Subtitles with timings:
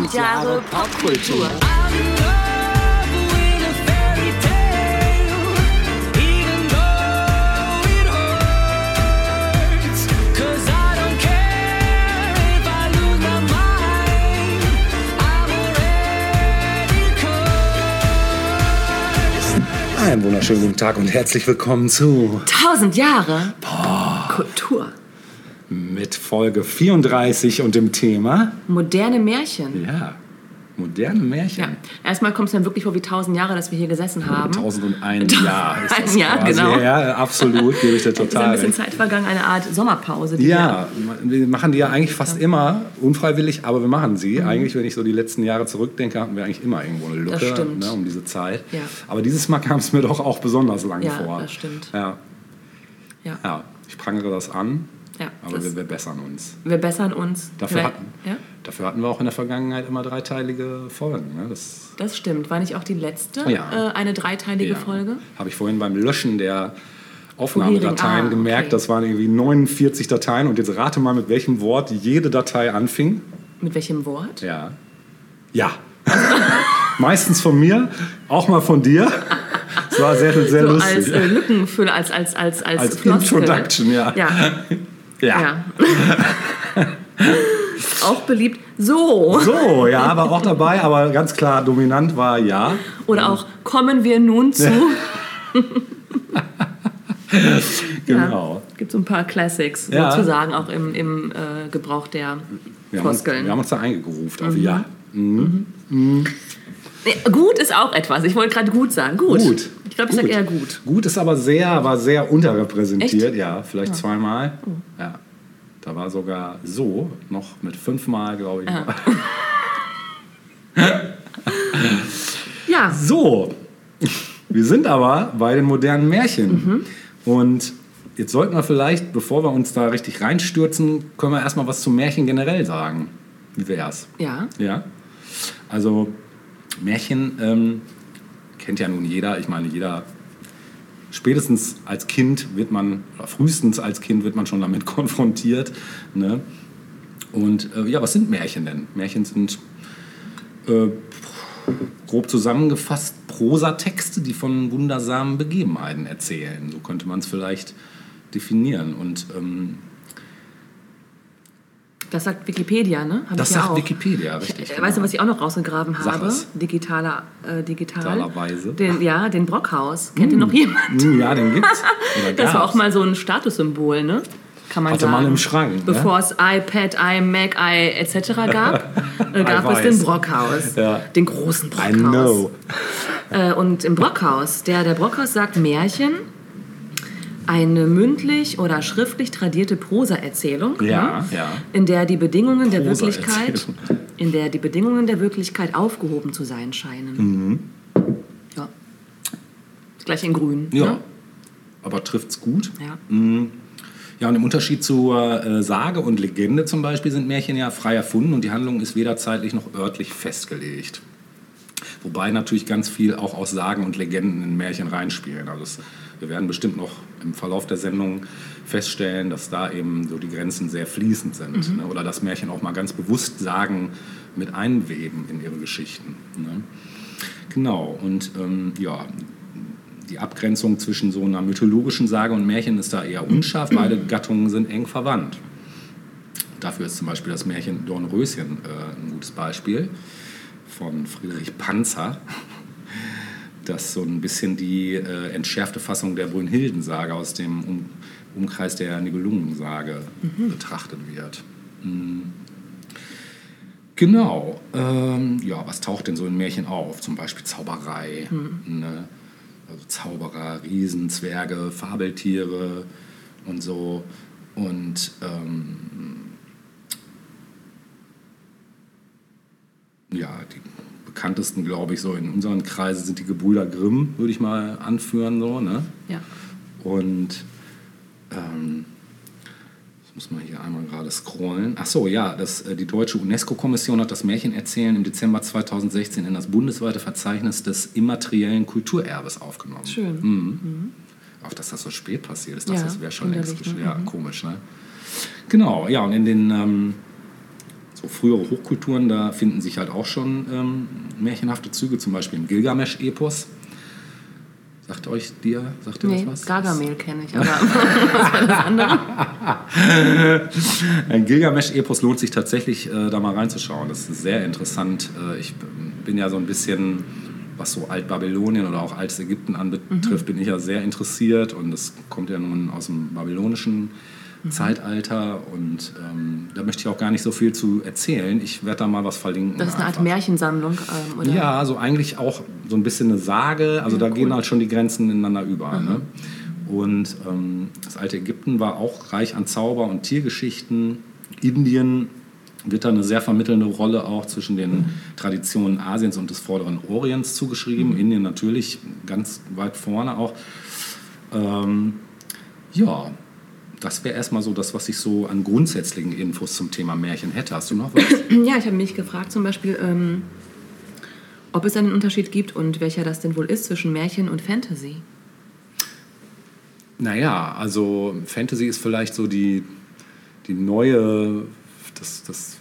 [0.00, 1.50] 1000 Jahre Popkultur.
[20.02, 23.52] Einen wunderschönen guten Tag und herzlich willkommen zu 1000 Jahre
[24.34, 24.92] Kultur.
[26.10, 29.84] Mit Folge 34 und dem Thema Moderne Märchen.
[29.86, 30.14] ja
[30.76, 31.60] moderne Märchen.
[31.62, 31.68] Ja.
[32.02, 34.54] Erstmal kommt es mir wirklich vor wie 1000 Jahre, dass wir hier gesessen haben.
[34.56, 36.52] 1001 Jahr ist das Ein Jahr, quasi.
[36.54, 36.78] genau.
[36.78, 38.76] Ja, absolut, gebe ich dir Es ist ein total bisschen recht.
[38.78, 40.40] Zeit vergangen, eine Art Sommerpause.
[40.40, 40.88] Ja,
[41.22, 44.42] wir machen die ja eigentlich fast immer unfreiwillig, aber wir machen sie.
[44.42, 47.38] Eigentlich, wenn ich so die letzten Jahre zurückdenke, hatten wir eigentlich immer irgendwo eine Lücke
[47.38, 47.78] Das stimmt.
[47.80, 48.64] ne, um diese Zeit.
[48.72, 48.80] Ja.
[49.06, 51.42] Aber dieses Mal kam es mir doch auch besonders lang Ja, vor.
[51.42, 51.90] das stimmt.
[51.92, 52.16] Ja,
[53.22, 53.38] Ja.
[53.44, 54.88] ja, ich prangere das an,
[55.20, 56.56] Ja, aber wir, wir bessern uns.
[56.64, 57.50] Wir bessern uns.
[57.58, 61.36] Dafür hatten, ja, dafür hatten wir auch in der Vergangenheit immer dreiteilige Folgen.
[61.36, 61.46] Ne?
[61.48, 62.48] Das das stimmt.
[62.48, 63.90] War nicht auch die letzte Ja.
[63.90, 65.16] äh, eine dreiteilige Folge?
[65.38, 66.74] Habe ich vorhin beim Löschen der
[67.36, 68.70] Aufnahmedateien ah, gemerkt, okay.
[68.70, 73.22] das waren irgendwie 49 Dateien und jetzt rate mal, mit welchem Wort jede Datei anfing.
[73.60, 74.42] Mit welchem Wort?
[74.42, 74.72] Ja.
[75.52, 75.72] Ja.
[76.98, 77.88] Meistens von mir,
[78.28, 79.10] auch mal von dir.
[79.90, 80.96] Es war sehr, sehr So lustig.
[80.96, 83.06] als äh, Lückenfüller, als, als, als, als, Als.
[83.06, 84.12] Introduction, ja.
[84.16, 84.28] Ja,
[85.20, 85.64] ja.
[86.76, 86.86] ja.
[88.04, 88.60] auch beliebt.
[88.78, 89.38] So.
[89.40, 92.72] So, ja, aber auch dabei, aber ganz klar dominant war ja.
[93.06, 94.70] Oder auch kommen wir nun zu.
[98.06, 98.60] Genau.
[98.66, 100.10] Ja, gibt so ein paar Classics, Ja.
[100.10, 102.38] sozusagen auch im, im äh, Gebrauch der
[102.90, 103.44] Wir haben, uns, Floskeln.
[103.44, 104.84] wir haben uns da eingegroovt auf ja.
[105.12, 106.24] Nee,
[107.32, 108.24] gut ist auch etwas.
[108.24, 109.16] Ich wollte gerade gut sagen.
[109.16, 109.40] Gut.
[109.40, 109.70] Gut.
[109.88, 110.80] Ich glaube, ich sage eher gut.
[110.84, 113.34] Gut ist aber sehr, war sehr unterrepräsentiert, Echt?
[113.34, 113.38] Oh.
[113.38, 114.58] ja, vielleicht zweimal.
[114.98, 115.18] Ja.
[115.80, 118.70] Da war sogar so noch mit fünfmal, glaube ich.
[122.68, 123.54] Ja, So,
[124.48, 126.52] wir sind aber bei den modernen Märchen.
[126.52, 126.84] Mhm.
[127.24, 127.72] Und
[128.16, 131.96] jetzt sollten wir vielleicht, bevor wir uns da richtig reinstürzen, können wir erstmal was zum
[131.96, 133.08] Märchen generell sagen.
[133.56, 134.06] Wie wär's?
[134.18, 134.48] ja.
[134.58, 134.84] Ja.
[135.68, 136.08] Also
[136.80, 137.82] Märchen ähm,
[138.58, 139.38] kennt ja nun jeder.
[139.38, 140.04] Ich meine, jeder
[141.10, 145.72] spätestens als Kind wird man, oder frühestens als Kind wird man schon damit konfrontiert.
[146.14, 146.40] Ne?
[147.32, 148.86] Und äh, ja, was sind Märchen denn?
[148.94, 149.58] Märchen sind
[150.66, 150.88] äh,
[152.06, 156.70] grob zusammengefasst Prosatexte, die von wundersamen Begebenheiten erzählen.
[156.70, 157.74] So könnte man es vielleicht
[158.34, 158.94] definieren.
[158.94, 159.78] Und ähm,
[162.10, 163.22] Das sagt Wikipedia, ne?
[163.30, 163.76] Hab das ich ja sagt auch.
[163.76, 164.70] Wikipedia, richtig.
[164.72, 166.32] Ich, äh, weißt du, was ich auch noch rausgegraben habe?
[166.54, 168.02] Digitaler, äh, digital.
[168.02, 168.72] Digitalerweise.
[168.72, 170.12] Den, ja, den Brockhaus.
[170.16, 171.00] Kennt ihr noch jemand?
[171.00, 171.82] Hm, Ja, den gibt's.
[172.36, 174.22] Das war auch mal so ein Statussymbol, ne?
[174.68, 175.12] Kann man Hatte sagen.
[175.12, 175.80] man im Schrank, ne?
[175.84, 178.34] Bevor es iPad, iMac, i etc.
[178.52, 178.96] gab,
[179.34, 180.76] äh, gab es den Brockhaus.
[180.76, 180.98] Ja.
[181.14, 182.00] Den großen I Brockhaus.
[182.00, 182.50] know.
[183.30, 186.12] Äh, und im Brockhaus, der, der Brockhaus sagt Märchen,
[187.50, 191.52] eine mündlich oder schriftlich tradierte Prosaerzählung, Ja, ne, ja.
[191.72, 192.84] in der die Bedingungen der.
[192.84, 193.66] Wirklichkeit,
[194.16, 197.16] in der die Bedingungen der Wirklichkeit aufgehoben zu sein scheinen.
[197.16, 197.58] Mhm.
[198.56, 198.68] Ja.
[200.04, 200.68] Gleich in Grün.
[200.72, 200.98] Ja, Ne?
[201.82, 202.70] aber trifft's gut.
[202.80, 202.96] ja.
[204.20, 207.94] Ja, und im Unterschied zur äh, Sage und Legende zum Beispiel sind Märchen ja frei
[207.94, 211.00] erfunden und die Handlung ist weder zeitlich noch örtlich festgelegt.
[212.02, 215.48] Wobei natürlich ganz viel auch aus Sagen und Legenden in Märchen reinspielen.
[215.48, 215.78] Also es,
[216.20, 216.92] wir werden bestimmt noch
[217.22, 218.26] im Verlauf der Sendung
[218.64, 221.76] feststellen, dass da eben so die Grenzen sehr fließend sind.
[221.76, 221.86] Ne?
[221.86, 223.90] Oder dass Märchen auch mal ganz bewusst Sagen
[224.36, 226.16] mit einweben in ihre Geschichten.
[226.36, 226.62] Ne?
[227.52, 229.06] Genau, und ähm, ja,
[230.08, 233.70] die Abgrenzung zwischen so einer mythologischen Sage und Märchen ist da eher unscharf.
[233.70, 235.38] Beide Gattungen sind eng verwandt.
[236.60, 239.88] Dafür ist zum Beispiel das Märchen Dornröschen äh, ein gutes Beispiel
[240.66, 242.20] von Friedrich Panzer,
[243.70, 247.86] das so ein bisschen die äh, entschärfte Fassung der Brünnhildensage aus dem um
[248.34, 250.02] Umkreis der Nibelungensage
[250.38, 251.42] betrachtet wird.
[251.82, 252.20] Mm.
[253.96, 254.60] Genau.
[254.72, 257.00] Ähm, ja, was taucht denn so in Märchen auf?
[257.00, 258.28] Zum Beispiel Zauberei.
[258.66, 259.08] Ne?
[259.68, 262.86] Also Zauberer, Riesen, Zwerge, Fabeltiere
[263.44, 264.04] und so.
[264.54, 265.76] Und ähm,
[270.12, 270.60] ja, die
[271.14, 275.40] bekanntesten, glaube ich, so in unseren Kreisen sind die Gebrüder Grimm, würde ich mal anführen.
[275.40, 275.82] So, ne?
[276.08, 276.20] ja.
[276.84, 277.44] Und
[278.30, 278.84] ähm,
[280.02, 281.74] jetzt muss man hier einmal gerade scrollen.
[281.76, 286.34] Ach so, ja, das, äh, die deutsche UNESCO-Kommission hat das Märchenerzählen im Dezember 2016 in
[286.34, 289.86] das bundesweite Verzeichnis des immateriellen Kulturerbes aufgenommen.
[289.86, 290.20] Schön.
[290.20, 290.92] Mhm.
[291.42, 293.82] Auch dass das so spät passiert ist, das, Ja, das wäre schon längst ne?
[293.82, 294.44] ja, komisch.
[294.44, 294.56] Ne?
[295.48, 296.94] Genau, ja, und in den ähm,
[298.00, 300.88] so frühere Hochkulturen, da finden sich halt auch schon ähm,
[301.18, 303.46] märchenhafte Züge, zum Beispiel im Gilgamesch-Epos.
[304.88, 306.46] Sagt euch dir, sagt ihr Nee, was?
[306.46, 308.98] Gargamel kenne ich, aber was war das andere?
[311.08, 313.88] Ein Gilgamesch-Epos lohnt sich tatsächlich, äh, da mal reinzuschauen.
[313.88, 315.10] Das ist sehr interessant.
[315.30, 315.54] Äh, ich
[316.04, 317.04] bin ja so ein bisschen,
[317.56, 321.52] was so Altbabylonien oder auch altes Ägypten anbetrifft, bin ich ja sehr interessiert.
[321.52, 323.90] Und das kommt ja nun aus dem babylonischen
[324.48, 325.40] Zeitalter.
[325.52, 328.40] Und ähm, da möchte ich auch gar nicht so viel zu erzählen.
[328.42, 329.58] Ich werde da mal was verlinken.
[329.58, 330.02] Das ist eine Art einfach.
[330.02, 331.30] Märchensammlung, ähm, oder?
[331.30, 333.82] Ja, also eigentlich auch so ein bisschen eine Sage.
[333.84, 335.78] Also da gehen halt schon die Grenzen ineinander über.
[335.80, 336.00] Ne?
[336.68, 340.98] Und ähm, das alte Ägypten war auch reich an Zauber- und Tiergeschichten.
[341.42, 342.08] Indien
[342.64, 344.86] wird da eine sehr vermittelnde Rolle auch zwischen den
[345.16, 347.96] Traditionen Asiens und des vorderen Orients zugeschrieben.
[347.96, 350.34] Indien natürlich ganz weit vorne auch.
[351.32, 351.94] Ähm,
[352.72, 353.10] ja,
[353.80, 357.54] das wäre erstmal so das, was ich so an grundsätzlichen Infos zum Thema Märchen hätte.
[357.54, 358.04] Hast du noch was?
[358.30, 360.22] Ja, ich habe mich gefragt zum Beispiel, ähm,
[361.52, 364.96] ob es einen Unterschied gibt und welcher das denn wohl ist zwischen Märchen und Fantasy.
[366.98, 369.64] Naja, also Fantasy ist vielleicht so die,
[370.46, 371.46] die neue,
[371.98, 372.59] das, das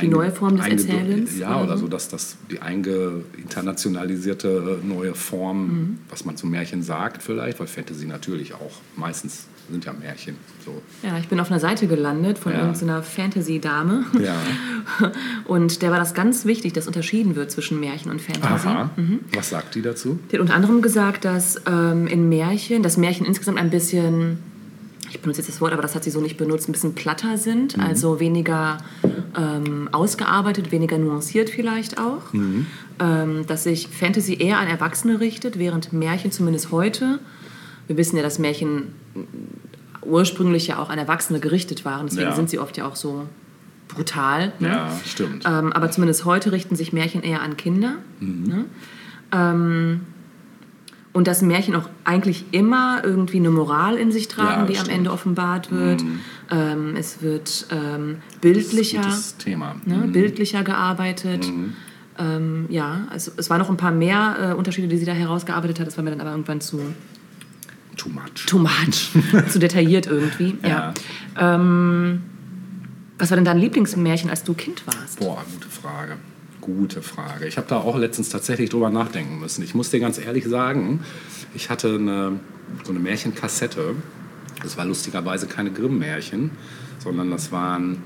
[0.00, 1.84] Die neue Form des Erzählens, Ja, oder so?
[1.84, 5.98] so, dass das die einge internationalisierte neue Form, Mhm.
[6.10, 10.36] was man zum Märchen sagt vielleicht, weil Fantasy natürlich auch meistens sind ja Märchen.
[10.64, 10.80] So.
[11.06, 12.60] Ja, ich bin auf einer Seite gelandet von Ja.
[12.60, 14.04] irgendeiner Fantasy-Dame.
[14.18, 14.34] Ja.
[15.44, 18.66] Und der war das ganz wichtig, dass unterschieden wird zwischen Märchen und Fantasy.
[18.66, 18.90] Aha.
[18.96, 19.20] Mhm.
[19.34, 20.18] Was sagt die dazu?
[20.30, 24.38] Die hat unter anderem gesagt, dass ähm, in Märchen, dass Märchen insgesamt ein bisschen,
[25.10, 27.36] ich benutze jetzt das Wort, aber das hat sie so nicht benutzt, ein bisschen platter
[27.38, 28.78] sind, also weniger
[29.36, 32.22] ähm, ausgearbeitet, weniger nuanciert vielleicht auch.
[33.00, 37.20] Ähm, dass sich Fantasy eher an Erwachsene richtet, während Märchen zumindest heute,
[37.86, 38.92] wir wissen ja, dass Märchen
[40.02, 42.34] ursprünglich ja auch an Erwachsene gerichtet waren, deswegen Ja.
[42.34, 43.26] sind sie oft ja auch so
[43.88, 44.52] brutal.
[44.58, 44.68] Ne?
[44.68, 45.44] Ja, stimmt.
[45.46, 47.94] Ähm, aber zumindest heute richten sich Märchen eher an Kinder.
[48.20, 48.66] Ne?
[51.18, 54.84] Und dass Märchen auch eigentlich immer irgendwie eine Moral in sich tragen, Ja, die am
[54.84, 54.98] stimmt.
[54.98, 56.04] Ende offenbart wird.
[56.48, 59.74] Ähm, es wird ähm, bildlicher, Das Thema.
[59.84, 60.12] ne, Mhm.
[60.12, 61.44] bildlicher gearbeitet.
[62.20, 65.80] Ähm, ja, also es waren noch ein paar mehr äh, Unterschiede, die sie da herausgearbeitet
[65.80, 65.88] hat.
[65.88, 66.80] Das war mir dann aber irgendwann zu
[67.96, 68.46] Too much.
[68.46, 69.10] too much,
[69.50, 70.56] zu detailliert irgendwie.
[70.62, 70.94] Ja.
[71.36, 71.54] Ja.
[71.56, 72.22] Ähm,
[73.18, 75.18] was war denn dein Lieblingsmärchen, als du Kind warst?
[75.18, 76.12] Boah, gute Frage.
[76.76, 77.46] Gute Frage.
[77.46, 79.62] Ich habe da auch letztens tatsächlich drüber nachdenken müssen.
[79.62, 81.00] Ich muss dir ganz ehrlich sagen,
[81.54, 82.40] ich hatte eine,
[82.84, 83.94] so eine Märchenkassette.
[84.62, 86.50] Das war lustigerweise keine Grimm-Märchen,
[86.98, 88.02] sondern das waren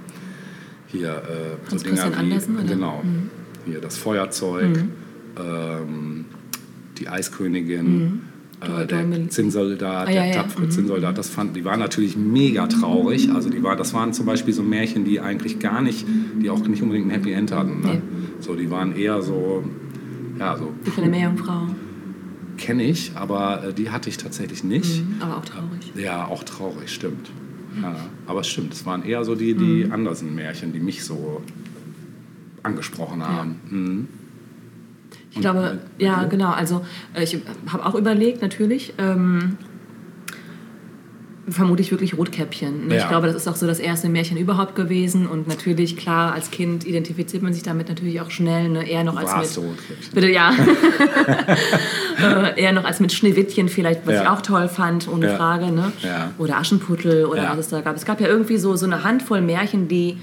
[0.87, 2.65] hier äh, so Hans Dinger Christian wie Andersen, oder?
[2.65, 2.69] Mhm.
[2.69, 3.03] genau
[3.67, 4.85] hier das Feuerzeug,
[5.39, 6.25] ähm,
[6.99, 8.23] die Eiskönigin.
[8.69, 10.13] Äh, der Zinnsoldat, Mhm.
[10.13, 10.43] Ah, ja, der ja.
[10.43, 13.31] tapfere Zinnsoldat, das fanden, die waren natürlich mega traurig.
[13.33, 16.07] Also die war, das waren zum Beispiel so Märchen, die eigentlich gar nicht,
[16.41, 17.81] die auch nicht unbedingt ein Happy End hatten.
[17.81, 17.95] Ne?
[17.95, 18.01] Nee.
[18.41, 19.65] So, die waren eher so,
[20.39, 21.69] ja, so Die kleine Meerjungfrau.
[22.59, 25.03] kenne ich, aber äh, die hatte ich tatsächlich nicht.
[25.21, 25.93] Aber auch traurig.
[25.97, 27.31] Ja, auch traurig, stimmt.
[27.81, 27.95] Ja,
[28.27, 29.93] aber es stimmt, es waren eher so die, die Mhm.
[29.93, 31.41] Andersen-Märchen, die mich so
[32.63, 33.57] angesprochen haben.
[33.71, 34.09] Mhm.
[35.35, 36.51] Ich glaube, ja, genau.
[36.51, 36.85] Also
[37.15, 37.39] äh, ich
[37.69, 38.93] habe auch überlegt, natürlich.
[38.99, 39.57] Ähm,
[41.49, 42.87] vermute ich wirklich Rotkäppchen.
[42.87, 42.95] Ne?
[42.97, 43.09] Ich Ja.
[43.09, 45.27] glaube, das ist auch so das erste Märchen überhaupt gewesen.
[45.27, 48.89] Und natürlich, klar, als Kind identifiziert man sich damit natürlich auch schnell, ne?
[48.89, 49.67] eher noch als Warst mit...
[49.67, 50.15] Rotkäppchen?
[50.15, 50.53] Bitte, ja.
[52.55, 54.23] äh, eher noch als mit Schneewittchen vielleicht, was Ja.
[54.23, 55.37] ich auch toll fand, ohne Ja.
[55.37, 55.73] Frage.
[55.73, 55.93] Ne?
[56.39, 57.97] Oder Aschenputtel oder was es da gab.
[57.97, 60.19] Es gab ja irgendwie so, so eine Handvoll Märchen, die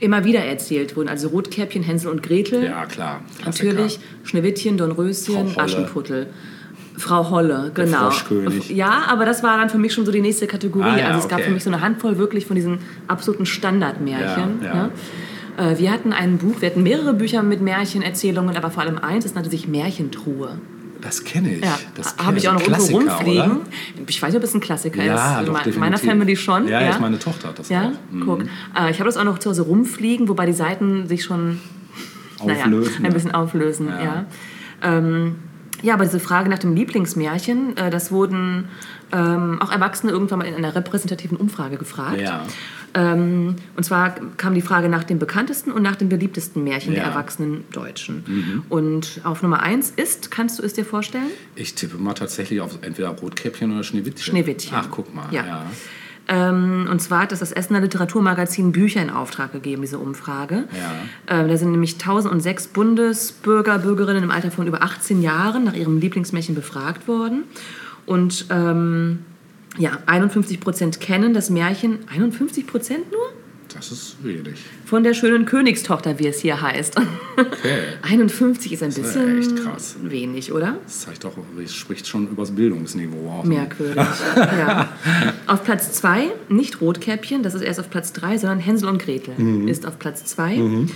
[0.00, 1.08] immer wieder erzählt wurden.
[1.08, 2.64] Also Rotkäppchen, Hänsel und Gretel.
[2.64, 3.20] Ja, klar.
[3.40, 3.72] Klassiker.
[3.72, 5.58] Natürlich Schneewittchen, Dornröschen.
[5.58, 6.28] Aschenputtel.
[6.98, 8.10] Frau Holle, genau.
[8.68, 10.88] Ja, aber das war dann für mich schon so die nächste Kategorie.
[10.88, 11.48] Ah, ja, also es gab okay.
[11.48, 14.62] für mich so eine Handvoll wirklich von diesen absoluten Standardmärchen.
[14.62, 14.74] Ja, ja.
[14.74, 14.90] Ne?
[15.72, 19.24] Äh, Wir hatten ein Buch, wir hatten mehrere Bücher mit Märchenerzählungen, aber vor allem eins,
[19.24, 20.58] das nannte sich Märchentruhe.
[21.00, 21.64] Das kenne ich.
[21.64, 21.78] Ja,
[22.24, 23.50] habe ich auch noch irgendwo Klassiker, rumfliegen.
[23.52, 23.60] Oder?
[24.06, 25.48] Ich weiß nicht, ob es ein Klassiker Ja, ist.
[25.48, 25.80] doch, definitiv.
[25.80, 26.68] meiner Family schon.
[26.68, 28.12] Ja, ja, meine Tochter hat das Ja, auch.
[28.12, 28.20] Mhm.
[28.24, 28.42] guck.
[28.42, 31.60] Äh, ich habe das auch noch zu Hause rumfliegen, wobei die Seiten sich schon
[32.44, 33.10] naja, Auflösen, ein ja.
[33.10, 33.88] bisschen auflösen.
[33.88, 34.26] Ja.
[34.82, 35.36] Ähm,
[35.82, 38.68] ja, aber diese Frage nach dem Lieblingsmärchen, äh, das wurden
[39.12, 42.20] ähm, auch Erwachsene irgendwann mal in einer repräsentativen Umfrage gefragt.
[42.20, 42.42] Ja.
[42.94, 47.02] Ähm, und zwar kam die Frage nach dem bekanntesten und nach dem beliebtesten Märchen der
[47.02, 47.08] Ja.
[47.10, 47.14] Mhm.
[47.14, 48.62] erwachsenen Deutschen.
[48.68, 51.26] Und auf Nummer eins ist, kannst du es dir vorstellen?
[51.56, 54.24] Ich tippe mal tatsächlich auf entweder Rotkäppchen oder Schneewittchen.
[54.24, 54.76] Schneewittchen.
[54.80, 55.26] Ach, guck mal.
[55.30, 55.46] Ja.
[55.46, 55.66] Ja.
[56.28, 60.64] Ähm, und zwar hat das das Essener Literaturmagazin Bücher in Auftrag gegeben, diese Umfrage.
[61.28, 61.40] Ja.
[61.40, 65.98] Ähm, da sind nämlich 1006 Bundesbürger, Bürgerinnen im Alter von über 18 Jahren nach ihrem
[65.98, 67.44] Lieblingsmärchen befragt worden.
[68.06, 69.20] Und ähm,
[69.78, 71.98] ja, 51 Prozent kennen das Märchen.
[72.12, 73.35] 51 Prozent nur?
[73.74, 74.54] Das ist wenig.
[74.84, 76.96] Von der schönen Königstochter, wie es hier heißt.
[77.36, 77.78] Okay.
[78.02, 79.96] 51 ist ein ist ja bisschen echt krass.
[80.02, 80.78] wenig, oder?
[80.84, 81.32] Das zeigt doch,
[81.62, 83.46] es spricht schon übers Bildungsniveau aus.
[83.46, 83.96] Merkwürdig.
[84.36, 84.88] ja.
[85.46, 89.34] Auf Platz 2 nicht Rotkäppchen, das ist erst auf Platz 3, sondern Hänsel und Gretel
[89.36, 89.68] Mhm.
[89.68, 90.86] ist auf Platz 2.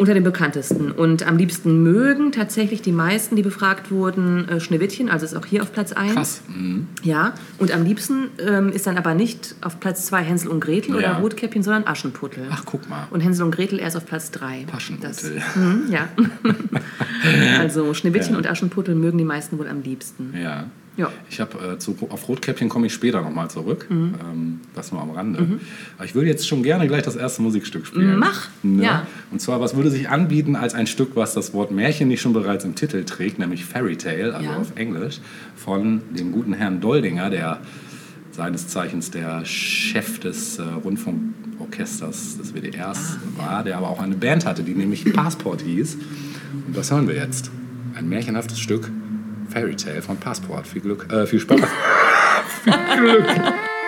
[0.00, 0.92] Unter den bekanntesten.
[0.92, 5.44] Und am liebsten mögen tatsächlich die meisten, die befragt wurden, äh, Schneewittchen, also ist auch
[5.44, 6.14] hier auf Platz 1.
[6.14, 6.40] Krass.
[6.48, 6.86] Mhm.
[7.02, 10.94] Ja, und am liebsten ähm, ist dann aber nicht auf Platz 2 Hänsel und Gretel
[10.94, 11.18] oder Ja.
[11.18, 12.44] Rotkäppchen, sondern Aschenputtel.
[12.50, 13.08] Ach, guck mal.
[13.10, 14.64] Und Hänsel und Gretel erst auf Platz 3.
[14.66, 15.42] Paschenputtel.
[15.52, 16.08] Hm, ja.
[17.60, 18.38] also Schneewittchen Ja.
[18.38, 20.32] und Aschenputtel mögen die meisten wohl am liebsten.
[20.42, 20.64] Ja.
[21.00, 21.10] Ja.
[21.30, 23.86] Ich habe äh, zu, auf Rotkäppchen komme ich später nochmal zurück.
[23.88, 24.14] Mhm.
[24.30, 25.60] Ähm, das nur am Rande.
[25.96, 28.18] Aber ich würde jetzt schon gerne gleich das erste Musikstück spielen.
[28.18, 28.48] Mach.
[28.62, 28.84] Ne?
[28.84, 29.06] Ja.
[29.30, 32.32] Und zwar, was würde sich anbieten als ein Stück, was das Wort Märchen nicht schon
[32.32, 34.56] bereits im Titel trägt, nämlich Fairy Tale, also Ja.
[34.58, 35.20] auf Englisch,
[35.56, 37.60] von dem guten Herrn Doldinger, der
[38.32, 44.14] seines Zeichens der Chef des äh, Rundfunkorchesters des WDRs Ah, war, der aber auch eine
[44.14, 45.96] Band hatte, die nämlich Passport hieß.
[46.66, 47.50] Und das hören wir jetzt.
[47.96, 48.90] Ein märchenhaftes Stück
[49.50, 50.66] Fairy Tale von Passport.
[50.66, 51.60] Viel Glück, äh, viel Spaß.
[52.64, 53.79] Thank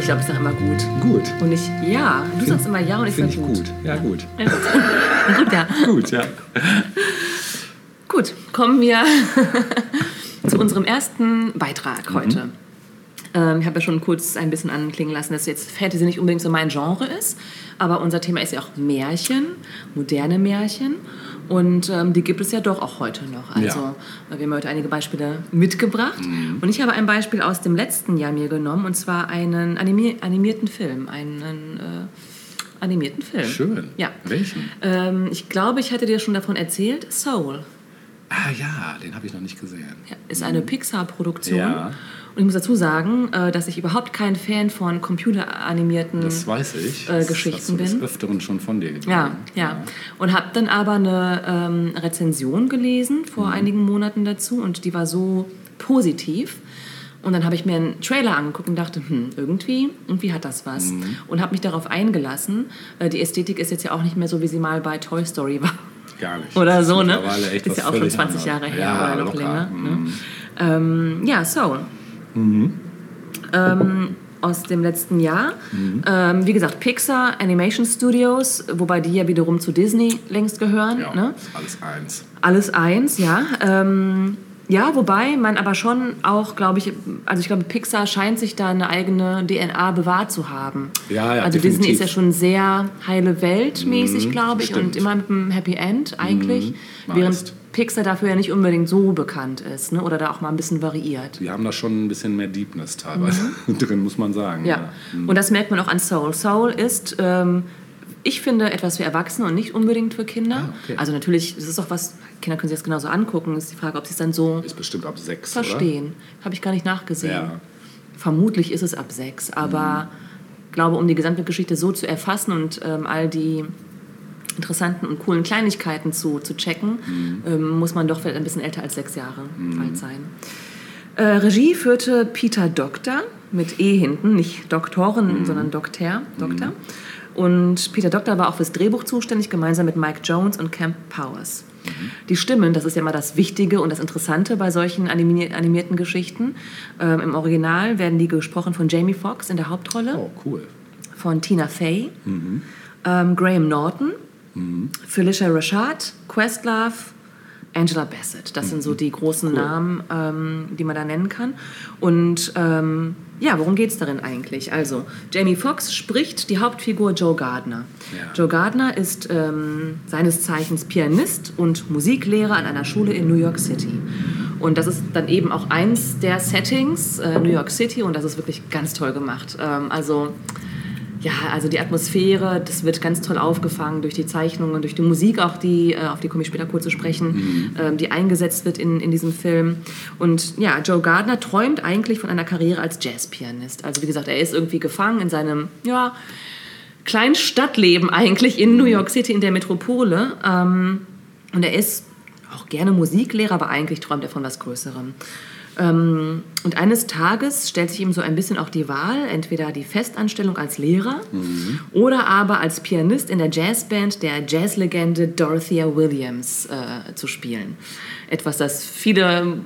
[0.00, 0.78] Ich, glaube, ich sage immer gut.
[1.02, 1.30] Gut.
[1.42, 2.24] Und ich ja.
[2.38, 3.58] Du sagst immer ja und ich sage gut.
[3.58, 3.72] gut.
[3.84, 4.26] Ja, gut.
[4.38, 5.36] Ja, gut.
[5.36, 5.68] gut, ja.
[5.86, 6.22] Gut, ja.
[8.08, 9.04] Gut, kommen wir
[10.48, 12.48] zu unserem ersten Beitrag heute.
[13.34, 16.40] Ähm, ich habe ja schon kurz ein bisschen anklingen lassen, dass jetzt Fantasy nicht unbedingt
[16.40, 17.38] so mein Genre ist,
[17.78, 19.48] aber unser Thema ist ja auch Märchen,
[19.94, 20.94] moderne Märchen.
[21.50, 23.54] Und ähm, die gibt es ja doch auch heute noch.
[23.54, 23.94] Also Ja.
[24.30, 26.20] wir haben heute einige Beispiele mitgebracht.
[26.60, 30.16] Und ich habe ein Beispiel aus dem letzten Jahr mir genommen, und zwar einen animi
[30.20, 31.08] animierten Film.
[31.08, 33.44] Einen äh, animierten Film.
[33.48, 33.88] Schön.
[33.96, 34.10] Ja.
[34.22, 34.70] Welchen?
[34.80, 37.12] Ähm, ich glaube, ich hatte dir schon davon erzählt.
[37.12, 37.64] Soul.
[38.28, 39.96] Ah ja, den habe ich noch nicht gesehen.
[40.08, 41.58] Ja, ist eine Pixar-Produktion.
[41.58, 41.90] Ja.
[42.40, 47.06] Ich muss dazu sagen, äh, dass ich überhaupt kein Fan von computeranimierten Das weiß ich.
[47.08, 48.02] Äh, Das Geschichten hast du des bin.
[48.02, 49.10] Öfteren schon von dir gegeben.
[49.10, 49.82] ja, ja.
[50.18, 53.52] Und habe dann aber eine ähm, Rezension gelesen vor Mhm.
[53.52, 56.56] einigen Monaten dazu und die war so positiv.
[57.22, 60.64] Und dann habe ich mir einen Trailer angeguckt und dachte, hm, irgendwie, irgendwie hat das
[60.64, 60.86] was.
[60.86, 61.16] Mhm.
[61.28, 62.66] Und habe mich darauf eingelassen.
[63.00, 65.26] Äh, die Ästhetik ist jetzt ja auch nicht mehr so, wie sie mal bei Toy
[65.26, 65.74] Story war.
[66.18, 66.56] Gar nicht.
[66.56, 67.18] Oder Das so, ne?
[67.52, 69.36] Echt ist ja auch schon völlig 20 Jahre her ja, oder noch locker.
[69.44, 69.70] länger.
[69.70, 70.04] Mhm.
[70.04, 70.10] Ne?
[70.58, 71.44] Ähm, ja,
[72.34, 72.70] Soul.
[73.52, 75.52] Ähm, aus dem letzten Jahr.
[76.06, 81.00] Ähm, wie gesagt, Pixar Animation Studios, wobei die ja wiederum zu Disney längst gehören.
[81.00, 81.34] Ja, Ne?
[81.52, 82.24] alles eins.
[82.40, 83.42] Alles eins, ja.
[83.60, 84.38] Ähm,
[84.68, 86.92] ja, wobei man aber schon auch, glaube ich,
[87.26, 90.90] also ich glaube, Pixar scheint sich da eine eigene DNA bewahrt zu haben.
[91.10, 91.92] Ja, ja, Also Disney definitiv.
[91.94, 94.84] ist ja schon sehr heile Welt mäßig, Mhm, glaube ich, stimmt.
[94.86, 97.52] und immer mit einem Happy End eigentlich, Mhm, während.
[97.72, 100.02] Pixar dafür ja nicht unbedingt so bekannt ist, ne?
[100.02, 101.38] oder da auch mal ein bisschen variiert.
[101.40, 104.62] Die haben da schon ein bisschen mehr Deepness teilweise drin, muss man sagen.
[104.62, 104.68] Mhm.
[104.68, 104.92] Ja,
[105.26, 106.34] und das merkt man auch an Soul.
[106.34, 107.64] Soul ist, ähm,
[108.24, 110.68] ich finde, etwas für Erwachsene und nicht unbedingt für Kinder.
[110.68, 110.94] Ah, okay.
[110.96, 113.96] Also natürlich, das ist auch was, Kinder können sich das genauso angucken, ist die Frage,
[113.98, 116.14] ob sie es dann so Ist bestimmt ab sechs, verstehen.
[116.44, 117.32] Habe ich gar nicht nachgesehen.
[117.32, 117.42] Ja.
[117.42, 117.60] Mhm.
[118.16, 120.08] Vermutlich ist es ab sechs, aber
[120.68, 123.64] ich glaube, um die gesamte Geschichte so zu erfassen und ähm, all die
[124.60, 127.42] interessanten und coolen Kleinigkeiten zu, zu checken, Mhm.
[127.46, 129.42] ähm, muss man doch vielleicht ein bisschen älter als sechs Jahre
[129.80, 130.20] alt sein.
[131.16, 136.22] Äh, Regie führte Peter Doktor mit E hinten, nicht Doktoren, sondern Doktor.
[136.38, 136.72] Doktor.
[137.34, 141.64] Und Peter Doktor war auch fürs Drehbuch zuständig, gemeinsam mit Mike Jones und Camp Powers.
[142.28, 145.96] Die Stimmen, das ist ja immer das Wichtige und das Interessante bei solchen animi animierten
[145.96, 146.54] Geschichten.
[147.00, 150.66] Ähm, Im Original werden die gesprochen von Jamie Foxx in der Hauptrolle Oh, cool.
[151.16, 152.10] von Tina Fey,
[153.04, 154.12] ähm, Graham Norton,
[155.06, 157.12] Felicia Rashad, Questlove,
[157.72, 158.56] Angela Bassett.
[158.56, 161.54] Das sind so die großen Namen, ähm, die man da nennen kann.
[162.00, 164.72] Und ähm, ja, worum geht es darin eigentlich?
[164.72, 167.84] Also, Jamie Foxx spricht die Hauptfigur Joe Gardner.
[168.12, 168.32] Ja.
[168.34, 173.58] Joe Gardner ist ähm, seines Zeichens Pianist und Musiklehrer an einer Schule in New York
[173.58, 173.98] City.
[174.58, 178.24] Und das ist dann eben auch eins der Settings, äh, New York City, und das
[178.24, 179.56] ist wirklich ganz toll gemacht.
[179.58, 180.34] Ähm, also
[181.20, 185.38] ja, also die Atmosphäre, das wird ganz toll aufgefangen durch die Zeichnungen, durch die Musik
[185.38, 188.78] auch, die, äh, auf die komme ich später kurz zu sprechen, ähm, die eingesetzt wird
[188.78, 189.76] in, in diesem Film.
[190.18, 193.84] Und ja, Joe Gardner träumt eigentlich von einer Karriere als Jazzpianist.
[193.84, 196.14] Also wie gesagt, er ist irgendwie gefangen in seinem, ja,
[197.04, 200.32] kleinen Stadtleben eigentlich in New York City, in der Metropole.
[200.44, 201.06] Ähm,
[201.52, 202.06] und er ist
[202.54, 205.14] auch gerne Musiklehrer, aber eigentlich träumt er von was Größerem.
[205.78, 209.84] Ähm, und eines Tages stellt sich ihm so ein bisschen auch die Wahl, entweder die
[209.84, 211.20] Festanstellung als Lehrer
[211.92, 217.78] oder aber als Pianist in der Jazzband der Jazzlegende Dorothea Williams äh, zu spielen.
[218.28, 219.60] Etwas, das viele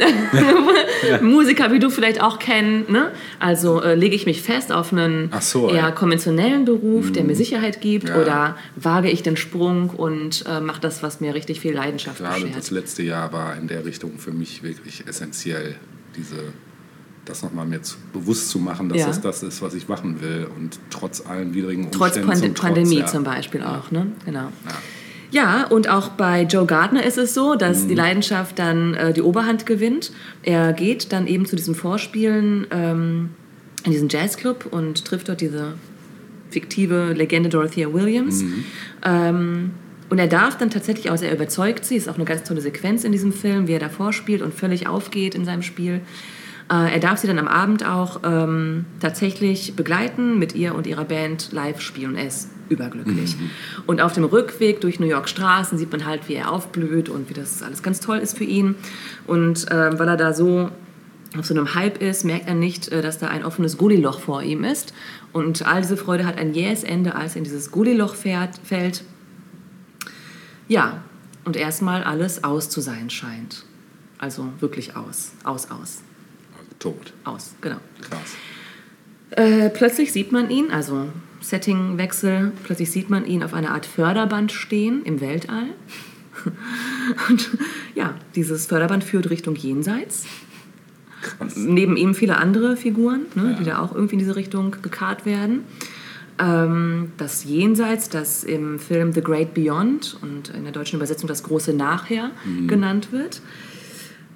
[1.22, 2.84] Musiker wie du vielleicht auch kennen.
[2.88, 3.10] Ne?
[3.38, 5.90] Also äh, lege ich mich fest auf einen so, eher ja.
[5.90, 8.16] konventionellen Beruf, der mir Sicherheit gibt, Ja.
[8.20, 12.40] oder wage ich den Sprung und äh, mache das, was mir richtig viel Leidenschaft Gerade
[12.42, 12.56] beschert.
[12.56, 15.76] das letzte Jahr war in der Richtung für mich wirklich essentiell,
[16.16, 16.36] diese,
[17.24, 19.06] das nochmal mir zu, bewusst zu machen, dass Ja.
[19.06, 22.28] das das ist, was ich machen will und trotz allen widrigen Trotz Umständen.
[22.28, 23.06] Pand Trotz, Pandemie ja.
[23.06, 24.06] zum Beispiel auch, ne?
[24.24, 24.48] Genau.
[25.30, 25.66] Ja.
[25.66, 27.88] Und auch bei Joe Gardner ist es so, dass Mhm.
[27.88, 30.12] die Leidenschaft dann äh, die Oberhand gewinnt.
[30.42, 33.30] Er geht dann eben zu diesem Vorspielen ähm,
[33.84, 35.74] in diesen Jazzclub und trifft dort diese
[36.50, 38.42] fiktive Legende Dorothea Williams.
[38.42, 38.64] Mhm.
[39.04, 39.70] Ähm,
[40.08, 43.04] und er darf dann tatsächlich, also er überzeugt sie, ist auch eine ganz tolle Sequenz
[43.04, 46.00] in diesem Film, wie er da vorspielt und völlig aufgeht in seinem Spiel.
[46.68, 51.04] Äh, er darf sie dann am Abend auch ähm, tatsächlich begleiten, mit ihr und ihrer
[51.04, 52.16] Band live spielen.
[52.16, 52.26] Er
[52.70, 53.36] überglücklich.
[53.86, 57.28] Und auf dem Rückweg durch New York Straßen sieht man halt, wie er aufblüht und
[57.28, 58.76] wie das alles ganz toll ist für ihn.
[59.26, 60.70] Und äh, weil er da so
[61.36, 64.42] auf so einem Hype ist, merkt er nicht, äh, dass da ein offenes Gulliloch vor
[64.42, 64.94] ihm ist.
[65.32, 69.04] Und all diese Freude hat ein jähes Ende, als er in dieses Gulliloch fährt, fällt.
[70.68, 71.02] Ja,
[71.44, 73.64] und erstmal alles aus zu sein scheint.
[74.18, 75.32] Also wirklich aus.
[75.44, 76.02] Aus, aus.
[76.56, 77.12] Also tot.
[77.24, 77.78] Aus, genau.
[78.02, 78.36] Krass.
[79.30, 81.08] Äh, plötzlich sieht man ihn, also
[81.40, 85.66] Settingwechsel, plötzlich sieht man ihn auf einer Art Förderband stehen im Weltall.
[87.28, 87.50] Und
[87.94, 90.24] ja, dieses Förderband führt Richtung Jenseits.
[91.22, 91.54] Krass.
[91.56, 93.58] Neben ihm viele andere Figuren, ne, Ja.
[93.58, 95.64] die da auch irgendwie in diese Richtung gekarrt werden.
[96.38, 101.42] Ähm, das Jenseits, das im Film The Great Beyond und in der deutschen Übersetzung das
[101.42, 102.30] große Nachher
[102.66, 103.42] genannt wird.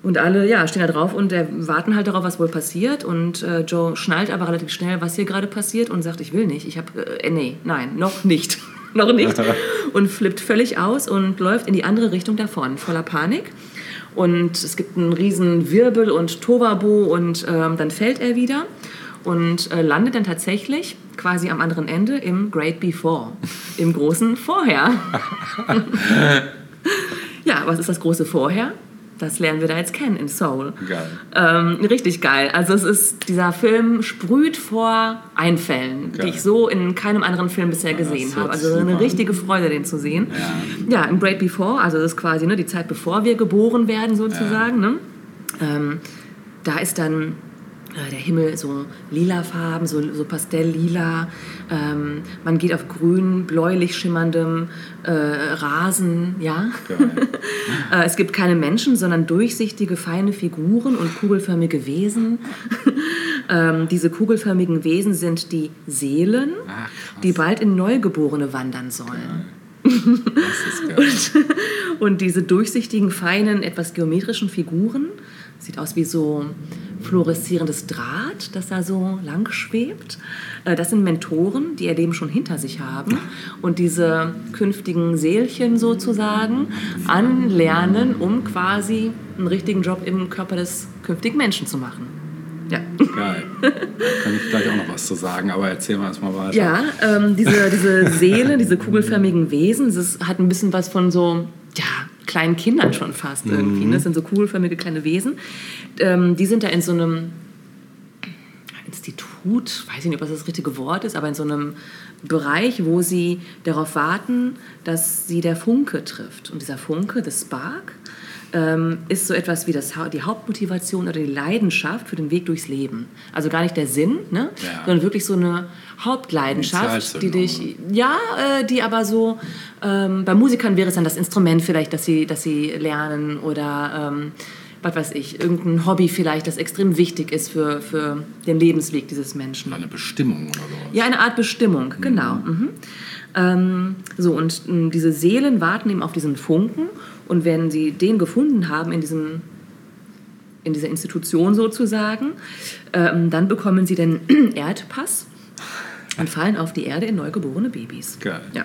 [0.04, 3.04] Und alle ja, stehen da drauf und äh, warten halt darauf, was wohl passiert.
[3.04, 6.46] Und äh, Joe schnallt aber relativ schnell, was hier gerade passiert und sagt, ich will
[6.46, 6.68] nicht.
[6.68, 8.58] Ich habe, äh, nee, nein, noch nicht.
[8.94, 9.34] noch nicht.
[9.94, 13.44] Und flippt völlig aus und läuft in die andere Richtung davon, voller Panik.
[14.16, 18.66] Und es gibt einen riesen Wirbel und Tovabo und ähm, dann fällt er wieder
[19.22, 23.32] und äh, landet dann tatsächlich quasi am anderen Ende im Great Before,
[23.76, 24.90] im großen Vorher.
[27.44, 28.72] ja, was ist das große Vorher?
[29.18, 30.72] Das lernen wir da jetzt kennen in Soul.
[30.88, 31.06] Geil.
[31.34, 32.50] Ähm, richtig geil.
[32.52, 36.26] Also es ist, dieser Film sprüht vor Einfällen, Geil.
[36.26, 38.50] die ich so in keinem anderen Film bisher gesehen hört habe.
[38.50, 40.26] Also eine richtige Freude, den zu sehen.
[40.88, 41.02] Ja.
[41.02, 44.16] Ja, im Great Before, also das ist quasi ne, die Zeit, bevor wir geboren werden
[44.16, 44.80] sozusagen.
[44.80, 44.94] Ne?
[45.60, 46.00] Ähm,
[46.64, 47.36] da ist dann
[48.10, 51.28] der Himmel so lilafarben, so, so pastelllila.
[51.70, 54.68] Ähm, man geht auf grün, bläulich schimmerndem
[55.02, 56.70] äh, Rasen, ja.
[57.92, 62.38] Äh, es gibt keine Menschen, sondern durchsichtige, feine Figuren und kugelförmige Wesen.
[63.48, 69.46] ähm, diese kugelförmigen Wesen sind die Seelen, Ach, die bald in Neugeborene wandern sollen.
[69.84, 71.06] Geil.
[72.00, 75.08] Und diese durchsichtigen, feinen, etwas geometrischen Figuren,
[75.58, 76.46] sieht aus wie so
[77.04, 80.18] fluoreszierendes Draht, das da so lang schwebt.
[80.64, 83.18] Äh, Das sind Mentoren, die ihr Leben schon hinter sich haben
[83.62, 86.68] und diese künftigen Seelchen sozusagen
[87.06, 92.06] anlernen, um quasi einen richtigen Job im Körper des künftigen Menschen zu machen.
[92.70, 92.80] Ja.
[92.98, 93.44] Geil.
[93.60, 96.56] Kann ich gleich auch noch was zu sagen, aber erzähl mal erstmal weiter.
[96.56, 101.46] Ja, ähm, diese, diese Seelen, diese kugelförmigen Wesen, das hat ein bisschen was von so,
[101.76, 101.84] ja,
[102.34, 103.84] kleinen Kindern schon fast irgendwie.
[103.84, 103.94] Ne?
[103.94, 105.38] Das sind so kugelförmige kleine Wesen.
[106.00, 107.30] Ähm, die sind da in so einem
[108.86, 111.74] Institut, weiß ich nicht, ob das das richtige Wort ist, aber in so einem
[112.24, 116.50] Bereich, wo sie darauf warten, dass sie der Funke trifft.
[116.50, 117.92] Und dieser Funke, the Spark,
[118.52, 122.66] ähm, ist so etwas wie das, die Hauptmotivation oder die Leidenschaft für den Weg durchs
[122.66, 123.06] Leben.
[123.32, 124.50] Also gar nicht der Sinn, ne?
[124.60, 124.82] Ja.
[124.86, 125.68] sondern wirklich so eine
[126.00, 128.16] Hauptleidenschaft, die dich, ja,
[128.60, 129.38] äh, die aber so,
[129.82, 134.10] ähm, bei Musikern wäre es dann das Instrument vielleicht, das sie, das sie lernen oder
[134.12, 134.32] ähm,
[134.82, 139.34] was weiß ich, irgendein Hobby vielleicht, das extrem wichtig ist für, für den Lebensweg dieses
[139.34, 139.72] Menschen.
[139.72, 140.92] Eine Bestimmung oder sowas.
[140.92, 142.34] Ja, eine Art Bestimmung, genau.
[142.34, 142.68] Mhm.
[143.34, 146.88] Ähm, so, und ähm, diese Seelen warten eben auf diesen Funken
[147.26, 149.42] und wenn sie den gefunden haben in diesem
[150.64, 152.32] in dieser Institution sozusagen,
[152.94, 154.20] ähm, dann bekommen sie den
[154.54, 155.26] Erdpass
[156.18, 158.18] und fallen auf die Erde in neugeborene Babys.
[158.20, 158.40] Geil.
[158.52, 158.64] Ja.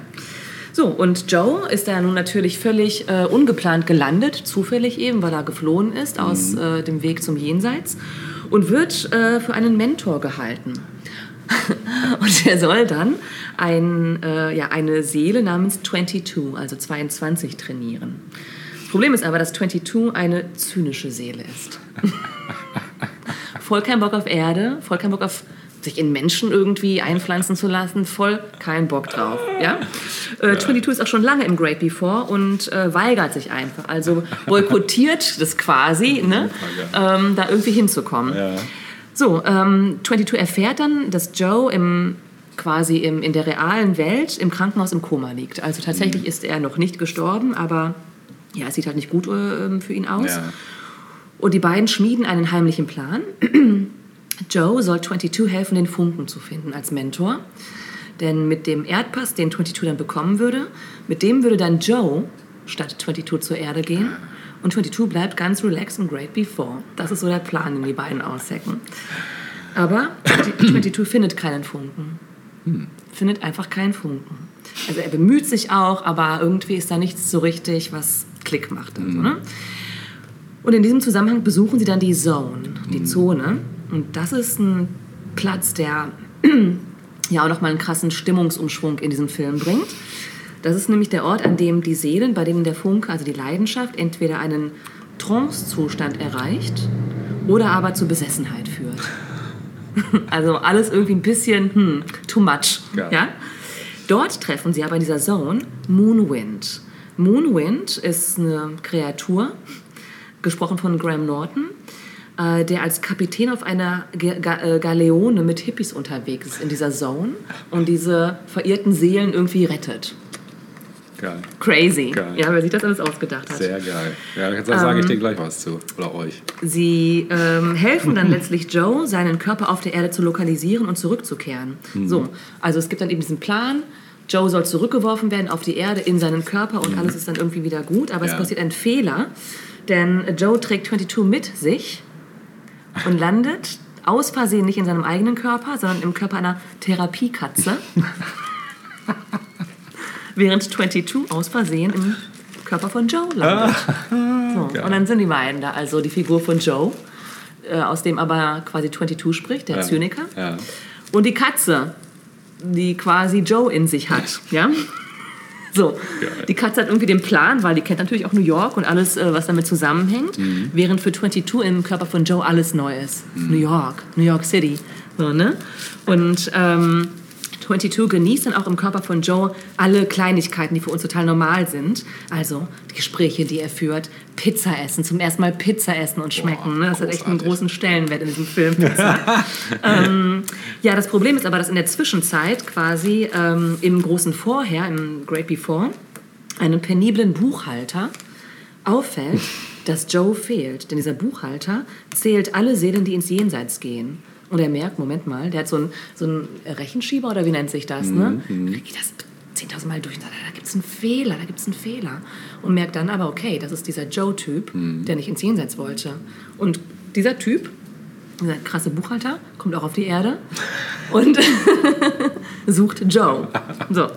[0.72, 5.44] So, und Joe ist da nun natürlich völlig äh, ungeplant gelandet, zufällig eben, weil er
[5.44, 7.98] geflohen ist aus äh, dem Weg zum Jenseits
[8.50, 10.74] und wird äh, für einen Mentor gehalten.
[12.20, 13.16] und er soll dann
[13.58, 18.22] ein, äh, ja, eine Seele namens 22, also 22, trainieren.
[18.74, 21.80] Das Problem ist aber, dass 22 eine zynische Seele ist.
[23.60, 25.44] voll kein Bock auf Erde, voll kein Bock auf
[25.84, 29.40] sich in Menschen irgendwie einpflanzen zu lassen, voll kein Bock drauf.
[29.62, 29.80] Ja?
[30.40, 34.24] Äh, 22 ist auch schon lange im Great Before und äh, weigert sich einfach, also
[34.46, 36.50] boykottiert das quasi, ne?
[36.94, 38.36] ähm, da irgendwie hinzukommen.
[38.36, 38.56] Ja.
[39.14, 42.16] So, ähm, 22 erfährt dann, dass Joe im,
[42.58, 45.62] quasi im, in der realen Welt im Krankenhaus im Koma liegt.
[45.62, 47.96] Also tatsächlich ist er noch nicht gestorben, aber
[48.56, 50.28] ja, es sieht halt nicht gut äh, für ihn aus.
[50.28, 50.54] Ja.
[51.38, 53.22] Und die beiden schmieden einen heimlichen Plan.
[54.50, 57.40] Joe soll 22 helfen, den Funken zu finden als Mentor.
[58.20, 60.68] Denn mit dem Erdpass, den 22 dann bekommen würde,
[61.08, 62.26] mit dem würde dann Joe
[62.66, 64.10] statt 22 zur Erde gehen.
[64.62, 66.84] Und 22 bleibt ganz relaxed und great before.
[66.96, 68.82] Das ist so der Plan, den die beiden aushacken.
[69.76, 72.20] Aber 22 findet keinen Funken.
[73.14, 74.50] Findet einfach keinen Funken.
[74.88, 79.00] Also er bemüht sich auch, aber irgendwie ist da nichts so richtig, was Klick macht.
[79.00, 79.38] Also, ne?
[80.64, 83.60] Und in diesem Zusammenhang besuchen sie dann die Zone, die Zone.
[83.92, 84.88] Und das ist ein
[85.36, 86.12] Platz, der
[87.30, 89.88] ja auch nochmal einen krassen Stimmungsumschwung in diesem Film bringt.
[90.62, 93.34] Das ist nämlich der Ort, an dem die Seelen, bei denen der Funke, also die
[93.34, 94.72] Leidenschaft, entweder einen
[95.18, 96.90] Trance-Zustand erreicht
[97.48, 99.00] oder aber zur Besessenheit führt.
[100.30, 102.80] Also alles irgendwie ein bisschen hm, too much.
[102.96, 103.10] Geil.
[103.12, 103.28] Ja?
[104.08, 106.82] Dort treffen sie aber in dieser Zone Moonwind.
[107.18, 109.52] Moonwind ist eine Kreatur,
[110.42, 111.66] gesprochen von Graham Norton.
[112.40, 116.70] Äh, der als Kapitän auf einer Ga Ga äh, Galeone mit Hippies unterwegs ist in
[116.70, 117.34] dieser Zone
[117.70, 120.16] und diese verirrten Seelen irgendwie rettet.
[121.22, 121.42] Geil.
[121.60, 122.12] Crazy.
[122.12, 122.34] Geil.
[122.38, 123.58] Ja, wer sich das alles ausgedacht hat.
[123.58, 124.14] Sehr geil.
[124.38, 125.80] Ja, da sage ich dir gleich was zu.
[125.98, 126.42] Oder euch.
[126.62, 131.76] Sie ähm, helfen dann letztlich Joe, seinen Körper auf der Erde zu lokalisieren und zurückzukehren.
[132.06, 132.30] So,
[132.62, 133.84] also es gibt dann eben diesen Plan.
[134.30, 137.66] Joe soll zurückgeworfen werden auf die Erde in seinen Körper und alles ist dann irgendwie
[137.66, 138.12] wieder gut.
[138.12, 138.38] Aber es Ja.
[138.38, 139.26] passiert ein Fehler,
[139.90, 142.02] denn Joe trägt 22 mit sich
[143.06, 147.78] und landet aus Versehen nicht in seinem eigenen Körper, sondern im Körper einer Therapiekatze.
[150.36, 152.16] Während 22 aus Versehen im
[152.66, 153.76] Körper von Joe landet.
[154.10, 154.16] So,
[154.84, 155.72] und dann sind die beiden da.
[155.72, 156.92] Also die Figur von Joe,
[157.70, 159.82] äh, aus dem aber quasi 22 spricht, der Ja.
[159.82, 160.24] Zyniker.
[160.36, 160.58] Ja.
[161.12, 161.96] Und die Katze,
[162.64, 164.40] die quasi Joe in sich hat.
[164.52, 164.70] Ja?
[165.80, 166.30] So, Geil.
[166.46, 169.16] die Katze hat irgendwie den Plan, weil die kennt natürlich auch New York und alles,
[169.16, 170.38] äh, was damit zusammenhängt.
[170.38, 170.72] Mhm.
[170.74, 173.24] Während für 22 im Körper von Joe alles neu ist.
[173.34, 174.78] New York, New York City.
[175.18, 175.56] So, ne?
[176.06, 177.08] Und ähm,
[177.66, 181.66] 22 genießt dann auch im Körper von Joe alle Kleinigkeiten, die für uns total normal
[181.66, 182.04] sind.
[182.30, 186.80] Also die Gespräche, die er führt, Pizza essen, zum ersten Mal Pizza essen und schmecken.
[186.80, 186.86] ne?
[186.86, 187.48] Das hat echt einen großartig.
[187.48, 188.76] großen Stellenwert in diesem Film.
[189.84, 190.44] Ähm,
[190.82, 195.26] ja, das Problem ist aber, dass in der Zwischenzeit quasi ähm, im großen Vorher, im
[195.26, 195.90] Great Before,
[196.60, 198.10] einem peniblen Buchhalter
[198.84, 199.42] auffällt,
[199.86, 200.90] dass Joe fehlt.
[200.90, 204.20] Denn dieser Buchhalter zählt alle Seelen, die ins Jenseits gehen.
[204.50, 207.70] Und er merkt, Moment mal, der hat so einen so einen Rechenschieber oder wie nennt
[207.70, 208.42] sich das, ne?
[208.48, 209.14] Geht das
[209.60, 212.22] 10.000 Mal durch, da, da gibt es einen Fehler, da gibt es einen Fehler.
[212.62, 216.16] Und merkt dann aber, okay, das ist dieser Joe-Typ, der nicht ins Jenseits wollte.
[216.58, 216.80] Und
[217.16, 217.70] dieser Typ,
[218.42, 220.38] dieser krasse Buchhalter, kommt auch auf die Erde
[221.12, 221.38] und
[222.68, 223.48] sucht Joe.
[223.90, 224.08] So.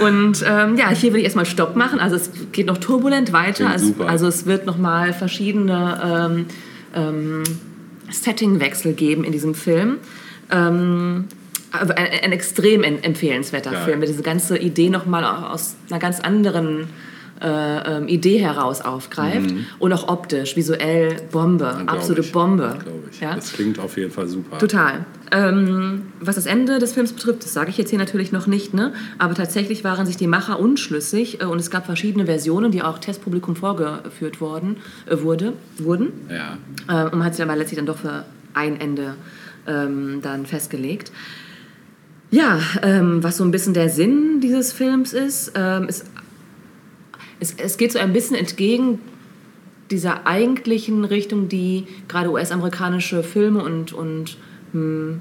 [0.00, 2.00] Und ähm, ja, hier will ich erstmal Stopp machen.
[2.00, 3.74] Also es geht noch turbulent weiter.
[3.74, 6.46] Es, also es wird nochmal verschiedene ähm,
[6.94, 7.42] ähm,
[8.10, 9.98] Settingwechsel geben in diesem Film.
[10.50, 11.26] Ähm,
[11.72, 11.90] ein,
[12.24, 13.80] ein extrem en- empfehlenswerter Ja.
[13.80, 16.88] Film, der diese ganze Idee nochmal aus einer ganz anderen
[17.42, 19.54] äh, ähm, Idee heraus aufgreift.
[19.78, 21.86] Und auch optisch, visuell Bombe, Mhm.
[21.86, 22.32] Glaub absolute ich.
[22.32, 22.76] Bombe.
[22.82, 23.20] Glaube ich.
[23.20, 23.34] Ja?
[23.34, 24.58] Das klingt auf jeden Fall super.
[24.58, 25.06] Total.
[25.32, 28.74] Ähm, was das Ende des Films betrifft, das sage ich jetzt hier natürlich noch nicht,
[28.74, 28.92] ne?
[29.16, 32.98] aber tatsächlich waren sich die Macher unschlüssig äh, und es gab verschiedene Versionen, die auch
[32.98, 36.08] Testpublikum vorgeführt worden, äh, wurde, wurden.
[36.28, 36.58] Ja.
[36.88, 39.14] Äh, und man hat sich aber letztlich dann doch für ein Ende
[39.66, 41.10] ähm, dann festgelegt.
[42.30, 46.04] Ja, ähm, was so ein bisschen der Sinn dieses Films ist, ähm, ist
[47.40, 49.00] es, es geht so ein bisschen entgegen
[49.90, 54.36] dieser eigentlichen Richtung, die gerade US-amerikanische Filme und, und
[54.72, 55.20] hm,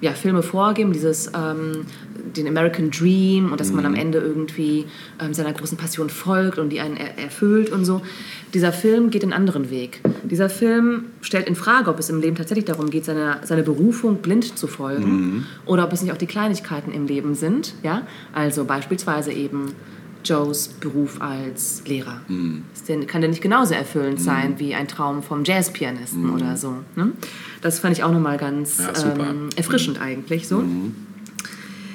[0.00, 1.86] ja, Filme vorgeben, dieses ähm,
[2.36, 4.84] den American Dream und dass man am Ende irgendwie
[5.18, 8.02] ähm, seiner großen Passion folgt und die einen er erfüllt und so.
[8.54, 10.00] Dieser Film geht einen anderen Weg.
[10.22, 14.18] Dieser Film stellt in Frage, ob es im Leben tatsächlich darum geht, seiner seine Berufung
[14.18, 17.74] blind zu folgen oder ob es nicht auch die Kleinigkeiten im Leben sind.
[17.82, 18.06] Ja?
[18.32, 19.72] Also beispielsweise eben
[20.24, 22.20] Joes Beruf als Lehrer.
[22.72, 26.76] Ist der, kann der nicht genauso erfüllend sein wie ein Traum vom Jazzpianisten oder so.
[26.94, 27.10] Ne?
[27.60, 30.62] Das fand ich auch nochmal ganz Ja, ähm, erfrischend eigentlich so.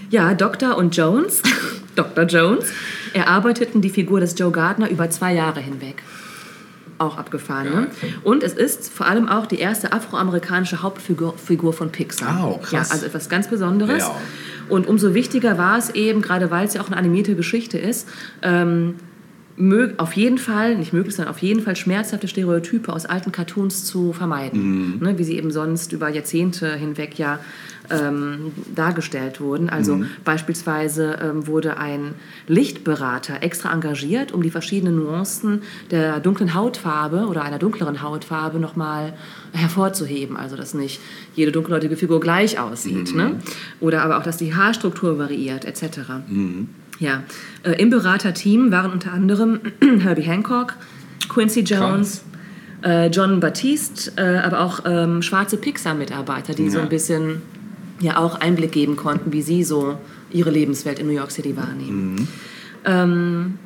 [0.10, 0.78] Ja, Dr.
[0.78, 1.42] und Jones,
[1.96, 2.26] Dr.
[2.26, 2.66] Jones,
[3.14, 6.04] erarbeiteten die Figur des Joe Gardner über zwei Jahre hinweg.
[7.00, 7.88] Auch abgefahren, ne?
[8.24, 12.44] Und es ist vor allem auch die erste afroamerikanische Hauptfigur Figur von Pixar.
[12.44, 12.90] Au, krass.
[12.90, 14.04] Ja, also etwas ganz Besonderes.
[14.04, 14.16] Ja.
[14.68, 18.08] Und umso wichtiger war es eben, gerade weil es ja auch eine animierte Geschichte ist,
[18.44, 18.96] ähm,
[19.98, 24.14] auf jeden Fall, nicht möglich, sondern auf jeden Fall schmerzhafte Stereotype aus alten Cartoons zu
[24.14, 24.96] vermeiden.
[25.00, 25.00] Mhm.
[25.02, 27.40] Ne, wie sie eben sonst über Jahrzehnte hinweg ja
[27.92, 29.68] ähm, dargestellt wurden.
[29.70, 30.06] Also Mhm.
[30.24, 32.14] beispielsweise ähm, wurde ein
[32.48, 39.14] Lichtberater extra engagiert, um die verschiedenen Nuancen der dunklen Hautfarbe oder einer dunkleren Hautfarbe nochmal
[39.54, 40.38] hervorzuheben.
[40.38, 41.02] Also dass nicht
[41.36, 43.16] jede dunkelhäutige Figur gleich aussieht.
[43.16, 43.40] Ne?
[43.80, 46.22] Oder aber auch, dass die Haarstruktur variiert etc.
[47.00, 47.24] Ja,
[47.64, 49.60] äh, im Beraterteam waren unter anderem
[50.00, 50.76] Herbie Hancock,
[51.30, 52.24] Quincy Jones,
[52.84, 56.84] äh, John Batiste, äh, aber auch ähm, schwarze Pixar-Mitarbeiter, die so Ja.
[56.84, 57.42] ein bisschen
[58.02, 59.98] ja auch Einblick geben konnten, wie sie so
[60.32, 62.28] ihre Lebenswelt in New York City wahrnehmen.
[62.86, 63.58] Ähm,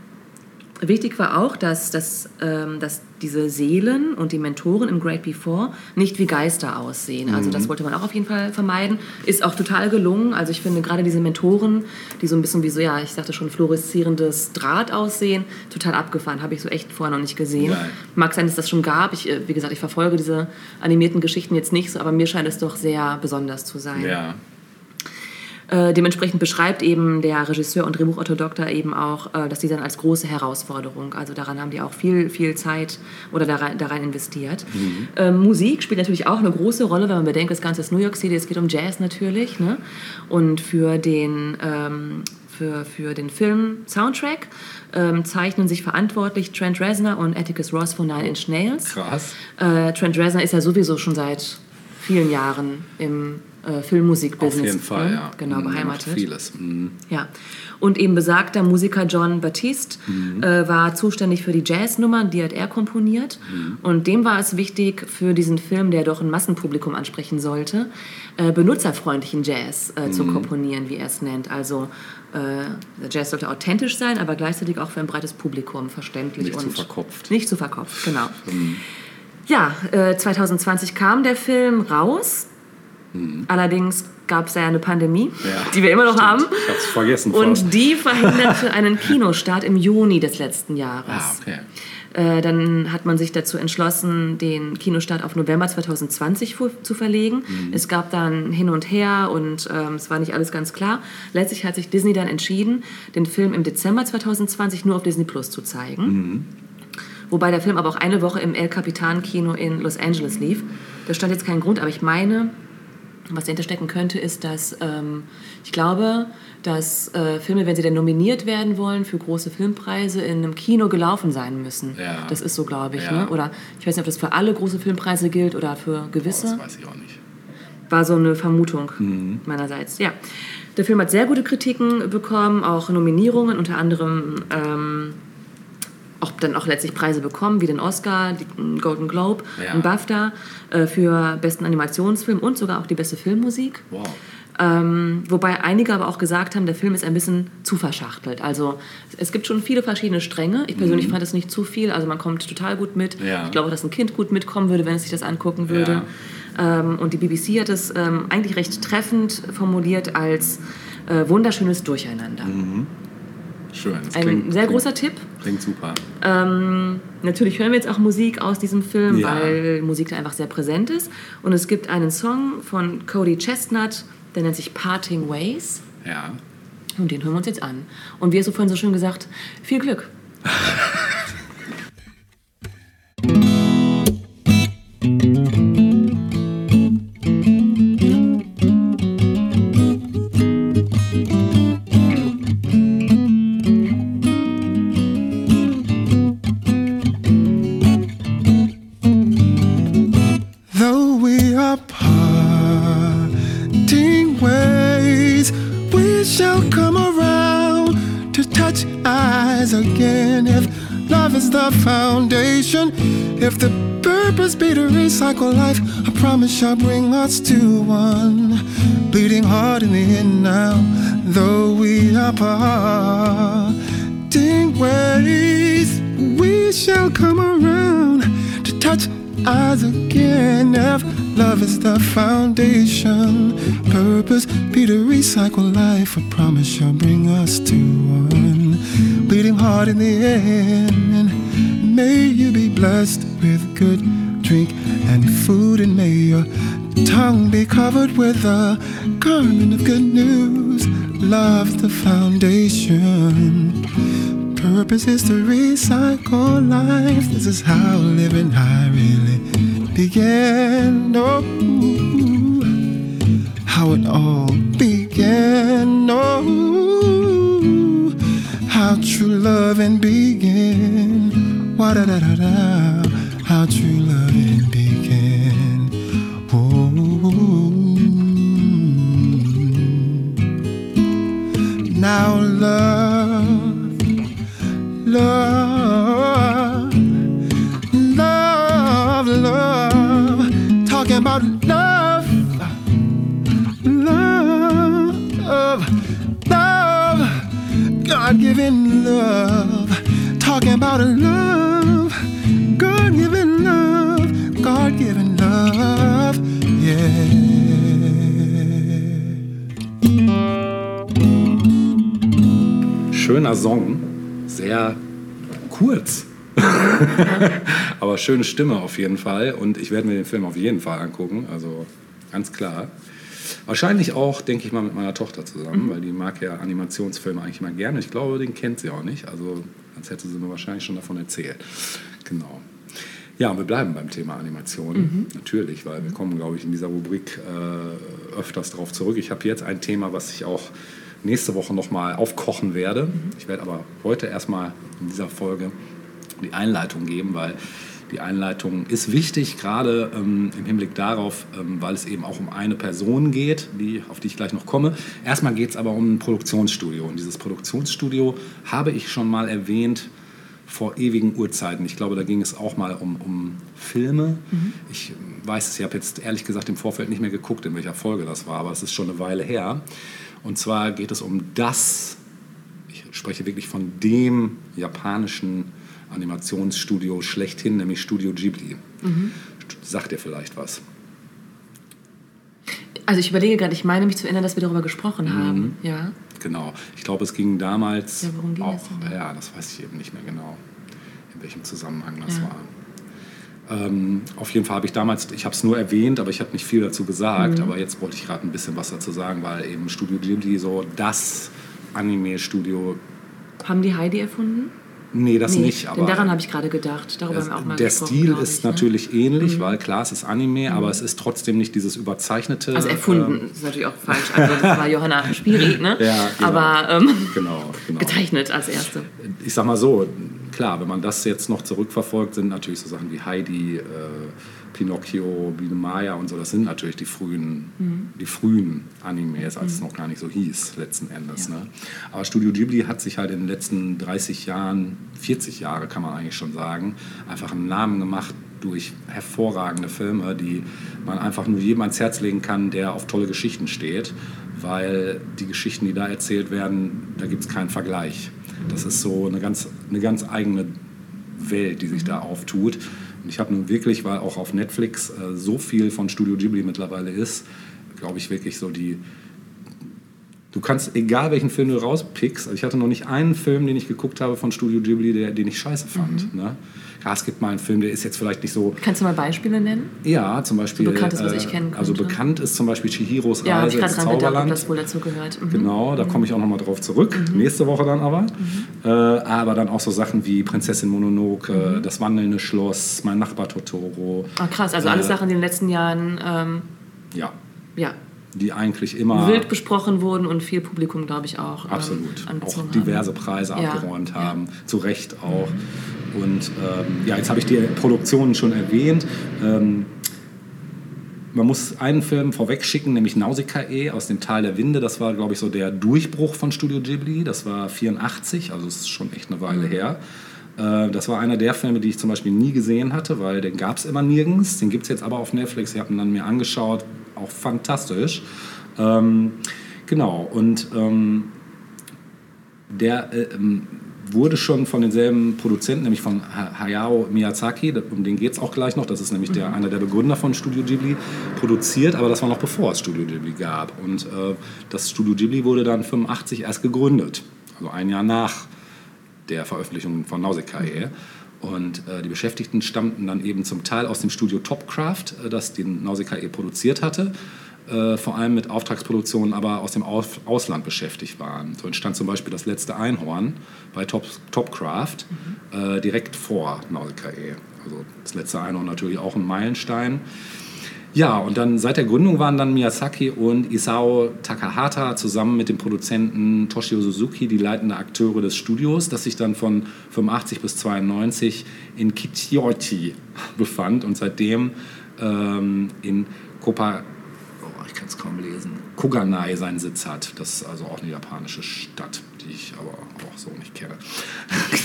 [0.82, 5.74] wichtig war auch, dass, dass, ähm, dass diese Seelen und die Mentoren im Great Before
[5.96, 7.34] nicht wie Geister aussehen.
[7.34, 9.00] Also das wollte man auch auf jeden Fall vermeiden.
[9.26, 10.34] Ist auch total gelungen.
[10.34, 11.86] Also ich finde gerade diese Mentoren,
[12.22, 16.42] die so ein bisschen wie so, ja, ich sagte schon, fluoreszierendes Draht aussehen, total abgefahren.
[16.42, 17.72] Habe ich so echt vorher noch nicht gesehen.
[17.72, 17.90] Geil.
[18.16, 19.14] Mag sein, dass das schon gab.
[19.14, 20.48] Ich, äh, wie gesagt, ich verfolge diese
[20.82, 24.04] animierten Geschichten jetzt nicht so, aber mir scheint es doch sehr besonders zu sein.
[24.04, 24.36] Ja.
[25.74, 29.80] Äh, dementsprechend beschreibt eben der Regisseur und Drehbuchautor Doktor eben auch, äh, dass die dann
[29.80, 33.00] als große Herausforderung, also daran haben die auch viel, viel Zeit
[33.32, 34.68] oder da rein, da rein investiert.
[34.72, 35.08] Mhm.
[35.16, 37.98] Ähm, Musik spielt natürlich auch eine große Rolle, wenn man bedenkt, das Ganze ist New
[37.98, 39.60] York City, es geht um Jazz natürlich.
[39.60, 39.80] Ne?
[40.30, 42.24] Und für den, ähm,
[42.56, 44.50] für, für den Film Soundtrack
[44.94, 48.94] ähm, zeichnen sich verantwortlich Trent Reznor und Atticus Ross von Nine Inch Nails.
[48.94, 49.34] Krass.
[49.58, 51.58] Äh, Trent Reznor ist ja sowieso schon seit
[52.00, 54.60] vielen Jahren im äh, Filmmusikbusiness.
[54.60, 55.16] Auf jeden Fall, ne?
[55.16, 55.32] ja.
[55.38, 56.14] Genau, Mhm, beheimatet.
[56.14, 56.54] Vieles.
[56.58, 56.92] Mhm.
[57.10, 57.28] Ja.
[57.80, 60.44] Und eben besagter Musiker John Baptiste Mhm.
[60.44, 63.40] äh, war zuständig für die Jazznummern, die hat er komponiert.
[63.54, 63.78] Mhm.
[63.82, 67.88] Und dem war es wichtig, für diesen Film, der doch ein Massenpublikum ansprechen sollte,
[68.38, 70.14] äh, benutzerfreundlichen Jazz äh, Mhm.
[70.14, 71.52] zu komponieren, wie er es nennt.
[71.52, 71.88] Also
[72.34, 72.38] äh,
[73.02, 76.48] der Jazz sollte authentisch sein, aber gleichzeitig auch für ein breites Publikum verständlich.
[76.48, 77.30] Nicht zu und verkopft.
[77.32, 78.28] Nicht zu verkopft, genau.
[79.48, 82.48] Ja, äh, 2020 kam der Film raus.
[83.48, 86.28] Allerdings gab es ja eine Pandemie, Ja, die wir immer noch stimmt.
[86.28, 86.44] haben.
[86.52, 87.32] Ich hab's vergessen.
[87.32, 91.06] Und die verhinderte einen Kinostart im Juni des letzten Jahres.
[91.10, 91.60] ah, okay.
[92.16, 97.38] Äh, dann hat man sich dazu entschlossen, den Kinostart auf November 2020 fu- zu verlegen.
[97.48, 97.72] Mhm.
[97.74, 101.00] Es gab dann hin und her und ähm, es war nicht alles ganz klar.
[101.34, 102.84] Letztlich hat sich Disney dann entschieden,
[103.16, 106.04] den Film im Dezember 2020 nur auf Disney Plus zu zeigen.
[106.04, 106.46] Mhm.
[107.32, 110.64] Wobei der Film aber auch eine Woche im El Capitan Kino in Los Angeles lief.
[111.08, 112.52] Da stand jetzt kein Grund, aber ich meine,
[113.30, 115.24] was dahinter stecken könnte, ist, dass ähm,
[115.64, 116.28] ich glaube,
[116.62, 120.90] dass äh, Filme, wenn sie denn nominiert werden wollen für große Filmpreise, in einem Kino
[120.90, 121.96] gelaufen sein müssen.
[122.00, 122.26] Ja.
[122.30, 123.04] Das ist so, glaube ich.
[123.06, 123.12] Ja.
[123.24, 123.30] Ne?
[123.30, 126.48] Oder ich weiß nicht, ob das für alle große Filmpreise gilt oder für gewisse.
[126.48, 127.20] das weiß ich auch nicht.
[127.90, 129.40] War so eine Vermutung Mhm.
[129.46, 130.00] meinerseits.
[130.00, 130.12] Ja.
[130.78, 135.14] Der Film hat sehr gute Kritiken bekommen, auch Nominierungen, unter anderem ähm,
[136.24, 139.74] auch dann auch letztlich Preise bekommen, wie den Oscar, den Golden Globe, Ja.
[139.74, 140.32] einen BAFTA
[140.72, 143.82] äh, für besten Animationsfilm und sogar auch die beste Filmmusik.
[143.92, 144.08] Wow.
[144.60, 148.42] Ähm, wobei einige aber auch gesagt haben, der Film ist ein bisschen zu verschachtelt.
[148.44, 148.80] Also
[149.18, 150.64] es gibt schon viele verschiedene Stränge.
[150.68, 151.90] Ich persönlich fand es nicht zu viel.
[151.90, 153.20] Also man kommt total gut mit.
[153.20, 153.26] Mhm.
[153.28, 153.46] Ja.
[153.46, 156.04] Ich glaube auch, dass ein Kind gut mitkommen würde, wenn es sich das angucken würde.
[156.60, 160.60] Ähm, und die BBC hat es ähm, eigentlich recht treffend formuliert als
[161.08, 162.46] äh, wunderschönes Durcheinander.
[163.74, 163.94] Schön.
[164.06, 165.14] Das Ein klingt- sehr klingt- großer Tipp.
[165.44, 165.94] Klingt super.
[166.24, 169.40] Ähm, natürlich hören wir jetzt auch Musik aus diesem Film, Ja.
[169.42, 171.12] weil Musik da einfach sehr präsent ist.
[171.44, 175.82] Und es gibt einen Song von Cody Chestnut, der nennt sich Parting Ways.
[176.06, 176.32] Ja.
[176.98, 177.86] Und den hören wir uns jetzt an.
[178.20, 179.28] Und wie hast du vorhin so schön gesagt,
[179.62, 180.10] viel Glück.
[211.72, 212.92] foundation,
[213.42, 213.70] if the
[214.02, 218.60] purpose be to recycle life, I promise shall bring us to one.
[219.12, 220.74] Bleeding heart in the end now,
[221.24, 223.78] though we are parting
[224.80, 226.02] ways,
[226.40, 228.24] we shall come around
[228.66, 229.08] to touch
[229.46, 230.74] eyes again.
[230.76, 231.04] If
[231.38, 233.56] love is the foundation,
[233.92, 236.18] purpose be to recycle life.
[236.18, 239.28] A promise shall bring us to one.
[239.28, 241.13] Bleeding heart in the end.
[241.94, 244.02] May you be blessed with good
[244.42, 244.72] drink
[245.12, 246.44] and food, and may your
[247.06, 248.80] tongue be covered with a
[249.20, 250.88] garment of good news.
[251.22, 253.84] Love's the foundation.
[254.56, 257.30] Purpose is to recycle life.
[257.30, 259.38] This is how living high really
[259.94, 261.16] began.
[261.16, 261.44] Oh,
[263.66, 266.10] how it all began.
[266.10, 266.50] Oh,
[268.68, 271.13] how true loving began.
[271.78, 272.54] Wa da da da da.
[273.46, 275.90] How true loving began.
[276.54, 276.90] Oh.
[282.00, 282.93] Now love
[313.56, 314.00] Song.
[314.48, 314.96] Sehr
[315.70, 316.26] kurz.
[318.00, 319.54] Aber schöne Stimme auf jeden Fall.
[319.54, 321.48] Und ich werde mir den Film auf jeden Fall angucken.
[321.52, 321.86] Also
[322.32, 322.90] ganz klar.
[323.66, 327.62] Wahrscheinlich auch, denke ich mal, mit meiner Tochter zusammen, weil die mag ja Animationsfilme eigentlich
[327.62, 328.00] mal gerne.
[328.00, 329.28] Ich glaube, den kennt sie auch nicht.
[329.28, 329.64] Also,
[329.96, 331.58] sonst hätte sie mir wahrscheinlich schon davon erzählt.
[332.24, 332.62] Genau.
[333.40, 336.88] Ja, und wir bleiben beim Thema Animation, natürlich, weil wir kommen, glaube ich, in dieser
[336.88, 339.18] Rubrik äh, öfters darauf zurück.
[339.18, 340.70] Ich habe jetzt ein Thema, was ich auch
[341.24, 343.10] nächste Woche nochmal aufkochen werde.
[343.38, 345.72] Ich werde aber heute erstmal in dieser Folge
[346.42, 347.56] die Einleitung geben, weil
[348.12, 352.50] die Einleitung ist wichtig, gerade ähm, im Hinblick darauf, ähm, weil es eben auch um
[352.50, 354.96] eine Person geht, die, auf die ich gleich noch komme.
[355.26, 357.06] Erstmal geht es aber um ein Produktionsstudio.
[357.06, 360.10] Und dieses Produktionsstudio habe ich schon mal erwähnt
[360.68, 361.86] vor ewigen Urzeiten.
[361.86, 364.38] Ich glaube, da ging es auch mal um, um Filme.
[364.92, 365.14] Ich
[365.46, 368.26] weiß es, ich habe jetzt ehrlich gesagt im Vorfeld nicht mehr geguckt, in welcher Folge
[368.26, 369.82] das war, aber es ist schon eine Weile her.
[370.44, 372.18] Und zwar geht es um das,
[372.90, 375.66] ich spreche wirklich von dem japanischen
[376.14, 378.76] Animationsstudio schlechthin, nämlich Studio Ghibli.
[379.82, 380.82] Sagt dir vielleicht was?
[383.06, 385.78] Also ich überlege gerade, ich meine mich zu erinnern, dass wir darüber gesprochen haben.
[385.82, 386.12] Ja.
[386.42, 386.74] Genau.
[386.96, 389.12] Ich glaube, es ging damals Ja, worum ging auch, es denn?
[389.12, 390.58] ja, das weiß ich eben nicht mehr genau,
[391.34, 392.44] in welchem Zusammenhang das Ja.
[392.44, 392.56] war.
[393.70, 396.52] Ähm, auf jeden Fall habe ich damals, ich habe es nur erwähnt, aber ich habe
[396.52, 397.60] nicht viel dazu gesagt.
[397.60, 397.64] Mhm.
[397.64, 400.84] Aber jetzt wollte ich gerade ein bisschen was dazu sagen, weil eben Studio Ghibli so
[400.96, 401.50] das
[401.94, 402.98] Anime-Studio,
[403.64, 404.70] Haben die Heidi erfunden?
[405.16, 407.22] nee, das nee, nicht, aber daran habe ich gerade gedacht.
[407.22, 408.72] Darüber es, haben wir auch mal der Stil ist ich, ne?
[408.72, 412.76] natürlich ähnlich, weil klar, es ist Anime, aber es ist trotzdem nicht dieses überzeichnete.
[412.76, 414.32] Also erfunden, ist natürlich auch falsch.
[414.36, 415.98] Also das war Johanna Spiri, ne?
[416.02, 416.50] Ja, genau.
[416.50, 418.00] Aber ähm, Genau, genau.
[418.00, 419.04] gezeichnet als erste.
[419.46, 420.08] ich sag mal so,
[420.54, 423.82] klar, wenn man das jetzt noch zurückverfolgt, sind natürlich so Sachen wie Heidi, äh,
[424.74, 427.72] Pinocchio, Biene Maya und so, das sind natürlich die frühen,
[428.20, 431.48] die frühen Animes, als es noch gar nicht so hieß, letzten Endes.
[431.48, 431.68] Ne?
[432.12, 436.16] Aber Studio Ghibli hat sich halt in den letzten 30 Jahren, 40 Jahre kann man
[436.16, 436.96] eigentlich schon sagen,
[437.30, 440.64] einfach einen Namen gemacht durch hervorragende Filme, die
[441.06, 444.14] man einfach nur jedem ans Herz legen kann, der auf tolle Geschichten steht,
[444.60, 448.32] weil die Geschichten, die da erzählt werden, da gibt es keinen Vergleich.
[448.70, 450.66] Das ist so eine ganz, eine ganz eigene
[451.38, 452.78] Welt, die sich da auftut.
[453.24, 456.64] Und ich habe nun wirklich, weil auch auf Netflix äh, so viel von Studio Ghibli
[456.64, 457.46] mittlerweile ist,
[457.98, 458.98] glaube ich wirklich so die.
[460.54, 463.76] Du kannst, egal welchen Film du rauspickst, also ich hatte noch nicht einen Film, den
[463.76, 466.34] ich geguckt habe von Studio Ghibli, der, den ich scheiße fand.
[466.36, 466.56] Ne?
[467.04, 468.74] Ja, es gibt mal einen Film, der ist jetzt vielleicht nicht so.
[468.82, 469.90] Kannst du mal Beispiele nennen?
[470.04, 470.86] Ja, zum Beispiel.
[470.86, 472.08] So Bekanntes, was ich kennen Also könnte.
[472.08, 474.52] bekannt ist zum Beispiel Chihiros Ja, Reise ich gerade ins dran gedacht, Zauberland.
[474.52, 475.42] das wohl dazu gehört.
[475.42, 475.50] Mhm.
[475.50, 477.20] Genau, da komme ich auch nochmal drauf zurück.
[477.34, 478.28] Nächste Woche dann aber.
[478.86, 484.26] Äh, aber dann auch so Sachen wie Prinzessin Mononoke, Das wandelnde Schloss, Mein Nachbar Totoro.
[484.40, 486.62] Ah, krass, also alles Äh, Sachen, die in den letzten Jahren ähm,
[487.16, 487.34] Ja,
[487.76, 487.94] ja,
[488.36, 491.66] die eigentlich immer wild besprochen wurden und viel Publikum, glaube ich, auch.
[491.66, 493.24] ähm, absolut auch angezogen diverse haben.
[493.24, 494.16] Preise Ja, abgeräumt ja.
[494.16, 494.48] haben.
[494.66, 495.48] Zu Recht auch.
[496.16, 499.06] Und ähm, ja, jetzt habe ich die Produktionen schon erwähnt.
[499.44, 499.86] Ähm,
[501.34, 504.80] man muss einen Film vorweg schicken, nämlich Nausicaa aus dem Tal der Winde.
[504.80, 507.24] Das war, glaube ich, so der Durchbruch von Studio Ghibli.
[507.24, 510.00] Das war 84, also es ist schon echt eine Weile her.
[510.58, 513.58] Äh, Das war einer der Filme, die ich zum Beispiel nie gesehen hatte, weil den
[513.58, 514.60] gab es immer nirgends.
[514.60, 515.74] Den gibt es jetzt aber auf Netflix.
[515.74, 516.86] Ich habe ihn dann mir angeschaut.
[517.16, 518.22] Auch fantastisch.
[518.78, 519.34] Ähm,
[519.86, 521.26] genau, und ähm,
[522.70, 523.68] der äh, ähm,
[524.12, 528.52] wurde schon von denselben Produzenten, nämlich von Ha- Hayao Miyazaki, um den geht es auch
[528.52, 530.96] gleich noch, das ist nämlich der, einer der Begründer von Studio Ghibli,
[531.40, 533.72] produziert, aber das war noch bevor es Studio Ghibli gab.
[533.84, 534.36] Und äh,
[534.70, 537.24] das Studio Ghibli wurde dann 85 erst gegründet,
[537.60, 538.46] also ein Jahr nach
[539.30, 540.90] der Veröffentlichung von Nausicaa.
[541.42, 545.54] Und äh, die Beschäftigten stammten dann eben zum Teil aus dem Studio Topcraft, äh, das
[545.54, 547.12] den Nausicaa produziert hatte,
[547.68, 551.56] äh, vor allem mit Auftragsproduktionen, aber aus dem Aus Ausland beschäftigt waren.
[551.56, 553.34] So entstand zum Beispiel das letzte Einhorn
[553.74, 555.06] bei Top, Topcraft
[555.52, 557.10] äh, direkt vor Nausicaa.
[557.64, 560.00] Also das letzte Einhorn natürlich auch ein Meilenstein.
[560.96, 565.58] Ja, und dann seit der Gründung waren dann Miyazaki und Isao Takahata zusammen mit dem
[565.58, 571.46] Produzenten Toshio Suzuki die leitenden Akteure des Studios, das sich dann von 85 bis 92
[571.78, 572.94] in Kitiochi
[573.38, 574.52] befand und seitdem
[575.02, 576.06] ähm, in
[576.42, 576.84] Kopa,
[577.42, 580.14] oh, ich kann es kaum lesen, Koganai seinen Sitz hat.
[580.20, 583.76] Das ist also auch eine japanische Stadt, die ich aber auch so nicht kenne.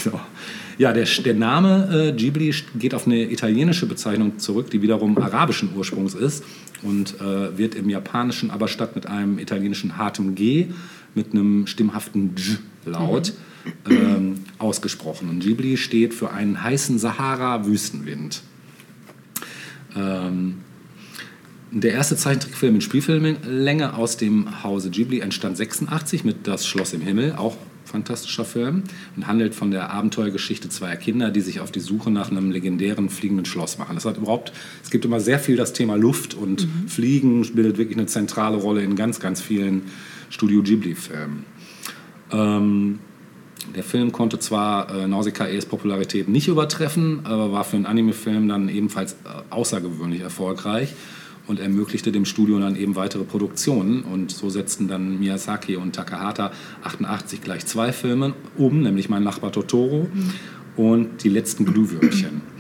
[0.04, 0.18] so.
[0.78, 5.70] Ja, der, der Name äh, Ghibli geht auf eine italienische Bezeichnung zurück, die wiederum arabischen
[5.74, 6.44] Ursprungs ist
[6.82, 10.68] und äh, wird im Japanischen aber statt mit einem italienischen hartem G
[11.16, 13.32] mit einem stimmhaften J-Laut
[13.90, 15.28] ähm, ausgesprochen.
[15.28, 18.42] Und Ghibli steht für einen heißen Sahara-Wüstenwind.
[19.96, 20.58] Ähm,
[21.70, 27.00] der erste Zeichentrickfilm in Spielfilmlänge aus dem Hause Ghibli entstand 86 mit Das Schloss im
[27.00, 28.84] Himmel, auch fantastischer Film
[29.16, 33.08] und handelt von der Abenteuergeschichte zweier Kinder, die sich auf die Suche nach einem legendären
[33.08, 33.94] fliegenden Schloss machen.
[33.94, 34.52] Das hat überhaupt,
[34.82, 36.88] es gibt immer sehr viel das Thema Luft und mhm.
[36.88, 39.82] Fliegen bildet wirklich eine zentrale Rolle in ganz, ganz vielen
[40.30, 41.44] Studio Ghibli-Filmen.
[42.30, 42.98] Ähm,
[43.74, 48.68] der Film konnte zwar äh, Nausicaa Popularität nicht übertreffen, aber war für einen Anime-Film dann
[48.68, 49.16] ebenfalls äh,
[49.50, 50.94] außergewöhnlich erfolgreich
[51.48, 54.02] und ermöglichte dem Studio dann eben weitere Produktionen.
[54.02, 56.52] Und so setzten dann Miyazaki und Takahata
[56.84, 60.32] 88 gleich zwei Filme um, nämlich Mein Nachbar Totoro mhm.
[60.76, 62.42] und Die letzten Glühwürmchen.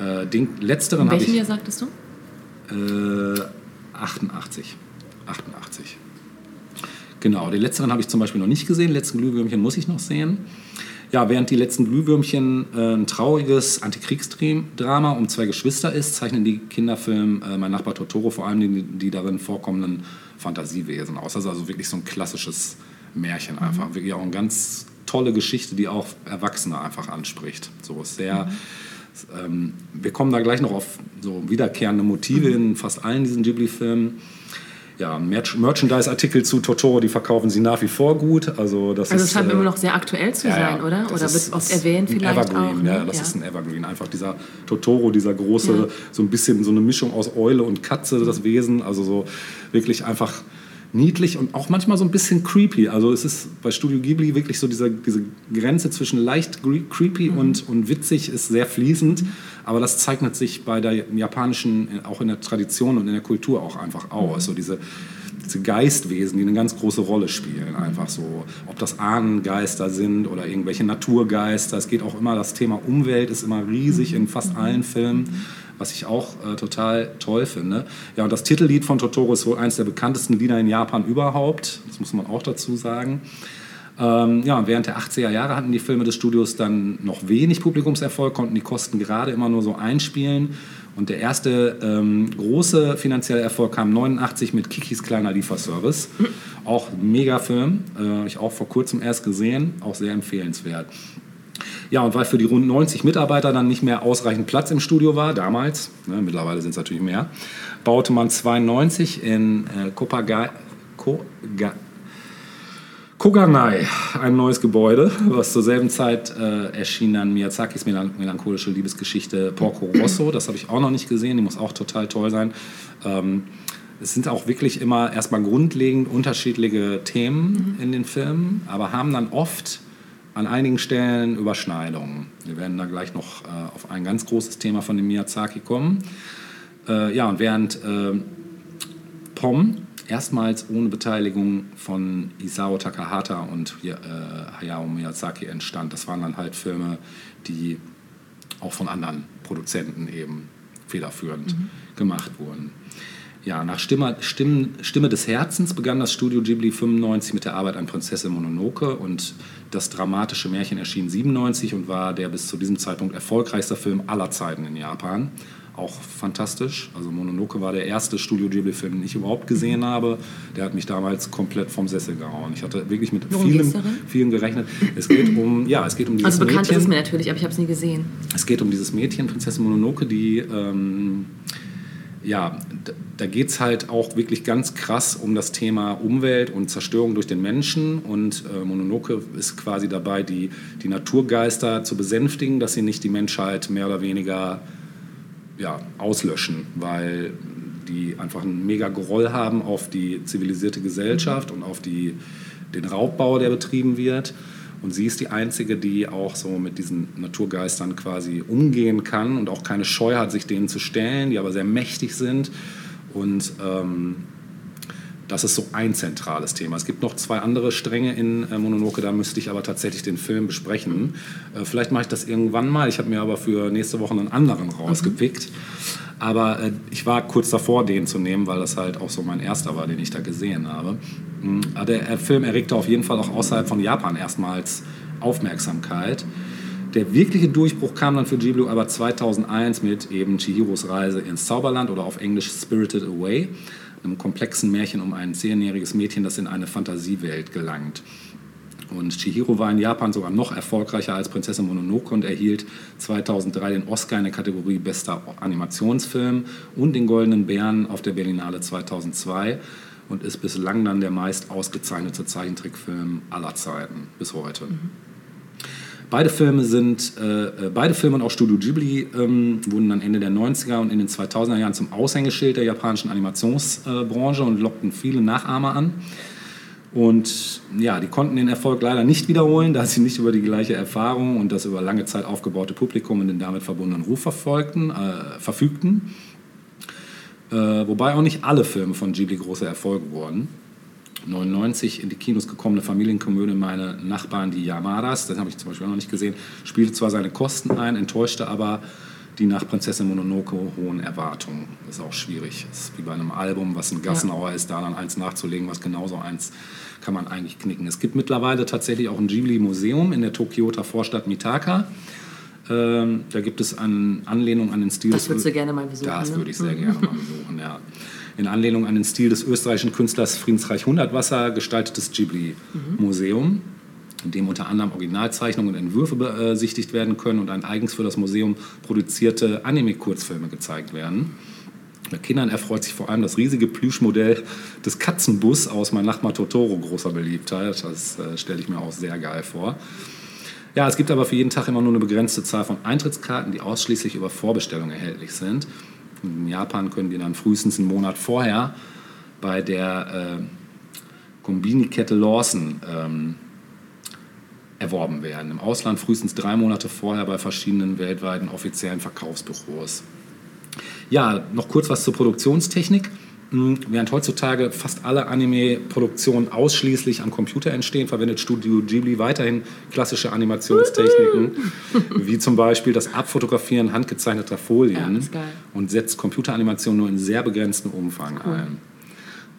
[0.00, 1.28] Äh, den letzteren habe ich...
[1.28, 1.86] Welchen sagtest du?
[2.74, 3.38] Äh,
[3.92, 4.74] 88.
[5.26, 5.98] 88.
[7.20, 8.92] Genau, den letzteren habe ich zum Beispiel noch nicht gesehen.
[8.92, 10.38] Letzten Glühwürmchen muss ich noch sehen.
[11.12, 16.58] Ja, während die letzten Glühwürmchen äh, ein trauriges Antikriegsdrama um zwei Geschwister ist, zeichnen die
[16.58, 20.04] Kinderfilm äh, Mein Nachbar Totoro vor allem die, die darin vorkommenden
[20.38, 21.32] Fantasiewesen aus.
[21.32, 22.76] Das ist also wirklich so ein klassisches
[23.14, 23.62] Märchen mhm.
[23.62, 23.88] einfach.
[23.88, 23.94] Mhm.
[23.96, 27.70] Wirklich auch eine ganz tolle Geschichte, die auch Erwachsene einfach anspricht.
[27.82, 28.44] So ist sehr.
[28.44, 29.44] Mhm.
[29.44, 32.54] Ähm, wir kommen da gleich noch auf so wiederkehrende Motive mhm.
[32.54, 34.20] in fast allen diesen Ghibli-Filmen
[35.00, 38.58] ja, Merchandise-Artikel zu Totoro, die verkaufen sie nach wie vor gut.
[38.58, 41.06] Also, das also es scheint äh, immer noch sehr aktuell zu ja, sein, oder?
[41.12, 42.82] Oder wird oft erwähnt vielleicht Evergreen, auch?
[42.82, 42.88] Ne?
[42.90, 43.22] Ja, das ja.
[43.22, 43.84] ist ein Evergreen.
[43.84, 44.36] Einfach dieser
[44.66, 45.86] Totoro, dieser große, ja.
[46.12, 48.82] so ein bisschen so eine Mischung aus Eule und Katze, das Wesen.
[48.82, 49.24] Also so
[49.72, 50.42] wirklich einfach
[50.92, 52.88] niedlich und auch manchmal so ein bisschen creepy.
[52.88, 55.22] Also es ist bei Studio Ghibli wirklich so diese, diese
[55.52, 57.38] Grenze zwischen leicht creepy mhm.
[57.38, 59.22] und, und witzig ist sehr fließend.
[59.22, 59.28] Mhm.
[59.64, 63.62] Aber das zeichnet sich bei der japanischen, auch in der Tradition und in der Kultur
[63.62, 64.42] auch einfach aus.
[64.42, 64.50] Mhm.
[64.50, 64.78] So diese,
[65.44, 67.76] diese Geistwesen, die eine ganz große Rolle spielen.
[67.76, 71.76] Einfach so, ob das Ahnengeister sind oder irgendwelche Naturgeister.
[71.76, 75.28] Es geht auch immer, das Thema Umwelt ist immer riesig in fast allen Filmen
[75.80, 77.86] was ich auch äh, total toll finde.
[78.16, 81.80] Ja, und das Titellied von Totoro ist wohl eines der bekanntesten Lieder in Japan überhaupt.
[81.88, 83.22] Das muss man auch dazu sagen.
[83.98, 88.32] Ähm, ja, während der 80er Jahre hatten die Filme des Studios dann noch wenig Publikumserfolg,
[88.34, 90.50] konnten die Kosten gerade immer nur so einspielen.
[90.96, 96.08] Und der erste ähm, große finanzielle Erfolg kam 89 mit Kikis kleiner Lieferservice.
[96.64, 100.86] Auch ein Megafilm, äh, ich auch vor kurzem erst gesehen, auch sehr empfehlenswert.
[101.90, 105.16] Ja, und weil für die rund 90 Mitarbeiter dann nicht mehr ausreichend Platz im Studio
[105.16, 107.28] war, damals, ne, mittlerweile sind es natürlich mehr,
[107.82, 110.50] baute man 92 in äh, Kopaga,
[110.96, 111.72] Koga,
[113.20, 113.86] Koganai
[114.18, 120.30] ein neues Gebäude, was zur selben Zeit äh, erschien dann Miyazakis melancholische Liebesgeschichte Porco Rosso.
[120.30, 122.54] Das habe ich auch noch nicht gesehen, die muss auch total toll sein.
[123.04, 123.42] Ähm,
[124.00, 127.82] es sind auch wirklich immer erstmal grundlegend unterschiedliche Themen mhm.
[127.82, 129.80] in den Filmen, aber haben dann oft
[130.34, 132.26] an einigen Stellen Überschneidungen.
[132.44, 135.98] Wir werden da gleich noch äh, auf ein ganz großes Thema von dem Miyazaki kommen.
[136.88, 138.20] Äh, ja, und während äh,
[139.34, 139.76] POM
[140.08, 143.94] erstmals ohne Beteiligung von Isao Takahata und äh,
[144.60, 146.98] Hayao Miyazaki entstand, das waren dann halt Filme,
[147.46, 147.78] die
[148.60, 150.48] auch von anderen Produzenten eben
[150.86, 151.70] federführend mhm.
[151.96, 152.72] gemacht wurden.
[153.42, 157.76] Ja, nach Stimme, Stimme, Stimme des Herzens begann das Studio Ghibli 95 mit der Arbeit
[157.76, 159.32] an Prinzessin Mononoke und
[159.70, 164.30] das dramatische Märchen erschien 97 und war der bis zu diesem Zeitpunkt erfolgreichste Film aller
[164.30, 165.30] Zeiten in Japan.
[165.74, 166.90] Auch fantastisch.
[166.94, 170.18] Also Mononoke war der erste Studio Ghibli-Film, den ich überhaupt gesehen habe.
[170.54, 172.52] Der hat mich damals komplett vom Sessel gehauen.
[172.54, 173.72] Ich hatte wirklich mit vielen,
[174.06, 174.68] vielen gerechnet.
[174.96, 176.76] Es geht um, ja, es geht um dieses Also bekannt Mädchen.
[176.76, 178.04] ist es mir natürlich, aber ich habe es nie gesehen.
[178.34, 181.24] Es geht um dieses Mädchen, Prinzessin Mononoke, die ähm,
[182.22, 182.58] ja,
[183.16, 187.26] da geht es halt auch wirklich ganz krass um das Thema Umwelt und Zerstörung durch
[187.26, 188.00] den Menschen.
[188.00, 190.50] Und äh, Mononoke ist quasi dabei, die,
[190.82, 194.60] die Naturgeister zu besänftigen, dass sie nicht die Menschheit mehr oder weniger
[195.56, 197.32] ja, auslöschen, weil
[197.88, 202.14] die einfach einen mega Groll haben auf die zivilisierte Gesellschaft und auf die,
[202.74, 204.34] den Raubbau, der betrieben wird.
[204.82, 209.48] Und sie ist die Einzige, die auch so mit diesen Naturgeistern quasi umgehen kann und
[209.50, 212.50] auch keine Scheu hat, sich denen zu stellen, die aber sehr mächtig sind.
[213.12, 214.16] Und ähm,
[215.30, 216.76] das ist so ein zentrales Thema.
[216.76, 220.16] Es gibt noch zwei andere Stränge in äh, Mononoke, da müsste ich aber tatsächlich den
[220.16, 221.14] Film besprechen.
[221.54, 222.88] Äh, vielleicht mache ich das irgendwann mal.
[222.88, 225.48] Ich habe mir aber für nächste Woche einen anderen rausgepickt.
[225.48, 225.54] Mhm.
[226.18, 229.40] Aber äh, ich war kurz davor, den zu nehmen, weil das halt auch so mein
[229.40, 230.98] erster war, den ich da gesehen habe.
[231.42, 231.62] Mhm.
[231.86, 234.82] Der Film erregte auf jeden Fall auch außerhalb von Japan erstmals
[235.20, 236.24] Aufmerksamkeit.
[236.94, 241.88] Der wirkliche Durchbruch kam dann für Ghibli aber 2001 mit eben Chihiros Reise ins Zauberland
[241.88, 243.48] oder auf Englisch Spirited Away,
[244.02, 248.02] einem komplexen Märchen um ein zehnjähriges Mädchen, das in eine Fantasiewelt gelangt.
[248.90, 252.66] Und Chihiro war in Japan sogar noch erfolgreicher als Prinzessin Mononoke und erhielt
[252.98, 258.60] 2003 den Oscar in der Kategorie Bester Animationsfilm und den Goldenen Bären auf der Berlinale
[258.60, 259.60] 2002.
[260.08, 264.66] und ist bislang dann der meist ausgezeichnete Zeichentrickfilm aller Zeiten bis heute.
[266.10, 270.18] Beide Filme sind, äh, äh, beide Filme und auch Studio Ghibli ähm, wurden dann Ende
[270.18, 275.20] der 90er und in den 2000er Jahren zum Aushängeschild der japanischen Animationsbranche und lockten viele
[275.20, 275.94] Nachahmer an.
[276.92, 280.74] Und ja, die konnten den Erfolg leider nicht wiederholen, da sie nicht über die gleiche
[280.74, 285.38] Erfahrung und das über lange Zeit aufgebaute Publikum und den damit verbundenen Ruf verfolgten, äh,
[285.38, 286.12] verfügten.
[287.52, 290.48] Äh, wobei auch nicht alle Filme von Ghibli große Erfolge wurden.
[291.26, 295.86] 99 in die Kinos gekommene Familienkomödie Meine Nachbarn, die Yamadas, das habe ich zum Beispiel
[295.86, 298.80] auch noch nicht gesehen, spielte zwar seine Kosten ein, enttäuschte aber
[299.38, 301.66] die nach Prinzessin Mononoke hohen Erwartungen.
[301.86, 302.66] Das ist auch schwierig.
[302.68, 304.54] Das ist wie bei einem Album, was ein Gassenauer ja.
[304.54, 306.52] ist, da dann eins nachzulegen, was genauso eins
[307.00, 307.86] kann man eigentlich knicken.
[307.86, 311.86] Es gibt mittlerweile tatsächlich auch ein Ghibli-Museum in der Tokioter Vorstadt Mitaka.
[312.68, 315.10] Ähm, da gibt es eine Anlehnung an den Stil.
[315.10, 316.08] Das würdest du gerne mal besuchen.
[316.08, 316.36] Das ne?
[316.36, 317.80] würde ich sehr gerne mal besuchen, ja.
[318.36, 323.62] In Anlehnung an den Stil des österreichischen Künstlers Friedensreich Hundertwasser gestaltetes Ghibli-Museum,
[324.24, 328.16] in dem unter anderem Originalzeichnungen und Entwürfe besichtigt werden können und ein eigens für das
[328.16, 331.34] Museum produzierte Anime-Kurzfilme gezeigt werden.
[332.10, 334.42] Bei Kindern erfreut sich vor allem das riesige Plüschmodell
[334.84, 337.84] des Katzenbus aus Mein Nachbar Totoro großer Beliebtheit.
[337.84, 339.76] Das äh, stelle ich mir auch sehr geil vor.
[340.74, 343.60] Ja, es gibt aber für jeden Tag immer nur eine begrenzte Zahl von Eintrittskarten, die
[343.60, 345.66] ausschließlich über Vorbestellung erhältlich sind.
[346.22, 348.74] In Japan können die dann frühestens einen Monat vorher
[349.40, 350.42] bei der äh,
[351.42, 353.34] Kombini-Kette Lawson ähm,
[354.78, 355.50] erworben werden.
[355.50, 360.02] Im Ausland frühestens drei Monate vorher bei verschiedenen weltweiten offiziellen Verkaufsbüros.
[361.10, 363.10] Ja, noch kurz was zur Produktionstechnik.
[363.50, 370.32] Hm, während heutzutage fast alle Anime-Produktionen ausschließlich am Computer entstehen, verwendet Studio Ghibli weiterhin klassische
[370.32, 371.72] Animationstechniken,
[372.16, 375.42] wie zum Beispiel das Abfotografieren handgezeichneter Folien Ja,
[375.74, 378.54] und setzt Computeranimation nur in sehr begrenztem Umfang Cool.
[378.54, 378.78] ein.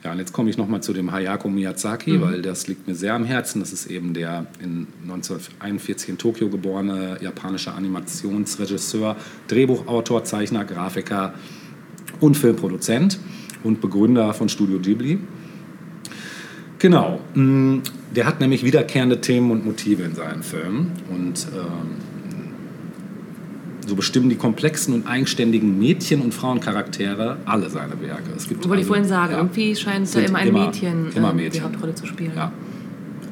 [0.03, 3.13] Ja, und jetzt komme ich nochmal zu dem Hayako Miyazaki, weil das liegt mir sehr
[3.13, 3.59] am Herzen.
[3.59, 9.15] Das ist eben der in 1941 in Tokio geborene japanische Animationsregisseur,
[9.47, 11.35] Drehbuchautor, Zeichner, Grafiker
[12.19, 13.19] und Filmproduzent
[13.64, 15.20] und Begründer von Studio Ghibli.
[16.80, 17.82] Genau, mh,
[18.16, 22.12] der hat nämlich wiederkehrende Themen und Motive in seinen Filmen und ähm,
[23.88, 28.32] so bestimmen die komplexen und eigenständigen Mädchen- und Frauencharaktere alle seine Werke.
[28.36, 31.12] Es gibt Wollte ich also- vorhin sagen, ja, irgendwie scheint da sind immer ein Mädchen,
[31.16, 31.64] immer ähm, die Mädchen.
[31.64, 32.32] Hauptrolle zu spielen.
[32.36, 32.51] Ja,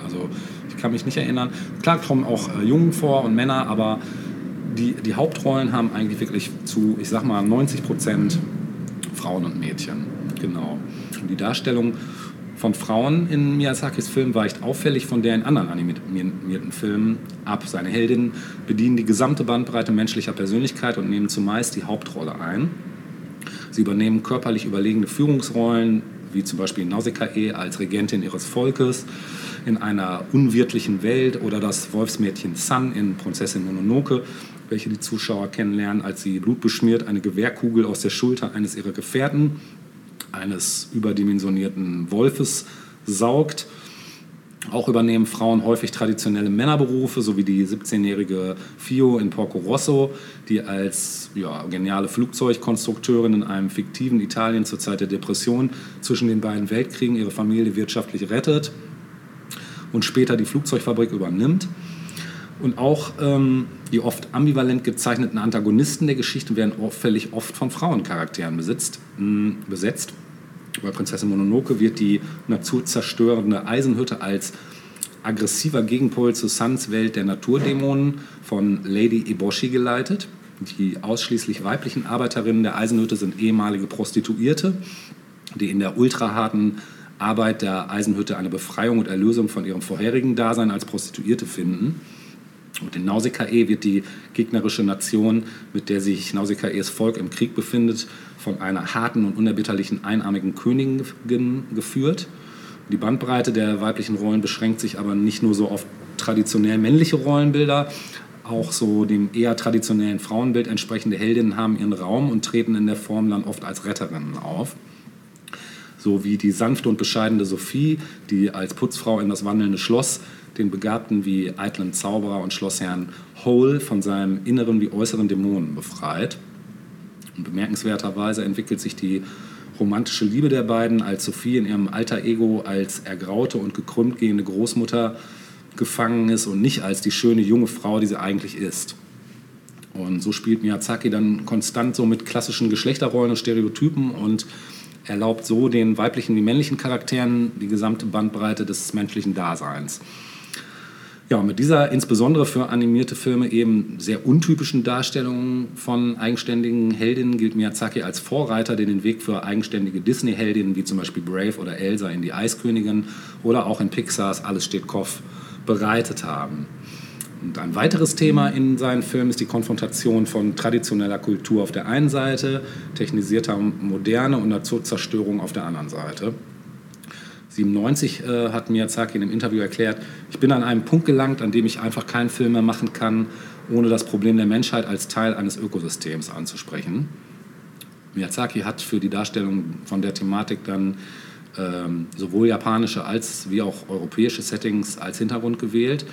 [0.04, 0.30] also
[0.70, 1.50] ich kann mich nicht erinnern.
[1.82, 4.00] Klar kommen auch äh, Jungen vor und Männer, aber
[4.78, 8.38] die, die Hauptrollen haben eigentlich wirklich zu, ich sag mal, 90 Prozent
[9.14, 10.19] Frauen und Mädchen.
[10.42, 10.78] Genau.
[11.22, 11.94] Und die Darstellung
[12.56, 17.64] von Frauen in Miyazakis Film weicht auffällig von der in anderen animierten Filmen ab.
[17.66, 18.34] Seine Heldinnen
[18.68, 22.70] bedienen die gesamte Bandbreite menschlicher Persönlichkeit und nehmen zumeist die Hauptrolle ein.
[23.72, 26.02] Sie übernehmen körperlich überlegene Führungsrollen,
[26.34, 29.06] wie zum Beispiel Nausicaa als Regentin ihres Volkes
[29.66, 34.24] in einer unwirtlichen Welt oder das Wolfsmädchen Sun in Prinzessin Mononoke,
[34.70, 39.60] welche die Zuschauer kennenlernen, als sie blutbeschmiert eine Gewehrkugel aus der Schulter eines ihrer Gefährten,
[40.32, 42.66] eines überdimensionierten Wolfes,
[43.06, 43.68] saugt.
[44.72, 50.12] Auch übernehmen Frauen häufig traditionelle Männerberufe, so wie die 17-jährige Fio in Porco Rosso,
[50.48, 55.72] die als ja, geniale Flugzeugkonstrukteurin in einem fiktiven Italien zur Zeit der Depression
[56.02, 58.72] zwischen den beiden Weltkriegen ihre Familie wirtschaftlich rettet
[59.92, 61.68] und später die Flugzeugfabrik übernimmt.
[62.62, 68.58] Und auch ähm, die oft ambivalent gezeichneten Antagonisten der Geschichte werden auffällig oft von Frauencharakteren
[68.58, 70.14] besitzt, mh, besetzt.
[70.82, 74.54] Bei Prinzessin Mononoke wird die naturzerstörende Eisenhütte als
[75.24, 80.28] aggressiver Gegenpol zu Suns Welt der Naturdämonen von Lady Eboshi geleitet.
[80.78, 84.74] Die ausschließlich weiblichen Arbeiterinnen der Eisenhütte sind ehemalige Prostituierte,
[85.56, 86.80] die in der ultraharten
[87.18, 92.02] Arbeit der Eisenhütte eine Befreiung und Erlösung von ihrem vorherigen Dasein als Prostituierte finden.
[92.82, 94.04] Und in Nausicaa wird die
[94.34, 98.08] gegnerische Nation, mit der sich Nausicaaes Volk im Krieg befindet,
[98.38, 101.04] von einer harten und unerbitterlichen einarmigen Königin
[101.76, 102.28] geführt.
[102.90, 105.86] Die Bandbreite der weiblichen Rollen beschränkt sich aber nicht nur so auf
[106.18, 107.92] traditionell männliche Rollenbilder,
[108.44, 112.96] auch so dem eher traditionellen Frauenbild entsprechende Heldinnen haben ihren Raum und treten in der
[112.96, 114.76] Form dann oft als Retterinnen auf.
[116.00, 118.00] So wie die sanfte und bescheidene Sophie,
[118.30, 120.22] die als Putzfrau in das wandelnde Schloss
[120.60, 123.10] den Begabten wie eitlen Zauberer und Schlossherrn
[123.44, 126.38] Hole von seinem inneren wie äußeren Dämonen befreit.
[127.36, 129.24] Und bemerkenswerterweise entwickelt sich die
[129.80, 134.44] romantische Liebe der beiden, als Sophie in ihrem alter Ego als ergraute und gekrümmt gehende
[134.44, 135.16] Großmutter
[135.78, 138.96] gefangen ist und nicht als die schöne junge Frau, die sie eigentlich ist.
[139.94, 144.46] Und so spielt Miyazaki dann konstant so mit klassischen Geschlechterrollen und Stereotypen und
[145.06, 150.02] erlaubt so den weiblichen wie männlichen Charakteren die gesamte Bandbreite des menschlichen Daseins.
[151.30, 157.56] Ja, mit dieser insbesondere für animierte Filme eben sehr untypischen Darstellung von eigenständigen Heldinnen gilt
[157.56, 162.10] Miyazaki als Vorreiter, der den Weg für eigenständige Disney-Heldinnen wie zum Beispiel Brave oder Elsa
[162.10, 163.04] in Die Eiskönigin
[163.44, 165.22] oder auch in Pixars Alles steht Kopf
[165.68, 166.66] bereitet haben.
[167.44, 171.86] Und ein weiteres Thema in seinen Filmen ist die Konfrontation von traditioneller Kultur auf der
[171.86, 172.64] einen Seite,
[172.96, 176.34] technisierter Moderne und Naturzerstörung auf der anderen Seite.
[177.64, 180.02] 1997 äh, hat Miyazaki in einem Interview erklärt,
[180.32, 183.28] ich bin an einem Punkt gelangt, an dem ich einfach keinen Film mehr machen kann,
[183.72, 187.10] ohne das Problem der Menschheit als Teil eines Ökosystems anzusprechen.
[188.16, 190.98] Miyazaki hat für die Darstellung von der Thematik dann
[191.58, 196.06] ähm, sowohl japanische als wie auch europäische Settings als Hintergrund gewählt.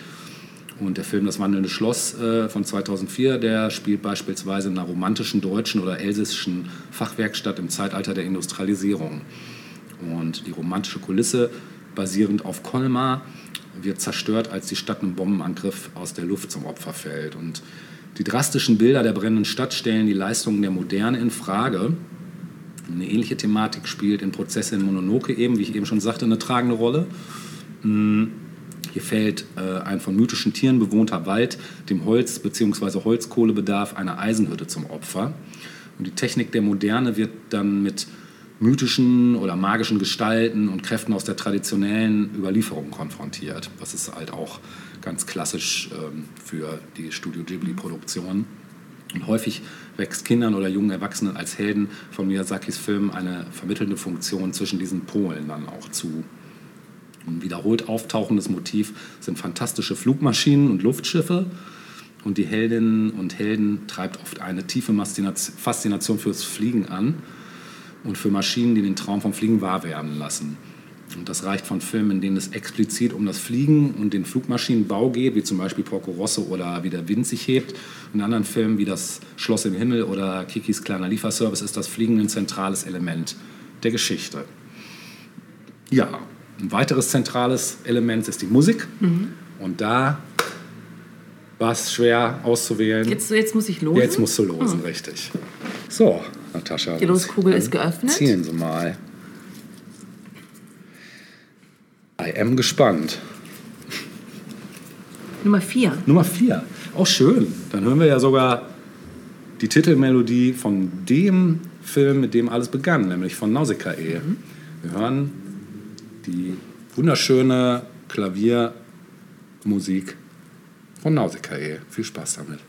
[0.79, 5.41] Und der Film Das wandelnde Schloss äh, von 2004, der spielt beispielsweise in einer romantischen
[5.41, 9.23] deutschen oder elsässischen Fachwerkstatt im Zeitalter der Industrialisierung.
[10.01, 11.51] Und die romantische Kulisse,
[11.95, 13.23] basierend auf Colmar,
[13.81, 17.35] wird zerstört, als die Stadt einem Bombenangriff aus der Luft zum Opfer fällt.
[17.35, 17.63] Und
[18.19, 21.93] die drastischen Bilder der brennenden Stadt stellen die Leistungen der Moderne in Frage.
[22.91, 26.39] Eine ähnliche Thematik spielt in Prozesse in Mononoke eben, wie ich eben schon sagte, eine
[26.39, 27.07] tragende Rolle.
[27.83, 28.31] Hm,
[28.93, 31.59] hier fällt äh, ein von mythischen Tieren bewohnter Wald
[31.91, 33.05] dem Holz- bzw.
[33.05, 35.35] Holzkohlebedarf einer Eisenhütte zum Opfer.
[35.99, 38.07] Und die Technik der Moderne wird dann mit
[38.59, 43.71] mythischen oder magischen Gestalten und Kräften aus der traditionellen Überlieferung konfrontiert.
[43.79, 44.61] Das ist halt auch
[45.03, 48.47] ganz klassisch ähm, für die Studio Ghibli-Produktion.
[49.15, 49.63] Und häufig
[49.97, 55.03] wächst Kindern oder jungen Erwachsenen als Helden von Miyazakis Filmen eine vermittelnde Funktion zwischen diesen
[55.03, 56.25] Polen dann auch zu.
[57.27, 61.47] Ein wiederholt auftauchendes Motiv sind fantastische Flugmaschinen und Luftschiffe.
[62.25, 67.15] Und die Heldinnen und Helden treibt oft eine tiefe Faszination fürs Fliegen an
[68.07, 70.57] und für Maschinen, die den Traum vom Fliegen wahr werden lassen.
[71.17, 75.11] Und das reicht von Filmen, in denen es explizit um das Fliegen und den Flugmaschinenbau
[75.11, 77.75] geht, wie zum Beispiel Porco Rosso oder Wie der Wind sich hebt.
[78.13, 82.19] In anderen Filmen wie Das Schloss im Himmel oder Kikis kleiner Lieferservice ist das Fliegen
[82.19, 83.37] ein zentrales Element
[83.83, 84.45] der Geschichte.
[85.91, 86.19] Ja,
[86.61, 88.87] ein weiteres zentrales Element ist die Musik.
[89.01, 89.29] Mhm.
[89.61, 90.19] Und da
[91.59, 93.09] war es schwer auszuwählen.
[93.09, 94.01] Jetzt, jetzt muss ich losen?
[94.01, 94.87] Jetzt musst du losen, oh.
[94.87, 95.31] richtig.
[95.89, 96.21] So,
[96.57, 96.99] Natascha.
[96.99, 98.13] Die Loskugel ist geöffnet.
[98.13, 98.97] Zielen Sie mal.
[102.21, 103.19] I am gespannt.
[105.45, 105.99] Nummer 4.
[106.07, 106.65] Nummer 4.
[106.97, 107.53] Auch schön.
[107.71, 108.71] Dann hören wir ja sogar
[109.61, 113.93] die Titelmelodie von dem Film, mit dem alles begann, nämlich von Nausicaa.
[113.93, 114.39] Mhm.
[114.83, 115.31] Wir hören
[116.27, 116.57] die
[116.97, 120.17] wunderschöne Klaviermusik
[121.03, 121.79] von Nausicaa.
[121.91, 122.61] Viel Spaß damit.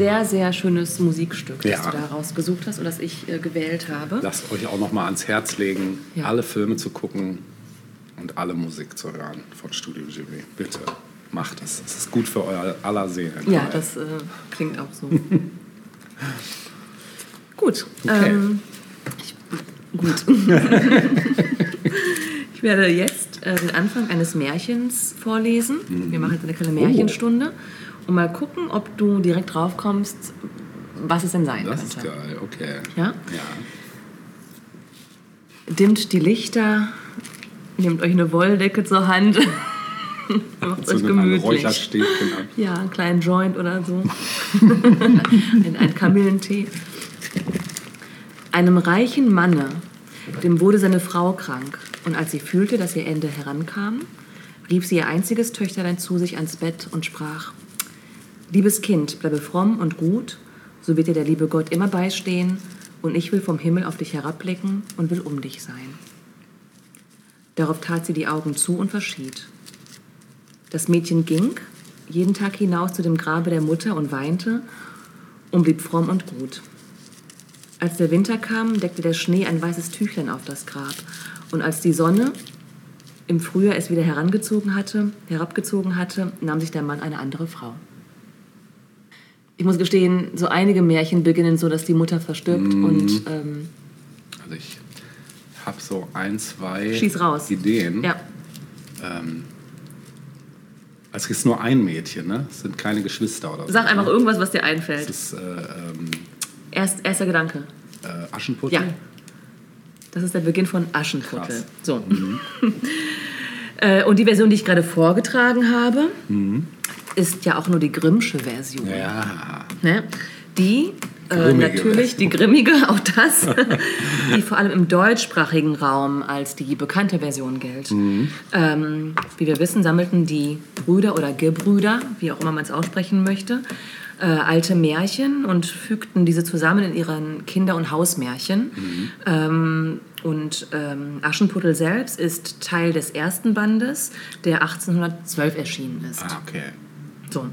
[0.00, 1.90] Sehr, sehr schönes Musikstück, das Ja.
[1.90, 4.20] du da rausgesucht hast und das ich äh, gewählt habe.
[4.22, 6.24] Lasst euch auch noch mal ans Herz legen, Ja.
[6.24, 7.40] alle Filme zu gucken
[8.18, 10.42] und alle Musik zu hören von Studio Ghibli.
[10.56, 10.78] Bitte
[11.32, 11.82] macht es.
[11.84, 13.44] Es ist gut für euer aller Seelen.
[13.50, 14.06] Ja, das äh,
[14.50, 15.06] klingt auch so.
[17.58, 17.86] gut.
[18.04, 18.30] Okay.
[18.30, 18.60] Ähm,
[19.22, 19.34] ich,
[19.98, 20.24] gut.
[22.54, 25.76] ich werde jetzt äh, den Anfang eines Märchens vorlesen.
[26.10, 27.52] Wir machen jetzt eine kleine Märchenstunde
[28.10, 30.34] und mal gucken, ob du direkt drauf kommst,
[31.06, 31.96] was es denn sein Das könnte.
[31.96, 32.74] ist geil, okay.
[32.96, 33.04] Ja?
[33.06, 33.14] Ja.
[35.72, 36.88] Dimmt die Lichter,
[37.78, 39.38] nehmt euch eine Wolldecke zur Hand,
[40.60, 41.42] macht So euch gemütlich.
[41.42, 42.44] Räucherstäbchen ab.
[42.56, 44.02] Ja, einen kleinen Joint oder so.
[44.60, 46.66] ein, ein Kamillentee.
[48.50, 49.66] Einem reichen Manne,
[50.42, 51.78] dem wurde seine Frau krank.
[52.04, 54.00] Und als sie fühlte, dass ihr Ende herankam,
[54.68, 57.52] rief sie ihr einziges Töchterlein zu sich ans Bett und sprach,
[58.52, 60.38] Liebes Kind, bleibe fromm und gut,
[60.82, 62.58] so wird dir der liebe Gott immer beistehen,
[63.02, 65.94] und ich will vom Himmel auf dich herabblicken und will um dich sein.
[67.54, 69.46] Darauf tat sie die Augen zu und verschied.
[70.70, 71.52] Das Mädchen ging
[72.08, 74.62] jeden Tag hinaus zu dem Grabe der Mutter und weinte
[75.50, 76.62] und blieb fromm und gut.
[77.78, 80.94] Als der Winter kam, deckte der Schnee ein weißes Tüchlein auf das Grab.
[81.50, 82.32] Und als die Sonne
[83.26, 87.74] im Frühjahr es wieder herangezogen hatte, herabgezogen hatte, nahm sich der Mann eine andere Frau.
[89.60, 93.68] Ich muss gestehen, so einige Märchen beginnen so, dass die Mutter verstirbt und ähm,
[94.42, 94.78] Also ich
[95.66, 97.50] habe so ein, zwei schieß raus.
[97.50, 98.02] Ideen.
[98.02, 98.16] Ja,
[99.04, 99.44] Ähm,
[101.12, 102.46] also es ist nur ein Mädchen, ne?
[102.50, 103.72] Es sind keine Geschwister oder so.
[103.74, 104.10] sag einfach ne?
[104.12, 105.10] irgendwas, was dir einfällt.
[105.10, 106.10] ist äh, ähm,
[106.70, 107.64] Erst, erster Gedanke.
[108.02, 108.80] äh, Aschenputtel.
[108.80, 108.84] Ja.
[110.12, 111.48] Das ist der Beginn von Aschenputtel.
[111.48, 111.64] Krass.
[111.82, 112.02] So.
[113.82, 116.08] Äh, Und die Version, die ich gerade vorgetragen habe,
[117.20, 118.88] ist ja auch nur die Grimmsche Version.
[118.88, 119.64] Ja.
[119.82, 120.04] Ne?
[120.58, 120.92] Die
[121.30, 123.46] äh, natürlich, die grimmige, auch das,
[124.34, 127.90] die vor allem im deutschsprachigen Raum als die bekannte Version gilt.
[128.52, 133.22] Ähm, wie wir wissen, sammelten die Brüder oder Gebrüder, wie auch immer man es aussprechen
[133.22, 133.60] möchte,
[134.20, 138.72] äh, alte Märchen und fügten diese zusammen in ihren Kinder- und Hausmärchen.
[139.24, 144.10] Ähm, und ähm, Aschenputtel selbst ist Teil des ersten Bandes,
[144.44, 146.22] der 1812 erschienen ist.
[146.22, 146.64] Ah, okay.
[147.30, 147.46] So.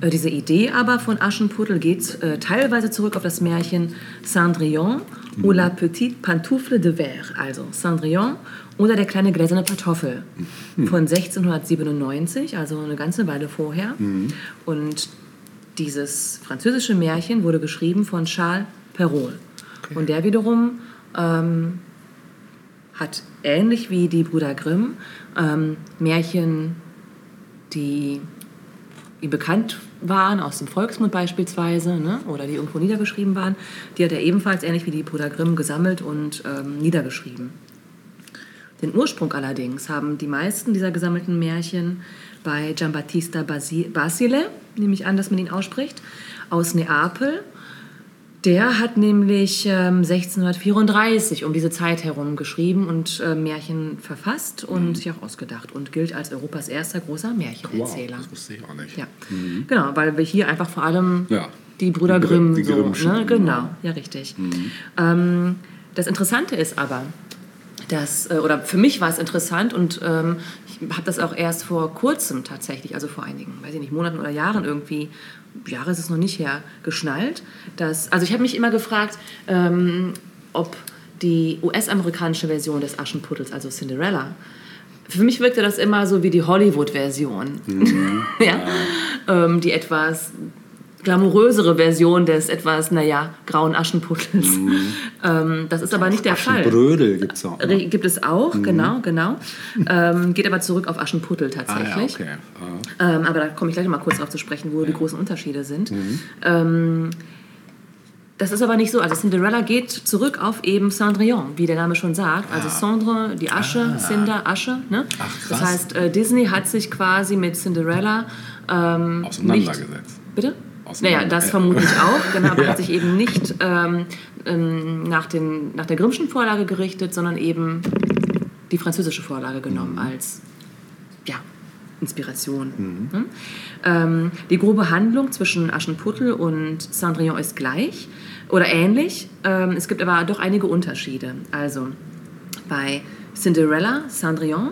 [0.00, 3.94] Äh, Diese Idee aber von Aschenputtel geht äh, teilweise zurück auf das Märchen
[4.24, 5.02] Cendrillon
[5.42, 8.36] ou la petite pantoufle de verre, also Cendrillon
[8.78, 10.22] oder der kleine gläserne Pantoffel
[10.86, 13.94] von 1697, also eine ganze Weile vorher.
[14.64, 15.08] Und
[15.78, 19.34] dieses französische Märchen wurde geschrieben von Charles Perrault.
[19.94, 20.78] Und der wiederum
[21.16, 21.80] ähm,
[22.94, 24.94] hat ähnlich wie die Brüder Grimm
[25.38, 26.76] ähm, Märchen,
[27.72, 28.20] die
[29.20, 32.20] ihm bekannt waren, aus dem Volksmund beispielsweise, ne?
[32.28, 33.56] oder die irgendwo niedergeschrieben waren,
[33.96, 37.50] die hat er ebenfalls ähnlich wie die Grimm gesammelt und ähm, niedergeschrieben.
[38.82, 42.02] Den Ursprung allerdings haben die meisten dieser gesammelten Märchen
[42.44, 46.02] bei Giambattista Basi- Basile, nehme ich an, dass man ihn ausspricht,
[46.50, 47.42] aus Neapel.
[48.46, 54.96] Der hat nämlich ähm, 1634 um diese Zeit herum geschrieben und äh, Märchen verfasst und
[54.96, 58.16] sich auch ausgedacht und gilt als Europas erster großer Wow, Märchenerzähler.
[58.18, 58.96] das wusste ich auch nicht.
[58.96, 59.06] Ja,
[59.66, 61.48] genau, weil wir hier einfach vor allem Ja.
[61.80, 63.26] die Brüder Die Grimm- Grimm, die so, Grimmschen, ne?
[63.26, 63.44] genau.
[63.56, 64.36] genau, ja richtig.
[64.96, 65.56] Ähm,
[65.96, 67.02] das Interessante ist aber,
[67.88, 70.36] dass, äh, oder für mich war es interessant und ähm,
[70.68, 74.18] ich habe das auch erst vor kurzem tatsächlich, also vor einigen, weiß ich nicht, Monaten
[74.20, 75.08] oder Jahren irgendwie,
[75.66, 77.42] Jahre ist es noch nicht her, geschnallt,
[77.76, 80.14] dass, also ich habe mich immer gefragt, ähm,
[80.52, 80.76] ob
[81.22, 84.34] die US-amerikanische Version des Aschenputtels, also Cinderella,
[85.08, 87.60] für mich wirkte das immer so wie die Hollywood-Version.
[88.40, 88.60] ja.
[89.28, 90.32] Ähm, die etwas
[91.06, 94.48] glamourösere Version des etwas, naja, grauen Aschenputtels.
[95.24, 96.62] Ähm, das ist aber nicht der Fall.
[96.62, 97.58] Brödel gibt es auch.
[97.58, 97.86] ne?
[97.86, 99.36] Gibt es auch, genau, genau.
[99.88, 102.18] Ähm, geht aber zurück auf Aschenputtel Ah, tatsächlich.
[102.18, 102.84] ja, okay.
[102.98, 103.14] Ah.
[103.16, 105.64] Ähm, aber da komme ich gleich mal kurz drauf zu sprechen, wo die großen Unterschiede
[105.64, 105.90] sind.
[105.90, 106.20] Mhm.
[106.44, 107.10] Ähm,
[108.38, 109.00] das ist aber nicht so.
[109.00, 112.52] Also Cinderella geht zurück auf eben Cendrillon, wie der Name schon sagt.
[112.52, 114.78] Also Cendre, die Asche, Cinder, Asche.
[114.90, 115.06] Ne?
[115.18, 115.24] Ah.
[115.24, 115.68] Ach, das krass.
[115.68, 118.26] heißt, äh, Disney hat sich quasi mit Cinderella
[118.70, 120.20] ähm, nicht, Auseinandergesetzt.
[120.34, 120.54] Bitte?
[121.00, 121.50] Naja, das äh.
[121.50, 122.68] vermutlich auch, genau, aber Ja.
[122.70, 124.06] hat sich eben nicht ähm,
[124.44, 127.80] ähm, nach, den, nach der Grimmschen Vorlage gerichtet, sondern eben
[128.70, 129.98] die französische Vorlage genommen Mhm.
[129.98, 130.40] als
[131.26, 131.36] ja,
[132.00, 132.72] Inspiration.
[133.12, 133.24] Ne?
[133.84, 138.08] Ähm, die grobe Handlung zwischen Aschenputtel und Cendrillon ist gleich
[138.48, 139.28] oder ähnlich.
[139.44, 141.34] Ähm, es gibt aber doch einige Unterschiede.
[141.52, 141.88] Also
[142.68, 143.02] bei
[143.34, 144.70] Cinderella, Cendrillon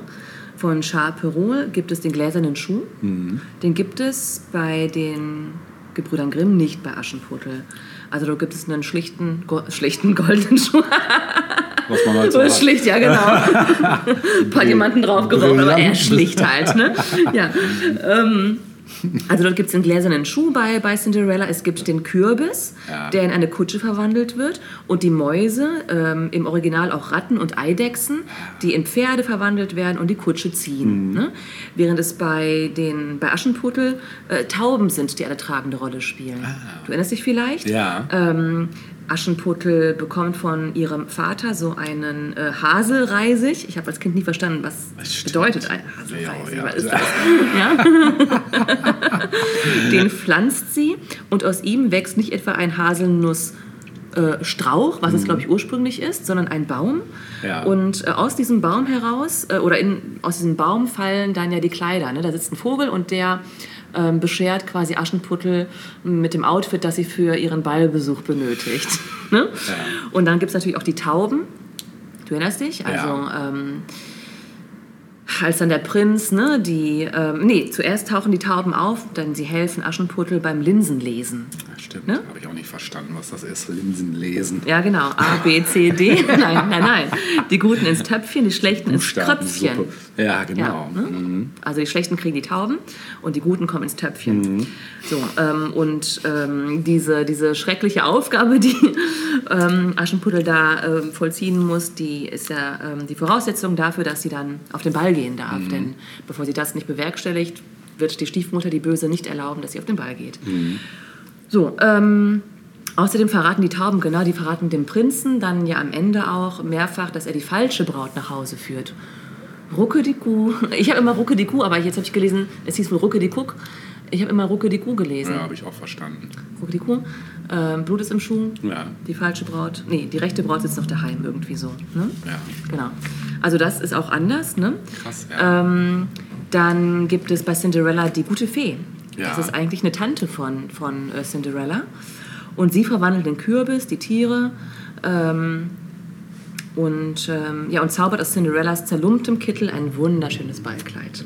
[0.57, 2.83] von Charles Perrault gibt es den gläsernen Schuh.
[3.03, 5.49] Den gibt es bei den
[5.95, 7.62] Gebrüdern Grimm, nicht bei Aschenputtel.
[8.11, 10.82] Also da gibt es einen schlichten, go schlichten goldenen Schuh.
[11.88, 13.26] Was man halt so schlicht, ja genau.
[14.40, 16.74] Ein paar Diamanten draufgeworfen, aber eher schlicht halt.
[16.76, 16.95] Ne?
[17.32, 17.51] Ja.
[18.03, 18.59] Ähm,
[19.28, 21.47] also dort gibt es einen gläsernen Schuh bei, bei Cinderella.
[21.47, 23.11] Es gibt den Kürbis, Ja.
[23.11, 24.61] der in eine Kutsche verwandelt wird.
[24.87, 28.20] Und die Mäuse, ähm, im Original auch Ratten und Eidechsen,
[28.62, 31.09] die in Pferde verwandelt werden und die Kutsche ziehen.
[31.09, 31.14] Mhm.
[31.14, 31.32] Ne?
[31.74, 36.45] Während es bei, den, bei Aschenputtel äh, Tauben sind, die eine tragende Rolle spielen.
[36.85, 37.66] Du erinnerst dich vielleicht?
[37.68, 37.70] Ah.
[37.70, 38.09] Ja.
[38.12, 38.68] Ähm,
[39.09, 43.69] Aschenputtel bekommt von ihrem Vater so einen äh, Haselreisig.
[43.69, 45.33] Ich habe als Kind nie verstanden, was Stimmt.
[45.33, 46.57] bedeutet ein Haselreisig.
[46.57, 46.65] Ja.
[46.65, 47.03] Was ist das?
[47.59, 47.85] Ja?
[49.93, 50.97] Den pflanzt sie
[51.31, 53.53] und aus ihm wächst nicht etwa ein Haselnuss.
[54.17, 57.03] äh, was es glaube ich ursprünglich ist, sondern ein Baum.
[57.43, 57.65] Ja.
[57.65, 61.61] Und äh, aus diesem Baum heraus, äh, oder in, aus diesem Baum fallen dann ja
[61.61, 62.11] die Kleider.
[62.13, 62.23] Ne?
[62.23, 63.41] Da sitzt ein Vogel und der
[63.97, 65.66] ähm, beschert quasi Aschenputtel
[66.03, 68.88] mit dem Outfit, das sie für ihren Ballbesuch benötigt.
[69.30, 69.49] ne?
[70.12, 71.40] Und dann gibt es natürlich auch die Tauben.
[72.26, 72.86] Du erinnerst dich?
[72.86, 73.49] Also, Ja.
[73.51, 73.82] ähm,
[75.42, 79.45] als dann der Prinz, ne, die, ähm, nee, zuerst tauchen die Tauben auf, dann sie
[79.45, 81.47] helfen Aschenputtel beim Linsenlesen.
[81.85, 82.22] Stimmt, Ne?
[82.26, 83.68] habe ich auch nicht verstanden, was das ist.
[83.68, 84.62] Linsen lesen.
[84.64, 85.11] Ja, genau.
[85.16, 86.14] A, B, C, D.
[86.26, 87.09] Nein, nein, nein.
[87.51, 89.85] Die Guten ins Töpfchen, die Schlechten ins Kröpfchen.
[90.16, 90.91] Ja, genau.
[90.95, 91.47] Ja, ne?
[91.61, 92.78] Also die Schlechten kriegen die Tauben
[93.20, 94.66] und die Guten kommen ins Töpfchen.
[95.05, 98.76] So, ähm, und ähm, diese, diese schreckliche Aufgabe, die
[99.51, 104.30] ähm, Aschenputtel da ähm, vollziehen muss, die ist ja ähm, die Voraussetzung dafür, dass sie
[104.30, 105.61] dann auf den Ball gehen darf.
[105.70, 107.62] Denn bevor sie das nicht bewerkstelligt,
[107.99, 110.39] wird die Stiefmutter, die Böse, nicht erlauben, dass sie auf den Ball geht.
[111.49, 112.42] So, ähm,
[112.97, 117.11] außerdem verraten die Tauben, genau, die verraten dem Prinzen dann ja am Ende auch mehrfach,
[117.11, 118.95] dass er die falsche Braut nach Hause führt.
[119.76, 120.53] Rucke die Kuh.
[120.78, 123.18] Ich habe immer Rucke die Kuh, aber jetzt habe ich gelesen, es hieß wohl Rucke
[123.18, 123.57] die Kuck.
[124.11, 125.34] Ich habe immer Rucke die Kuh gelesen.
[125.34, 126.28] Ja, habe ich auch verstanden.
[126.61, 126.99] Rucke die Kuh.
[127.51, 128.51] Ähm, Blut ist im Schuh.
[128.62, 128.86] Ja.
[129.07, 129.82] Die falsche Braut.
[129.88, 131.68] Nee, die rechte Braut sitzt noch daheim, irgendwie so.
[131.95, 132.11] Ne?
[132.24, 132.38] Ja.
[132.70, 132.90] Genau.
[133.40, 134.57] Also das ist auch anders.
[134.57, 134.74] Ne?
[135.03, 135.61] Krass, ja.
[135.61, 136.09] Ähm,
[136.51, 138.76] dann gibt es bei Cinderella die gute Fee.
[139.17, 139.29] Ja.
[139.29, 141.83] Das ist eigentlich eine Tante von, von äh, Cinderella.
[142.57, 144.53] Und sie verwandelt den Kürbis, die Tiere
[145.03, 145.71] ähm,
[146.77, 151.25] und, ähm, ja, und zaubert aus Cinderellas zerlumptem Kittel ein wunderschönes Ballkleid.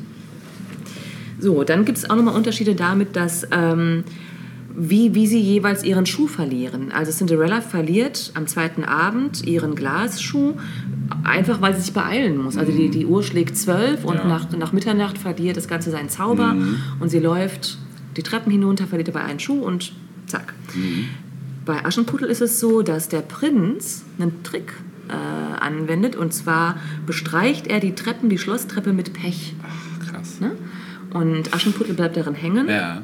[1.39, 4.03] So, dann gibt es auch nochmal Unterschiede damit, dass ähm,
[4.81, 6.91] wie, wie sie jeweils ihren Schuh verlieren.
[6.93, 10.53] Also Cinderella verliert am zweiten Abend ihren Glasschuh,
[11.25, 12.55] einfach weil sie sich beeilen muss.
[12.57, 14.25] Also die, die Uhr schlägt zwölf und Ja.
[14.25, 16.55] nach, nach Mitternacht verliert das Ganze seinen Zauber
[17.01, 17.77] und sie läuft
[18.15, 19.91] die Treppen hinunter, verliert dabei einen Schuh und
[20.27, 20.53] zack.
[21.65, 24.73] Bei Aschenputtel ist es so, dass der Prinz einen Trick
[25.09, 29.55] äh, anwendet und zwar bestreicht er die Treppen, die Schlosstreppe mit Pech.
[30.09, 30.39] Krass.
[30.39, 30.51] Ne?
[31.13, 33.01] Und Aschenputtel bleibt darin hängen Ja.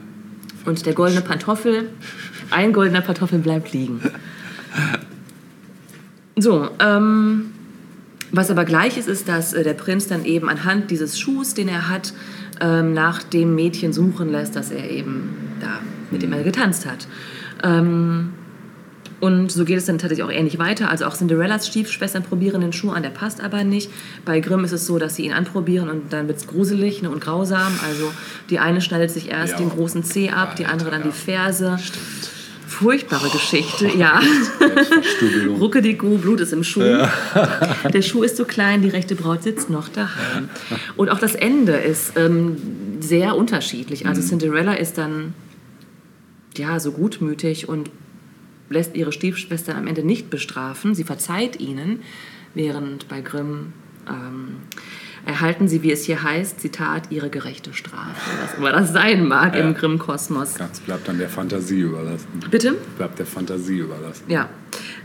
[0.65, 1.89] Und der goldene Pantoffel,
[2.51, 4.01] ein goldener Pantoffel bleibt liegen.
[6.37, 7.51] So, ähm,
[8.31, 11.69] was aber gleich ist, ist, dass äh, der Prinz dann eben anhand dieses Schuhs, den
[11.69, 12.13] er hat,
[12.59, 15.79] ähm, nach dem Mädchen suchen lässt, das er eben da,
[16.11, 17.07] mit dem er getanzt hat.
[17.63, 18.33] Ähm,
[19.21, 20.89] und so geht es dann tatsächlich auch ähnlich weiter.
[20.89, 23.89] Also auch Cinderellas Stiefschwestern probieren den Schuh an, der passt aber nicht.
[24.25, 27.09] Bei Grimm ist es so, dass sie ihn anprobieren und dann wird es gruselig ne,
[27.09, 27.79] und grausam.
[27.87, 28.11] Also
[28.49, 29.59] die eine schneidet sich erst Ja.
[29.59, 31.07] den großen Zeh ab, die andere dann ja.
[31.07, 31.79] die Ferse.
[32.67, 34.19] Furchtbare Geschichte, ja.
[34.59, 35.57] Selbstverstümmelung.
[35.61, 36.81] Rucke die Kuh, Blut ist im Schuh.
[37.93, 40.49] Der Schuh ist so klein, die rechte Braut sitzt noch daheim.
[40.97, 42.57] Und auch das Ende ist ähm,
[42.99, 44.07] sehr unterschiedlich.
[44.07, 45.33] Also Cinderella ist dann
[46.57, 47.89] ja so gutmütig und
[48.69, 50.95] lässt ihre Stiefschwestern am Ende nicht bestrafen.
[50.95, 52.01] Sie verzeiht ihnen,
[52.53, 53.73] während bei Grimm
[54.07, 54.55] ähm,
[55.25, 58.15] erhalten sie, wie es hier heißt, Zitat, ihre gerechte Strafe.
[58.41, 59.61] Was immer das sein mag Ja.
[59.61, 60.55] im Grimm-Kosmos.
[60.55, 62.27] Das bleibt dann der Fantasie überlassen.
[62.51, 62.75] Bitte?
[62.97, 64.23] Bleibt der Fantasie überlassen.
[64.27, 64.49] Ja.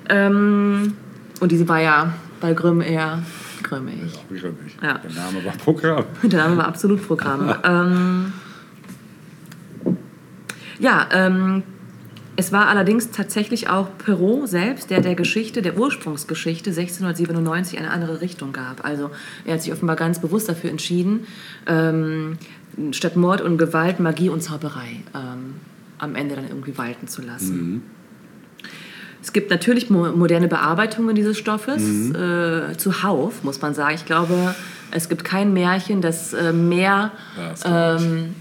[0.08, 0.94] Ähm,
[1.40, 3.22] und diese war ja bei Grimm eher
[3.62, 4.14] grimmig.
[4.14, 4.82] Auch wieder nicht.
[4.82, 4.98] Ja.
[4.98, 6.04] Der Name war Programm.
[6.22, 7.54] Der Name war absolut Programm.
[7.64, 8.32] ähm,
[10.78, 11.62] ja, ähm,
[12.40, 18.22] es war allerdings tatsächlich auch Perrault selbst, der der Geschichte, der Ursprungsgeschichte 1697 eine andere
[18.22, 18.82] Richtung gab.
[18.82, 19.10] Also
[19.44, 21.26] er hat sich offenbar ganz bewusst dafür entschieden,
[21.66, 22.38] ähm,
[22.92, 25.56] statt Mord und Gewalt Magie und Zauberei ähm,
[25.98, 27.82] am Ende dann irgendwie walten zu lassen.
[29.22, 33.96] Es gibt natürlich mo moderne Bearbeitungen dieses Stoffes, äh, zuhauf, muss man sagen.
[33.96, 34.54] Ich glaube,
[34.92, 38.34] es gibt kein Märchen, das äh, mehr Ja, das ähm,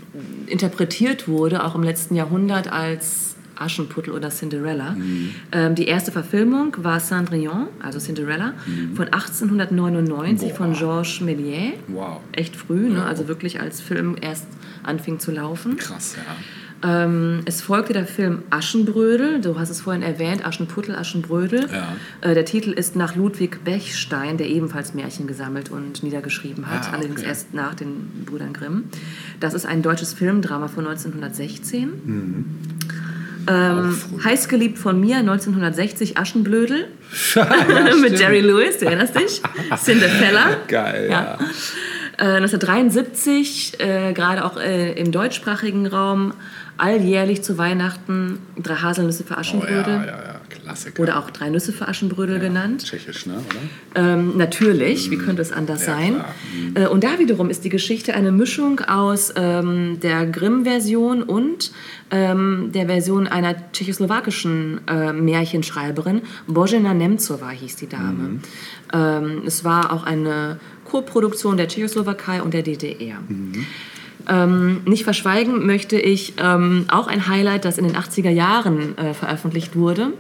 [0.48, 3.29] interpretiert wurde, auch im letzten Jahrhundert, als
[3.60, 4.92] Aschenputtel oder Cinderella.
[4.92, 5.30] Mhm.
[5.52, 8.54] Ähm, die erste Verfilmung war Cendrillon, also Cinderella,
[8.96, 10.74] von 1899 von Mhm.
[10.74, 10.80] Boah.
[10.80, 11.74] Georges Méliès.
[11.88, 12.22] Wow.
[12.32, 13.00] Echt früh, ne?
[13.00, 13.06] Ja.
[13.06, 14.48] also wirklich als Film erst
[14.84, 15.78] anfing zu laufen.
[15.78, 16.36] Krass, ja.
[16.82, 21.68] Ähm, es folgte der Film Aschenbrödel, du hast es vorhin erwähnt, Aschenputtel, Aschenbrödel.
[21.70, 21.90] Ja.
[22.22, 26.94] Äh, der Titel ist nach Ludwig Bechstein, der ebenfalls Märchen gesammelt und niedergeschrieben hat, Ah,
[26.94, 27.28] allerdings okay.
[27.28, 28.86] erst nach den Brüdern Grimm.
[29.42, 31.90] Das ist ein deutsches Filmdrama von 1916.
[32.06, 32.46] Mhm.
[33.48, 36.88] Ähm, heiß geliebt von mir 1960 Aschenblödel
[38.02, 39.42] mit Jerry Lewis, du erinnerst dich?
[39.78, 40.58] Cinderella.
[40.68, 41.38] Geil, ja.
[42.18, 46.34] Äh, 1973, äh, gerade auch äh, im deutschsprachigen Raum,
[46.78, 50.39] alljährlich zu Weihnachten drei Haselnüsse für Oh, ja, ja, ja,
[50.70, 51.02] Klassiker.
[51.02, 52.86] Oder auch drei Nüsse für Aschenbrödel genannt.
[52.86, 53.34] Tschechisch, ne?
[53.34, 54.04] Oder?
[54.04, 56.24] Ähm, natürlich, wie könnte es anders Ja, sein?
[56.76, 61.72] Äh, und da wiederum ist die Geschichte eine Mischung aus ähm, der Grimm-Version und
[62.12, 66.22] ähm, der Version einer tschechoslowakischen äh, Märchenschreiberin.
[66.48, 68.40] Božena Nemcová hieß die Dame.
[68.94, 73.18] Ähm, es war auch eine Koproduktion der Tschechoslowakei und der DDR.
[74.28, 79.16] Ähm, nicht verschweigen möchte ich ähm, auch ein Highlight, das in den 80er Jahren äh,
[79.16, 80.14] veröffentlicht wurde.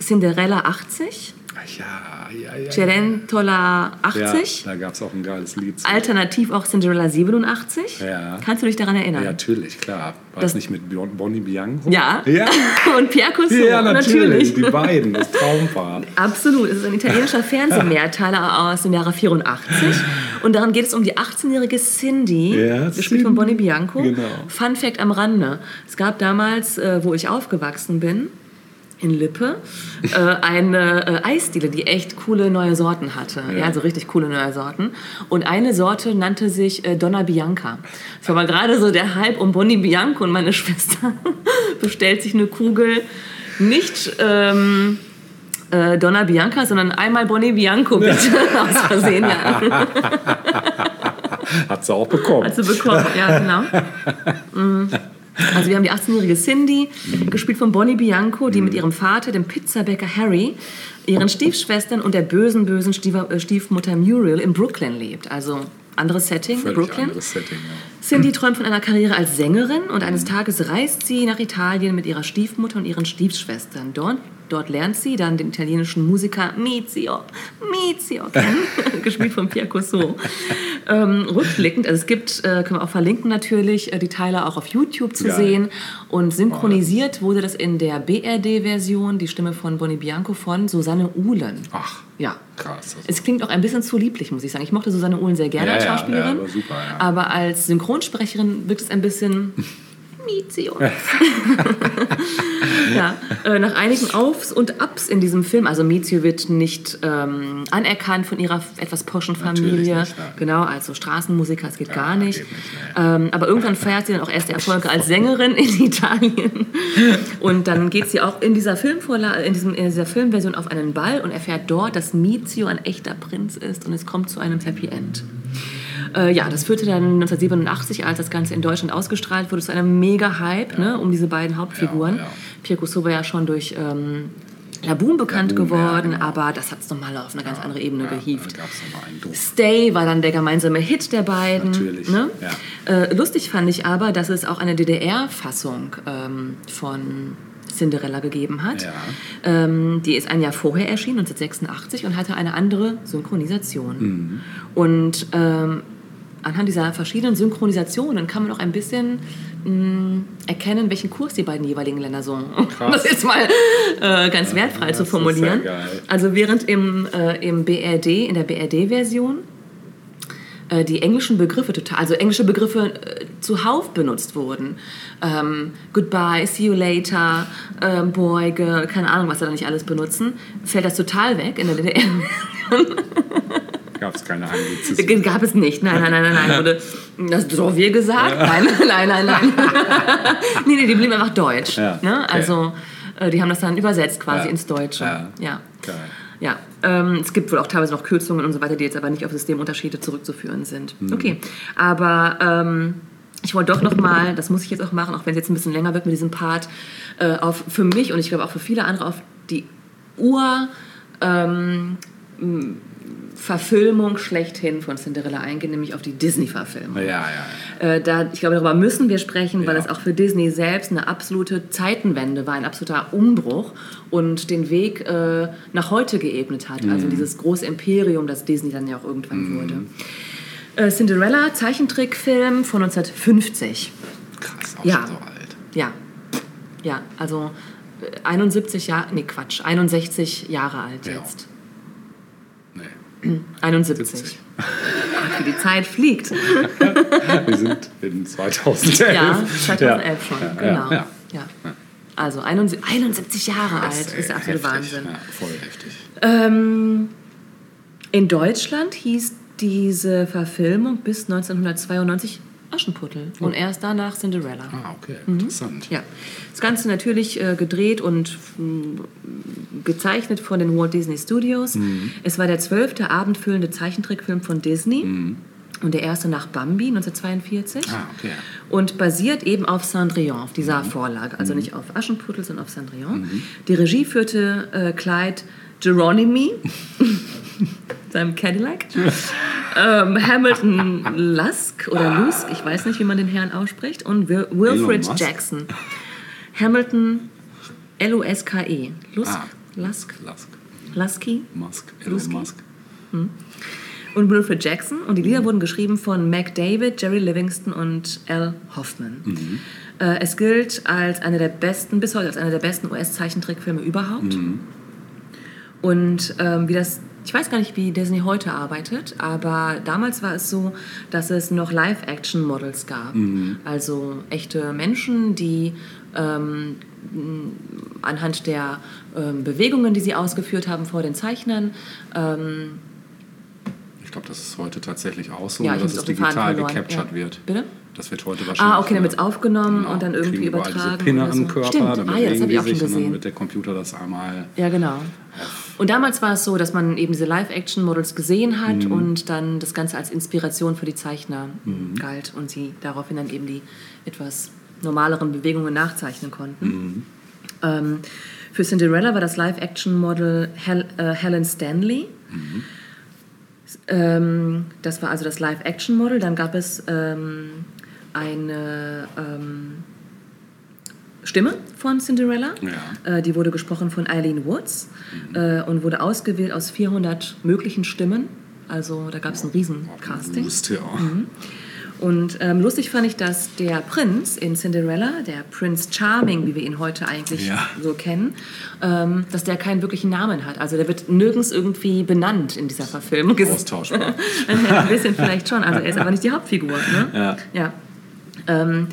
[0.00, 1.34] Cinderella 80.
[1.60, 2.70] Ach Ja, ja, ja.
[2.70, 5.80] Cerentola ja, 80, da gab es auch ein geiles Lied.
[5.80, 5.88] zu.
[5.88, 8.00] alternativ auch Cinderella 87.
[8.00, 8.38] Ja.
[8.44, 9.24] Kannst du dich daran erinnern?
[9.24, 10.14] Ja, natürlich, klar.
[10.34, 11.90] War Das- es nicht mit Bon- Bonnie Bianco?
[11.90, 12.22] Ja.
[12.26, 12.46] Ja,
[12.96, 14.52] Und Pierre Cosso, ja natürlich.
[14.52, 14.54] natürlich.
[14.54, 16.02] Die beiden, das Traumpaar.
[16.14, 17.42] Absolut, es ist ein italienischer
[17.92, 19.96] Fernsehmehrteiler aus dem Jahre 84
[20.44, 24.02] und daran geht es um die 18-jährige Cindy, Ja, gespielt von Cindy, Bonnie Bianco.
[24.02, 24.22] genau.
[24.46, 25.58] Fun Fact am Rande,
[25.88, 28.28] es gab damals, äh, wo ich aufgewachsen bin,
[29.00, 29.56] in Lippe,
[30.02, 33.42] äh, eine äh, Eisdiele, die echt coole neue Sorten hatte.
[33.56, 33.64] Ja.
[33.64, 34.92] also richtig coole neue Sorten.
[35.28, 37.78] Und eine Sorte nannte sich äh, Donna Bianca.
[38.20, 41.12] Es war gerade so der Hype um Bonnie Bianco und meine Schwester
[41.80, 43.02] bestellt sich eine Kugel
[43.58, 44.98] nicht ähm,
[45.70, 48.16] äh, Donna Bianca, sondern einmal Bonnie Bianco bitte.
[48.16, 49.86] Aus Versehen, ja.
[51.68, 52.44] Hat sie auch bekommen.
[52.44, 53.62] Hat sie bekommen, ja, genau.
[54.52, 54.88] Mm.
[55.54, 56.88] Also wir haben die 18-jährige Cindy,
[57.30, 60.56] gespielt von Bonnie Bianco, die mit ihrem Vater, dem Pizzabäcker Harry,
[61.06, 65.30] ihren Stiefschwestern und der bösen, bösen äh, Stiefmutter Muriel in Brooklyn lebt.
[65.30, 65.60] Also
[65.96, 67.06] anderes Setting, Völlig Brooklyn.
[67.06, 67.97] anderes Setting, ja.
[68.08, 72.06] Cindy träumt von einer Karriere als Sängerin und eines Tages reist sie nach Italien mit
[72.06, 73.92] ihrer Stiefmutter und ihren Stiefschwestern.
[73.92, 74.16] Dort,
[74.48, 77.20] dort lernt sie dann den italienischen Musiker Mizio,
[77.70, 80.16] Mizio kennen, gespielt von Pierre Cosso.
[80.88, 84.56] Ähm, rückblickend, also es gibt, äh, können wir auch verlinken natürlich, äh, die Teile auch
[84.56, 85.36] auf YouTube zu Geil.
[85.36, 85.68] sehen.
[86.08, 91.60] Und synchronisiert wurde das in der BRD-Version, die Stimme von Bonnie Bianco von Susanne Uhlen.
[91.72, 92.36] Ach, Ja.
[92.56, 92.96] krass.
[92.96, 94.64] Also, Es klingt auch ein bisschen zu lieblich, muss ich sagen.
[94.64, 96.36] Ich mochte Susanne Uhlen sehr gerne Ja, als ja, Schauspielerin.
[96.36, 96.96] ja, aber super, ja.
[97.00, 97.68] Aber als
[97.98, 99.52] Synchronsprecherin wirkt es ein bisschen
[100.24, 100.78] Mizio.
[102.94, 107.64] ja, äh, nach einigen Aufs und Ups in diesem Film, also Mizio wird nicht ähm,
[107.70, 110.00] anerkannt von ihrer etwas poschen Familie.
[110.00, 110.14] nicht.
[110.36, 112.38] Genau, also Straßenmusiker, es geht gar geht nicht.
[112.40, 112.50] nicht,
[112.96, 116.66] ähm, aber irgendwann feiert sie dann auch erste Erfolge als Sängerin in Italien.
[117.40, 120.92] Und dann geht sie auch in dieser, Filmvorla in, diesem, in dieser Filmversion auf einen
[120.92, 124.60] Ball und erfährt dort, dass Mizio ein echter Prinz ist und es kommt zu einem
[124.60, 125.24] Happy End.
[126.16, 129.98] Äh, ja, das führte dann 1987, als das Ganze in Deutschland ausgestrahlt wurde, zu einem
[130.00, 132.16] Mega-Hype ne, um diese beiden Hauptfiguren.
[132.16, 132.28] Ja, ja.
[132.62, 134.30] Pierre Cousseau war ja schon durch ähm,
[134.84, 136.24] Laboon bekannt Laboon, ja, geworden, genau.
[136.24, 138.54] aber das hat es nochmal auf eine ganz andere Ebene ja, gehievt.
[139.34, 141.70] Stay war dann der gemeinsame Hit der beiden.
[141.70, 142.30] Natürlich, Ne?
[142.40, 142.50] ja.
[142.92, 147.36] Äh, lustig fand ich aber, dass es auch eine DDR-Fassung ähm, von
[147.74, 148.82] Cinderella gegeben hat.
[148.82, 148.92] Ja.
[149.44, 153.98] Ähm, die ist ein Jahr vorher erschienen, 1986, und hatte eine andere Synchronisation.
[153.98, 154.40] Mhm.
[154.74, 155.82] Und ähm,
[156.42, 159.20] anhand dieser verschiedenen Synchronisationen kann man auch ein bisschen
[159.64, 162.38] mh, erkennen, welchen Kurs die beiden jeweiligen Länder so.
[162.78, 163.48] Das ist mal
[164.00, 165.62] äh, ganz wertfrei zu das ist formulieren.
[166.06, 169.38] Also während im, äh, im BRD, in der BRD-Version,
[170.68, 174.76] äh, die englischen Begriffe total, also englische Begriffe äh, zuhauf benutzt wurden.
[175.22, 177.46] Ähm, goodbye, see you later,
[177.80, 180.34] ähm, boy, girl, keine Ahnung, was sie da nicht alles benutzen,
[180.64, 182.02] fällt das total weg in der DDR.
[184.00, 185.22] Gab es keine Anglizismen.
[185.22, 186.58] Gab es nicht, nein, nein, nein, nein, nein.
[186.58, 186.80] Wurde,
[187.30, 188.36] das wir gesagt?
[188.38, 189.52] Nein, nein, nein, nein.
[190.66, 191.76] nee, nee, die blieben einfach deutsch.
[191.78, 192.20] Ja, Ne?
[192.24, 192.32] okay.
[192.32, 192.72] Also,
[193.18, 194.50] äh, die haben das dann übersetzt quasi Ja.
[194.50, 195.04] ins Deutsche.
[195.04, 195.28] Ja.
[195.40, 195.60] ja.
[195.84, 195.94] Geil.
[196.40, 199.10] Ja, ähm, es gibt wohl auch teilweise noch Kürzungen und so weiter, die jetzt aber
[199.10, 200.94] nicht auf Systemunterschiede zurückzuführen sind.
[201.00, 201.12] Mhm.
[201.12, 201.40] Okay,
[201.74, 202.94] aber ähm,
[203.42, 205.50] ich wollte doch noch mal, das muss ich jetzt auch machen, auch wenn es jetzt
[205.50, 206.68] ein bisschen länger wird mit diesem Part,
[207.18, 209.16] äh, auf für mich und ich glaube auch für viele andere auf
[209.50, 209.64] die
[210.16, 210.68] Ur
[211.20, 211.96] ähm,
[213.38, 216.96] Verfilmung schlechthin von Cinderella eingehen, nämlich auf die Disney-Verfilmung.
[216.98, 217.24] Ja, ja,
[217.80, 217.94] ja.
[217.94, 221.06] Äh, da, ich glaube, darüber müssen wir sprechen, weil es auch für Disney selbst eine
[221.06, 223.72] absolute Zeitenwende war, ein absoluter Umbruch
[224.10, 226.84] und den Weg äh, nach heute geebnet hat.
[226.84, 226.92] Mhm.
[226.92, 229.74] Also dieses große Imperium, das Disney dann ja auch irgendwann wurde.
[230.76, 233.92] Äh, Cinderella, Zeichentrickfilm von 1950.
[234.40, 234.76] Krass.
[234.78, 234.94] auch Ja.
[234.96, 235.56] schon so alt.
[235.74, 235.92] Ja.
[236.82, 237.50] Ja, also
[238.02, 241.47] äh, 71 Jahre, nee Quatsch, 61 Jahre alt jetzt.
[243.28, 243.40] Nee.
[243.60, 244.08] 71.
[244.08, 244.38] 70.
[245.38, 246.30] Wie die Zeit fliegt.
[247.46, 249.14] Wir sind in 2011.
[249.14, 250.90] Ja, 2011 schon, Ja, genau.
[250.90, 251.46] Ja, Ja.
[252.16, 254.34] Also 71, 71 Jahre alt, ist der heftig.
[254.34, 255.08] absolute Wahnsinn.
[255.38, 255.92] Voll heftig.
[256.20, 257.10] Ähm,
[258.10, 262.40] in Deutschland hieß diese Verfilmung bis 1992
[262.70, 264.64] Aschenputtel und erst danach Cinderella.
[264.72, 265.88] Ah, okay, interessant.
[265.90, 266.02] Ja,
[266.50, 269.00] das Ganze natürlich äh, gedreht und mh,
[269.84, 271.76] gezeichnet von den Walt Disney Studios.
[271.76, 272.10] Mhm.
[272.24, 275.36] Es war der zwölfte abendfüllende Zeichentrickfilm von Disney Mhm.
[275.82, 278.32] und der erste nach Bambi 1942 Ah, okay.
[278.68, 280.54] und basiert eben auf Cendrillon, auf Mhm.
[280.54, 281.38] dieser Vorlage.
[281.38, 283.30] Also nicht auf Aschenputtel, sondern auf Cendrillon.
[283.66, 285.42] Die Regie führte äh, Clyde
[285.80, 286.50] Geronimi,
[288.12, 288.86] seinem Cadillac.
[289.76, 294.48] ähm, Hamilton Lusk oder Lusk, ich weiß nicht, wie man den Herrn ausspricht, und Wil
[294.50, 295.08] Wilfred?
[295.16, 295.66] Jackson.
[296.58, 297.30] Hamilton
[297.98, 298.92] L-U-S-K-E.
[299.14, 299.32] Lusk?
[299.34, 299.44] Ah.
[299.76, 300.14] Lusk?
[300.24, 300.48] Lusk.
[300.94, 301.42] Lusky?
[301.54, 301.92] Musk.
[302.04, 302.28] Elon?
[302.30, 302.56] Musk.
[304.14, 305.02] und Wilfred Jackson.
[305.02, 309.22] Und die Lieder wurden geschrieben von Mac David, Jerry Livingston und Al Hoffman.
[310.00, 314.36] Äh, es gilt als einer der besten, bis heute als einer der besten US-Zeichentrickfilme überhaupt.
[315.82, 320.34] Und ähm, wie das, ich weiß gar nicht, wie Disney heute arbeitet, aber damals war
[320.34, 320.72] es so,
[321.10, 323.14] dass es noch Live-Action-Models gab.
[323.66, 325.74] Also echte Menschen, die
[326.16, 326.76] ähm,
[328.00, 328.78] anhand der
[329.14, 331.72] ähm, Bewegungen, die sie ausgeführt haben vor den Zeichnern,
[332.14, 332.78] ähm,
[334.02, 337.14] Ich glaube, das ist heute tatsächlich auch so, Ja, dass es digital gecaptured Ja.
[337.14, 337.40] wird.
[337.44, 337.64] Bitte?
[337.94, 338.74] Das wird heute wahrscheinlich.
[338.74, 340.78] Ah, okay, dann wird es aufgenommen Genau, und dann irgendwie übertragen.
[340.78, 341.44] Diese Pinne oder am so.
[341.44, 343.12] Körper, Stimmt, dann ah, ja, das ich auch schon und dann gesehen.
[343.12, 344.46] wird der Computer das einmal.
[344.56, 345.02] Ja, genau.
[345.78, 348.92] Und damals war es so, dass man eben diese Live-Action-Models gesehen hat Mhm.
[348.92, 351.48] und dann das Ganze als Inspiration für die Zeichner
[351.98, 353.62] galt und sie daraufhin dann eben die
[354.04, 354.50] etwas
[354.82, 356.66] normaleren Bewegungen nachzeichnen konnten.
[356.66, 357.02] Mhm.
[357.62, 357.98] Ähm,
[358.52, 362.08] für Cinderella war das Live-Action-Model Hel äh, Helen Stanley.
[362.30, 362.64] Mhm.
[363.86, 366.18] Ähm, das war also das Live-Action-Model.
[366.18, 367.64] Dann gab es ähm,
[368.14, 369.84] eine ähm,
[371.28, 372.54] Stimme von Cinderella.
[373.04, 373.18] Ja.
[373.18, 374.88] Äh, die wurde gesprochen von Eileen Woods
[375.34, 378.28] äh, und wurde ausgewählt aus 400 möglichen Stimmen.
[378.66, 380.44] Also da gab es ein Riesen-Casting.
[380.44, 380.78] Lust, ja.
[382.00, 386.62] Und ähm, lustig fand ich, dass der Prinz in Cinderella, der Prince Charming, wie wir
[386.62, 387.68] ihn heute eigentlich Ja.
[387.82, 388.34] so kennen,
[388.80, 390.58] ähm, dass der keinen wirklichen Namen hat.
[390.58, 393.36] Also der wird nirgends irgendwie benannt in dieser Verfilmung.
[393.52, 394.14] Austauschbar.
[394.48, 395.62] Ein bisschen vielleicht schon.
[395.64, 396.70] Also er ist aber nicht die Hauptfigur.
[396.70, 397.10] Ne?
[397.12, 397.36] Ja.
[397.52, 397.72] ja.
[398.46, 398.88] Ähm,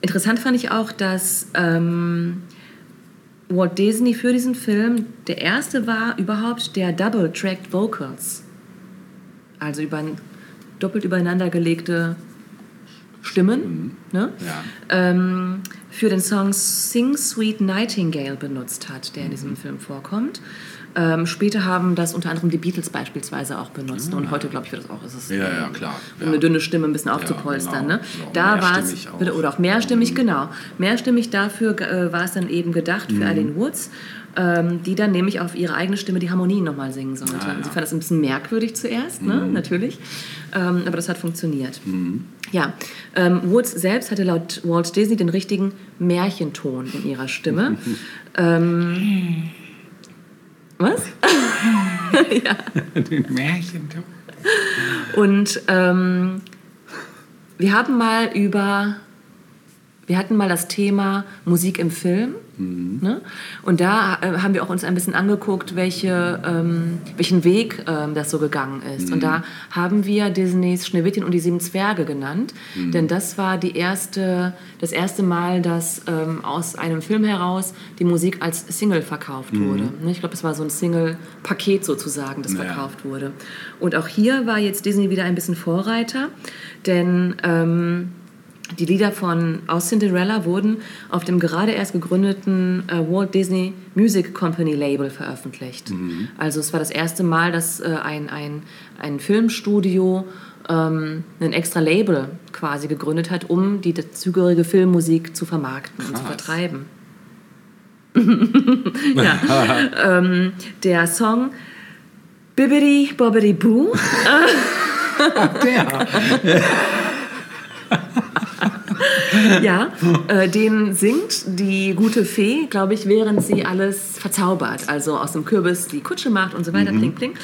[0.00, 2.42] interessant fand ich auch, dass ähm,
[3.48, 8.44] Walt Disney für diesen Film der erste war überhaupt, der Double-Tracked Vocals,
[9.58, 10.02] also über,
[10.78, 12.16] doppelt übereinander gelegte
[13.22, 14.32] Stimmen, ne?
[14.44, 14.64] Ja.
[14.90, 20.40] ähm, für den Song Sing Sweet Nightingale benutzt hat, der in diesem Film vorkommt.
[21.00, 24.12] Ähm, später haben das unter anderem die Beatles beispielsweise auch benutzt.
[24.14, 25.04] Und heute, glaube ich, wird das auch.
[25.04, 25.94] Ist es, Ja, ja, klar.
[26.18, 26.28] Um Ja.
[26.28, 27.86] eine dünne Stimme ein bisschen aufzupolstern.
[27.86, 27.96] genau.
[27.98, 28.00] Ne?
[28.26, 30.48] Auch Da war es, oder auch mehrstimmig, genau.
[30.78, 33.16] Mehrstimmig dafür äh, war es dann eben gedacht Mhm.
[33.18, 33.90] für Eileen Woods,
[34.36, 37.34] ähm, die dann nämlich auf ihre eigene Stimme die Harmonien nochmal singen sollte.
[37.46, 37.54] Ah.
[37.54, 37.62] Mhm.
[37.62, 39.46] Sie fand das ein bisschen merkwürdig zuerst, ne?
[39.46, 39.98] natürlich.
[40.56, 41.80] Ähm, aber das hat funktioniert.
[42.50, 42.72] Ja,
[43.14, 47.76] ähm, Woods selbst hatte laut Walt Disney den richtigen Märchenton in ihrer Stimme.
[48.36, 49.50] ähm,
[50.78, 51.02] was?
[52.94, 53.88] Den Märchen.
[55.16, 56.40] Und ähm,
[57.58, 58.96] wir haben mal über,
[60.06, 62.34] wir hatten mal das Thema Musik im Film.
[62.58, 63.20] Ne?
[63.62, 68.14] Und da äh, haben wir auch uns ein bisschen angeguckt, welche, ähm, welchen Weg ähm,
[68.14, 69.12] das so gegangen ist.
[69.12, 72.54] Und da haben wir Disneys Schneewittchen und die sieben Zwerge genannt.
[72.76, 78.04] Denn das war die erste, das erste Mal, dass ähm, aus einem Film heraus die
[78.04, 79.84] Musik als Single verkauft wurde.
[80.02, 80.10] Ne?
[80.10, 82.64] Ich glaube, es war so ein Single-Paket sozusagen, das Ja.
[82.64, 83.32] verkauft wurde.
[83.80, 86.28] Und auch hier war jetzt Disney wieder ein bisschen Vorreiter,
[86.86, 88.12] denn ähm,
[88.76, 90.78] die Lieder von aus Cinderella wurden
[91.08, 95.90] auf dem gerade erst gegründeten äh, Walt Disney Music Company Label veröffentlicht.
[96.36, 98.62] Also es war das erste Mal, dass äh, ein, ein,
[99.00, 100.26] ein Filmstudio
[100.68, 106.22] ähm, ein extra Label quasi gegründet hat, um die dazugehörige Filmmusik zu vermarkten und zu
[106.22, 106.26] Krass.
[106.26, 106.86] vertreiben.
[109.14, 109.38] ja.
[110.18, 111.50] ähm, der Song
[112.56, 113.92] Bibbidi Bobbidi Boo
[119.62, 119.92] ja,
[120.28, 124.88] äh, den singt die gute Fee, glaube ich, während sie alles verzaubert.
[124.88, 126.98] Also aus dem Kürbis die Kutsche macht und so weiter, Mhm.
[126.98, 127.34] pling, pling.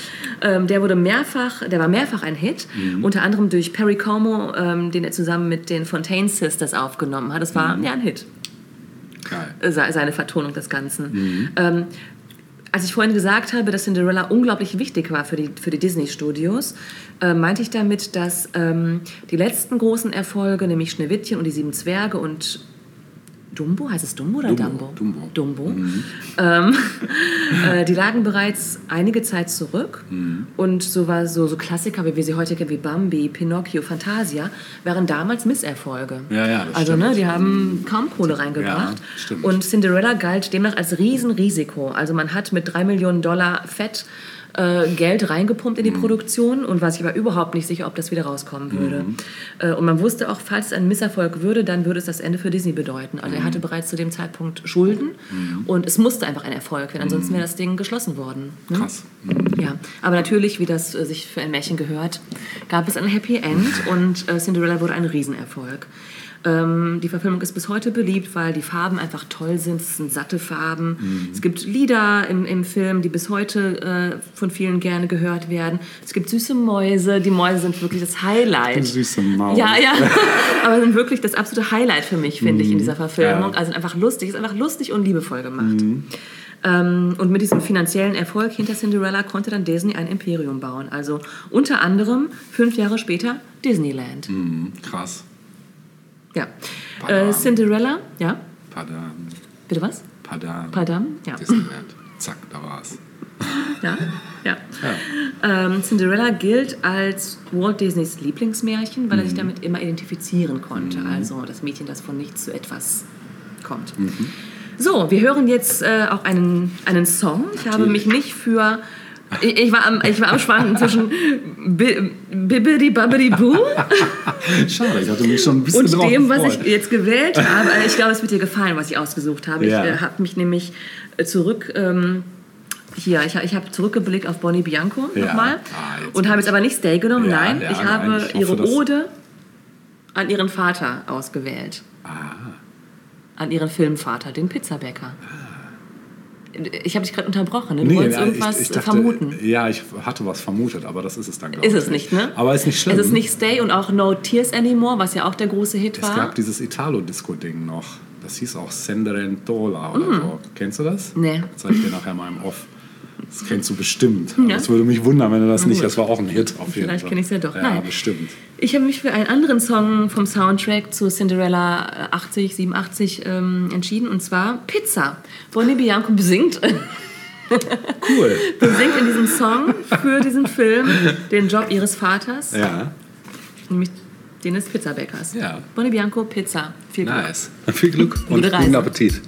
[0.40, 3.04] Ähm, der wurde mehrfach, der war mehrfach ein Hit, Mhm.
[3.04, 7.42] unter anderem durch Perry Como, ähm, den er zusammen mit den Fontaine Sisters aufgenommen hat.
[7.42, 7.84] Das war Mhm.
[7.84, 8.26] ja ein Hit
[9.28, 9.54] Geil.
[9.60, 11.12] äh, se- seine Vertonung des Ganzen.
[11.12, 11.48] Mhm.
[11.56, 11.84] Ähm,
[12.74, 16.74] als ich vorhin gesagt habe, dass Cinderella unglaublich wichtig war für die, für die Disney-Studios,
[17.20, 21.72] äh, meinte ich damit, dass ähm, die letzten großen Erfolge, nämlich Schneewittchen und die Sieben
[21.72, 22.64] Zwerge und
[23.54, 25.28] Dumbo, heißt es Dumbo oder Dumbo, Dumbo?
[25.32, 25.68] Dumbo.
[25.70, 26.04] Mhm.
[26.38, 26.76] Ähm,
[27.72, 30.46] äh, die lagen bereits einige Zeit zurück Mhm.
[30.56, 34.50] und so war so, so Klassiker, wie wir sie heute kennen, wie Bambi, Pinocchio, Fantasia,
[34.84, 36.20] waren damals Misserfolge.
[36.30, 36.98] Ja, ja, Also stimmt.
[37.10, 38.98] ne, die haben kaum Kohle reingebracht.
[38.98, 39.44] Ja, stimmt.
[39.44, 41.88] und Cinderella galt demnach als Riesenrisiko.
[41.88, 44.04] Also man hat mit drei Millionen Dollar Fett
[44.56, 45.84] äh, Geld reingepumpt Mhm.
[45.84, 49.02] in die Produktion und war sich aber überhaupt nicht sicher, ob das wieder rauskommen würde.
[49.04, 49.16] Mhm.
[49.58, 52.38] Äh, und man wusste auch, falls es ein Misserfolg würde, dann würde es das Ende
[52.38, 53.18] für Disney bedeuten.
[53.18, 53.40] Also Mhm.
[53.42, 55.10] er hatte bereits zu dem Zeitpunkt Schulden
[55.66, 58.50] und es musste einfach ein Erfolg werden, ansonsten wäre das Ding geschlossen worden.
[58.68, 58.76] ne?
[58.78, 58.80] Mhm.
[58.82, 59.02] Krass.
[59.24, 59.60] Mhm.
[59.60, 62.20] Ja, aber natürlich, wie das äh, sich für ein Märchen gehört,
[62.68, 65.86] gab es ein Happy End und äh, Cinderella wurde ein Riesenerfolg.
[66.44, 69.80] Ähm, die Verfilmung ist bis heute beliebt, weil die Farben einfach toll sind.
[69.80, 70.96] Es sind satte Farben.
[71.00, 71.28] Mhm.
[71.32, 75.78] Es gibt Lieder im, im Film, die bis heute äh, von vielen gerne gehört werden.
[76.04, 77.20] Es gibt süße Mäuse.
[77.20, 78.76] Die Mäuse sind wirklich das Highlight.
[78.76, 79.58] Du süße Maus.
[79.58, 79.92] Ja, ja.
[80.64, 83.52] Aber sind wirklich das absolute Highlight für mich, finde ich, in dieser Verfilmung.
[83.52, 83.58] Ja.
[83.58, 85.82] Also sind einfach lustig, ist einfach lustig und liebevoll gemacht.
[86.64, 90.88] Ähm, und mit diesem finanziellen Erfolg hinter Cinderella konnte dann Disney ein Imperium bauen.
[90.90, 94.28] Also unter anderem fünf Jahre später Disneyland.
[94.28, 94.72] Mhm.
[94.82, 95.24] Krass.
[96.34, 96.48] Ja.
[97.08, 98.40] Äh, Cinderella, ja,
[98.70, 99.12] Padam.
[99.68, 100.02] bitte was?
[100.22, 100.70] Padam.
[100.70, 101.36] Padam, ja.
[101.36, 101.94] Disneyland.
[102.18, 102.98] Zack, da war's.
[103.82, 103.98] Ja,
[104.44, 104.56] ja.
[105.42, 111.00] Ähm, Cinderella gilt als Walt Disneys Lieblingsmärchen, weil er sich damit immer identifizieren konnte.
[111.04, 113.04] Also das Mädchen, das von nichts zu etwas
[113.62, 113.92] kommt.
[114.78, 117.46] So, wir hören jetzt äh, auch einen, einen Song.
[117.54, 118.80] Ich habe mich nicht für...
[119.40, 121.10] Ich, ich, war am, ich war am Schwanken zwischen
[121.76, 123.56] Bi- Bibbidi Babbidi Boo
[124.68, 126.60] Schade, ich hatte mich schon ein bisschen und drauf dem, was gefreut.
[126.62, 127.70] ich jetzt gewählt habe.
[127.86, 129.66] Ich glaube, es wird dir gefallen, was ich ausgesucht habe.
[129.66, 129.84] Ja.
[129.84, 130.72] Ich äh, habe mich nämlich
[131.16, 131.72] äh, zurück.
[131.74, 132.22] Ähm,
[132.96, 135.26] hier, ich, ich habe zurückgeblickt auf Bonnie Bianco Ja.
[135.26, 137.28] nochmal Ah, und habe jetzt aber nicht Stay genommen.
[137.28, 139.08] Ja, Nein, ich habe ich hoffe, ihre Ode
[140.12, 141.82] an ihren Vater ausgewählt.
[142.04, 142.10] Ah.
[143.36, 145.12] An ihren Filmvater, den Pizzabäcker.
[146.84, 147.76] Ich habe dich gerade unterbrochen.
[147.76, 147.84] Ne?
[147.84, 149.34] Du wolltest ja, irgendwas ich, ich dachte, vermuten.
[149.42, 151.78] Ja, ich hatte was vermutet, aber das ist es dann, glaube Ist ich.
[151.84, 152.32] es nicht, ne?
[152.36, 152.98] Aber ist nicht schlimm.
[152.98, 155.98] Es ist nicht Stay und auch No Tears Anymore, was ja auch der große Hit
[155.98, 156.16] Es war.
[156.16, 157.84] gab dieses Italo-Disco-Ding noch.
[158.22, 160.40] Das hieß auch Senderentola oder so.
[160.54, 161.14] Kennst du das?
[161.14, 161.20] Mm.
[161.20, 161.42] Nee.
[161.56, 162.66] Zeig ich dir nachher mal im Off.
[163.28, 164.34] Das kennst du bestimmt.
[164.48, 164.56] Ja.
[164.56, 165.82] Das würde mich wundern, wenn du das nicht.
[165.82, 167.08] Das war auch ein Hit auf jeden Vielleicht Fall.
[167.10, 167.54] kenn ich's ja doch.
[167.54, 167.82] Ja, Nein.
[167.84, 168.30] bestimmt.
[168.58, 173.70] Ich habe mich für einen anderen Song vom Soundtrack zu Cinderella äh, 80, 87 ähm,
[173.72, 175.16] entschieden und zwar Pizza.
[175.52, 176.60] Bonnie Bianco besingt,
[177.50, 178.36] Cool.
[178.58, 180.88] besingt in diesem Song für diesen Film
[181.30, 182.92] den Job ihres Vaters, Ja,
[183.68, 183.90] nämlich
[184.42, 185.34] den des Pizzabäckers.
[185.34, 185.60] Ja.
[185.74, 186.74] Bonnie Bianco, Pizza.
[186.90, 187.16] Viel Glück.
[187.16, 187.50] nice.
[187.72, 189.20] Viel Glück und guten Appetit.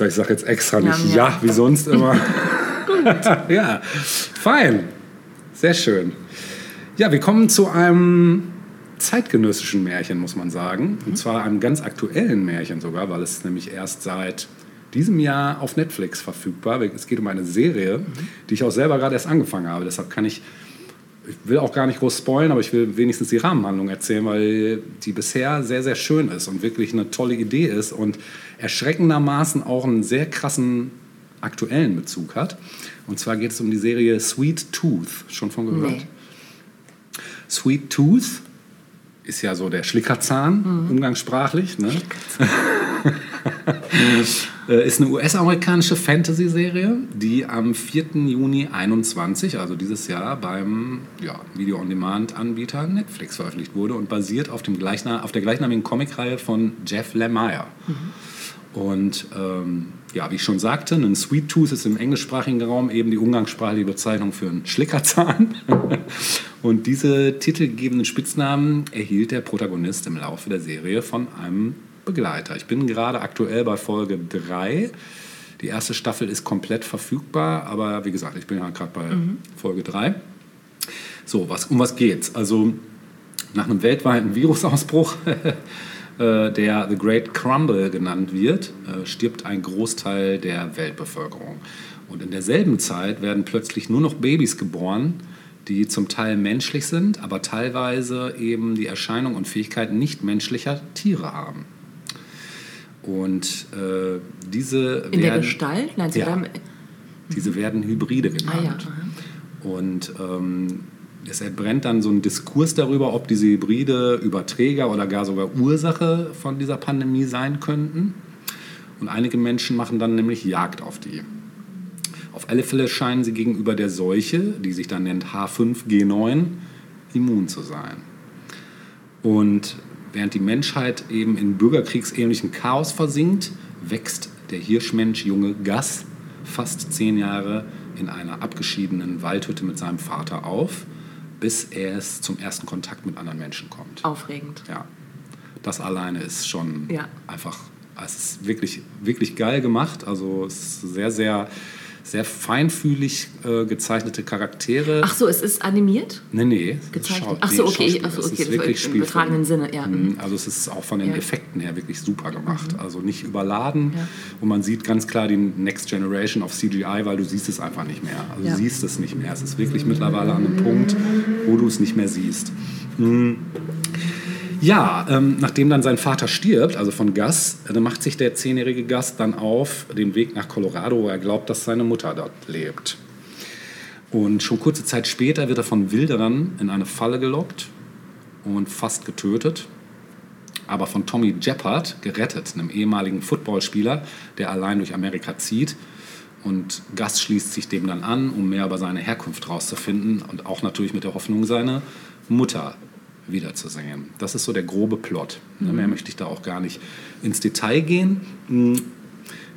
[0.00, 1.36] Pizza, ich sag jetzt extra nicht ja, yum.
[1.42, 2.16] wie sonst immer.
[3.48, 4.88] ja, fein.
[5.52, 6.12] Sehr schön.
[6.96, 8.44] Ja, wir kommen zu einem
[8.98, 10.98] zeitgenössischen Märchen, muss man sagen.
[11.06, 14.48] Und zwar einem ganz aktuellen Märchen sogar, weil es nämlich erst seit
[14.94, 16.80] diesem Jahr auf Netflix verfügbar.
[16.82, 18.00] Es geht um eine Serie,
[18.48, 19.84] die ich auch selber gerade erst angefangen habe.
[19.84, 20.42] Deshalb kann ich,
[21.28, 24.82] ich will auch gar nicht groß spoilen, aber ich will wenigstens die Rahmenhandlung erzählen, weil
[25.02, 28.18] die bisher sehr, sehr schön ist und wirklich eine tolle Idee ist und
[28.58, 30.90] erschreckendermaßen auch einen sehr krassen
[31.40, 32.58] aktuellen Bezug hat.
[33.06, 35.08] Und zwar geht es um die Serie Sweet Tooth.
[35.28, 35.92] Schon von gehört?
[35.92, 36.06] Nee.
[37.48, 38.42] Sweet Tooth
[39.24, 41.78] ist ja so der Schlickerzahn, umgangssprachlich.
[41.78, 41.92] Ne?
[43.92, 44.24] Äh,
[44.74, 48.04] ist eine US-amerikanische Fantasy-Serie, die am 4.
[48.14, 54.78] Juni 21, also dieses Jahr, beim ja, Video-on-Demand-Anbieter Netflix veröffentlicht wurde und basiert auf, dem
[54.78, 57.66] gleichna auf der gleichnamigen Comicreihe von Jeff Lemire.
[58.72, 63.10] Und ähm, ja, wie ich schon sagte, ein Sweet Tooth ist im englischsprachigen Raum eben
[63.10, 65.56] die umgangssprachliche Bezeichnung für einen Schlickerzahn.
[66.62, 71.74] Und diese titelgebenden Spitznamen erhielt der Protagonist im Laufe der Serie von einem
[72.10, 72.56] Begleiter.
[72.56, 74.90] Ich bin gerade aktuell bei Folge 3.
[75.60, 79.04] Die erste Staffel ist komplett verfügbar, aber wie gesagt, ich bin ja gerade bei
[79.56, 80.16] Folge 3.
[81.24, 82.34] So, was, um was geht's?
[82.34, 82.74] Also
[83.54, 85.14] nach einem weltweiten Virusausbruch,
[86.18, 91.60] äh, der The Great Crumble genannt wird, äh, stirbt ein Großteil der Weltbevölkerung.
[92.08, 95.14] Und in derselben Zeit werden plötzlich nur noch Babys geboren,
[95.68, 101.32] die zum Teil menschlich sind, aber teilweise eben die Erscheinung und Fähigkeiten nicht menschlicher Tiere
[101.32, 101.66] haben.
[103.02, 104.20] Und äh,
[104.52, 105.96] diese In der werden, Gestalt?
[105.96, 106.26] Nein, sie Ja.
[106.26, 106.44] haben,
[107.34, 108.56] diese werden Hybride genannt.
[108.60, 108.62] Ah
[109.64, 109.70] ja.
[109.70, 110.80] Und ähm,
[111.28, 116.30] es entbrennt dann so ein Diskurs darüber, ob diese Hybride Überträger oder gar sogar Ursache
[116.40, 118.14] von dieser Pandemie sein könnten.
[119.00, 121.22] Und einige Menschen machen dann nämlich Jagd auf die.
[122.32, 126.44] Auf alle Fälle scheinen sie gegenüber der Seuche, die sich dann nennt H5G9,
[127.14, 127.96] immun zu sein.
[129.22, 129.76] Und
[130.12, 136.04] während die Menschheit eben in bürgerkriegsähnlichem Chaos versinkt, wächst der Hirschmensch junge Gas
[136.44, 137.66] fast zehn Jahre
[137.96, 140.84] in einer abgeschiedenen Waldhütte mit seinem Vater auf,
[141.38, 144.04] bis er es zum ersten Kontakt mit anderen Menschen kommt.
[144.04, 144.62] Aufregend.
[144.68, 144.84] Ja,
[145.62, 147.08] das alleine ist schon Ja.
[147.26, 147.58] einfach,
[148.04, 150.06] es ist wirklich, wirklich geil gemacht.
[150.06, 151.48] Also es ist sehr, sehr,
[152.02, 155.02] sehr feinfühlig äh, gezeichnete Charaktere.
[155.04, 156.22] Ach so, es ist animiert?
[156.32, 156.70] Nee, nee.
[156.78, 157.36] es ist Gezeichnet?
[157.40, 159.44] Ach so, nee, okay, ach so, Es okay, ist das wirklich im übertragenen.
[159.44, 159.86] Sinne, ja.
[159.86, 161.14] Mhm, Also es ist auch von den Ja.
[161.14, 161.18] Mhm.
[161.20, 162.76] Effekten her wirklich super gemacht.
[162.78, 163.92] Also nicht überladen.
[164.40, 167.84] Und man sieht ganz klar die Next Generation of CGI, weil du siehst es einfach
[167.86, 168.24] nicht mehr.
[168.34, 168.52] Also Ja.
[168.52, 169.32] du siehst es nicht mehr.
[169.32, 170.96] Es ist wirklich mittlerweile an einem Punkt,
[171.46, 172.52] wo du es nicht mehr siehst.
[172.98, 173.38] Mhm.
[174.62, 178.34] Ja, ähm, nachdem dann sein Vater stirbt, also von Gus, äh, dann macht sich der
[178.34, 182.32] zehnjährige Gus dann auf den Weg nach Colorado, wo er glaubt, dass seine Mutter dort
[182.46, 182.98] lebt.
[184.10, 187.68] Und schon kurze Zeit später wird er von Wilderern in eine Falle gelockt
[188.44, 189.66] und fast getötet.
[190.66, 194.02] Aber von Tommy Jeppard gerettet, einem ehemaligen Footballspieler,
[194.36, 195.74] der allein durch Amerika zieht.
[196.44, 200.62] Und Gus schließt sich dem dann an, um mehr über seine Herkunft rauszufinden und auch
[200.62, 201.80] natürlich mit der Hoffnung, seine
[202.28, 202.76] Mutter
[203.32, 204.10] wiederzusehen.
[204.18, 205.40] Das ist so der grobe Plot.
[205.60, 206.80] Ne, Mehr möchte ich da auch gar nicht
[207.22, 208.20] ins Detail gehen.
[208.48, 208.74] Mm,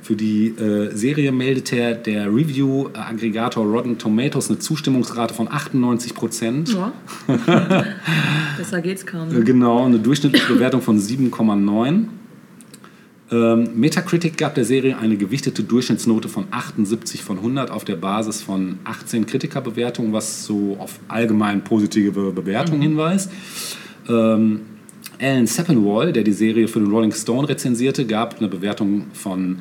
[0.02, 6.74] Für die äh, Serie meldet der, Review-Aggregator Rotten Tomatoes eine Zustimmungsrate von 98 Prozent.
[6.74, 6.92] Ja.
[8.58, 9.30] Besser geht's kaum.
[9.46, 12.06] Genau, eine durchschnittliche Bewertung von 7,9.
[13.34, 18.44] Ähm, Metacritic gab der Serie eine gewichtete Durchschnittsnote von 78 von 100 auf der Basis
[18.44, 23.32] von 18 Kritikerbewertungen, was so auf allgemein positive Bewertungen hinweist.
[24.08, 24.62] Ähm,
[25.20, 29.60] Alan Sepinwall, der die Serie für den Rolling Stone rezensierte, gab eine Bewertung von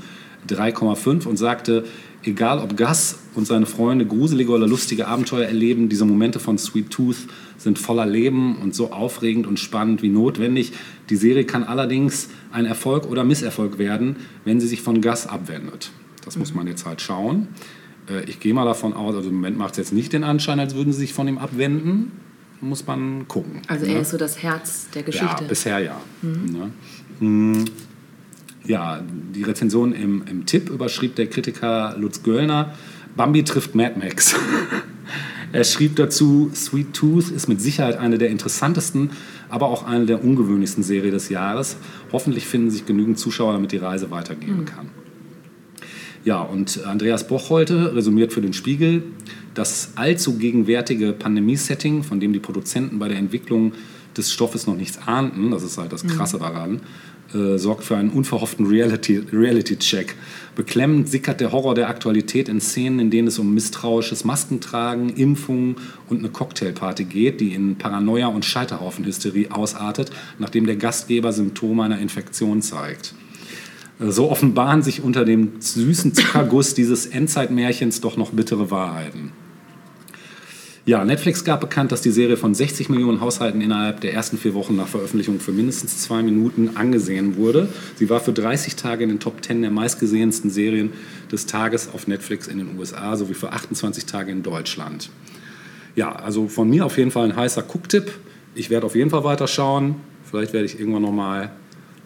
[0.49, 1.85] 3,5 und sagte,
[2.25, 6.91] egal ob Gus und seine Freunde gruselige oder lustige Abenteuer erleben, diese Momente von Sweet
[6.91, 7.17] Tooth
[7.57, 10.73] sind voller Leben und so aufregend und spannend wie notwendig.
[11.09, 15.91] Die Serie kann allerdings ein Erfolg oder Misserfolg werden, wenn sie sich von Gus abwendet.
[16.25, 17.49] Das muss man jetzt halt schauen.
[18.09, 20.61] Äh, Ich gehe mal davon aus, also im Moment macht es jetzt nicht den Anschein,
[20.61, 22.13] als würden sie sich von ihm abwenden.
[22.61, 23.61] Muss man gucken.
[23.67, 23.95] Also ne?
[23.95, 25.43] er ist so das Herz der Geschichte.
[25.43, 26.01] Ja, bisher ja.
[26.23, 26.71] Ne?
[27.19, 27.65] Mm,
[28.65, 29.03] Ja,
[29.35, 32.75] die Rezension im, im Tipp überschrieb der Kritiker Lutz Göllner,
[33.17, 34.35] Bambi trifft Mad Max.
[35.53, 39.11] er schrieb dazu, Sweet Tooth ist mit Sicherheit eine der interessantesten,
[39.49, 41.77] aber auch eine der ungewöhnlichsten Serien des Jahres.
[42.11, 44.89] Hoffentlich finden sich genügend Zuschauer, damit die Reise weitergehen kann.
[46.25, 49.03] Ja, und Andreas Bocholte resümiert für den Spiegel,
[49.55, 53.73] das allzu gegenwärtige Pandemie-Setting, von dem die Produzenten bei der Entwicklung
[54.17, 56.81] des Stoffes noch nichts ahnten, das ist halt das Krasse daran,
[57.35, 60.15] äh, sorgt für einen unverhofften Reality- Reality-Check.
[60.55, 65.77] Beklemmend sickert der Horror der Aktualität in Szenen, in denen es um misstrauisches Maskentragen, Impfungen
[66.09, 71.99] und eine Cocktailparty geht, die in Paranoia und Scheiterhaufenhysterie ausartet, nachdem der Gastgeber Symptome einer
[71.99, 73.15] Infektion zeigt.
[73.99, 79.33] Äh, So offenbaren sich unter dem süßen Zuckerguss dieses Endzeitmärchens doch noch bittere Wahrheiten.
[80.85, 84.53] Ja, Netflix gab bekannt, dass die Serie von 60 Millionen Haushalten innerhalb der ersten vier
[84.55, 87.69] Wochen nach Veröffentlichung für mindestens zwei Minuten angesehen wurde.
[87.95, 90.93] Sie war für 30 Tage in den Top 10 der meistgesehensten Serien
[91.31, 95.11] des Tages auf Netflix in den USA sowie für 28 Tage in Deutschland.
[95.95, 98.11] Ja, also von mir auf jeden Fall ein heißer Gucktipp.
[98.57, 99.95] Ich werde auf jeden Fall weiterschauen.
[100.29, 101.53] Vielleicht werde ich irgendwann noch mal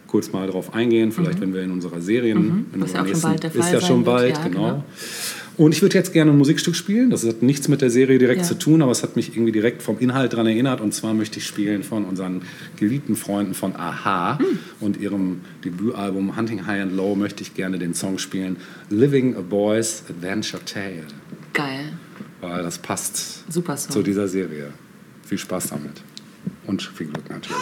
[0.05, 1.11] kurz mal drauf eingehen.
[1.11, 2.65] Vielleicht, wenn wir in unserer Serien, in Mhm.
[2.93, 4.59] Ja unserer bald der ist ja schon wird, bald, ja, genau.
[4.59, 4.83] genau.
[5.57, 7.09] Und ich würde jetzt gerne ein Musikstück spielen.
[7.09, 8.47] Das hat nichts mit der Serie direkt Ja.
[8.47, 10.81] zu tun, aber es hat mich irgendwie direkt vom Inhalt daran erinnert.
[10.81, 12.43] Und zwar möchte ich spielen von unseren
[12.75, 14.45] geliebten Freunden von Aha Hm.
[14.81, 18.57] und ihrem Debütalbum Hunting High and Low möchte ich gerne den Song spielen
[18.91, 21.05] Living a Boy's Adventure Tale.
[21.53, 21.85] Geil.
[22.41, 23.91] Weil das passt Super Song.
[23.91, 24.67] zu dieser Serie.
[25.25, 26.03] Viel Spaß damit.
[26.67, 27.57] Und viel Glück natürlich.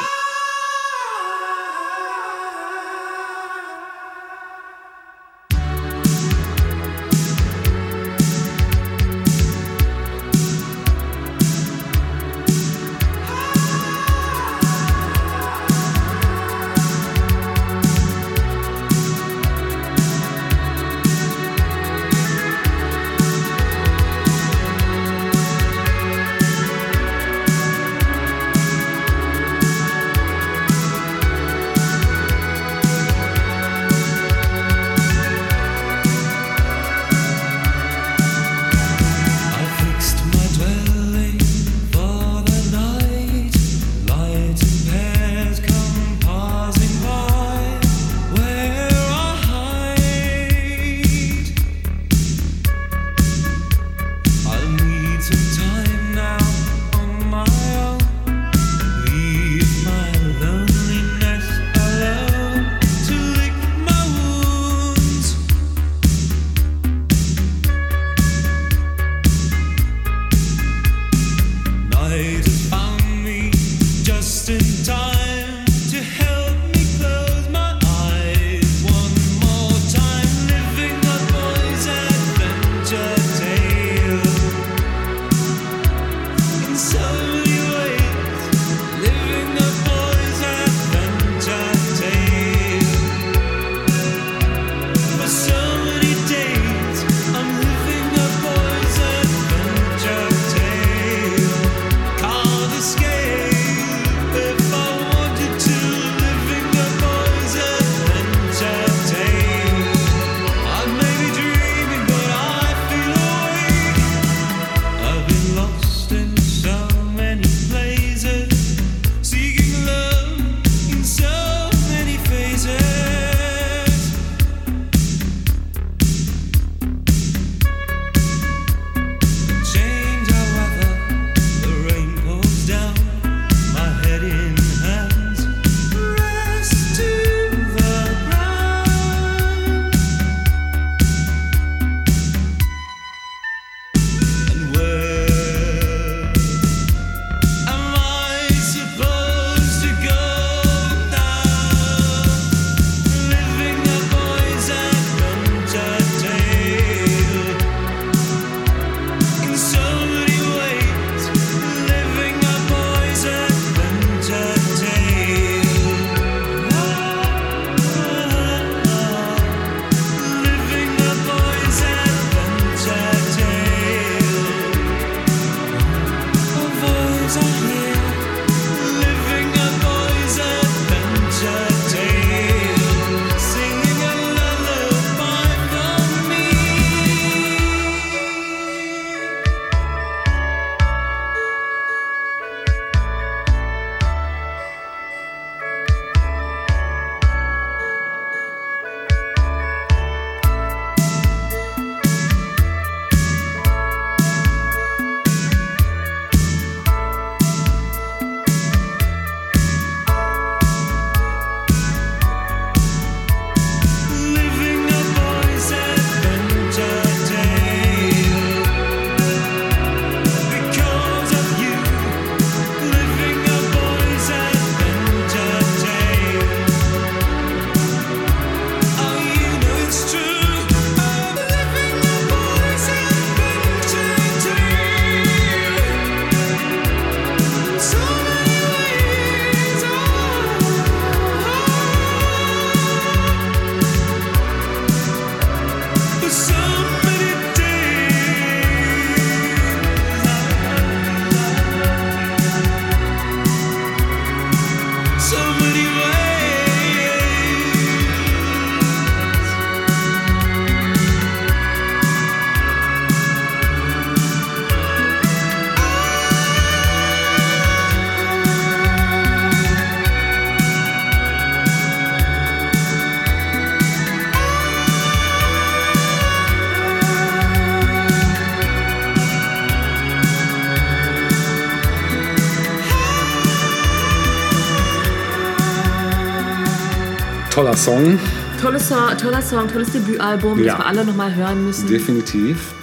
[287.76, 288.20] Toller Song,
[288.62, 290.72] Tolles Song, toller Song, tolles Debütalbum, Ja.
[290.78, 291.90] das wir alle nochmal hören müssen.
[291.90, 292.74] definitiv.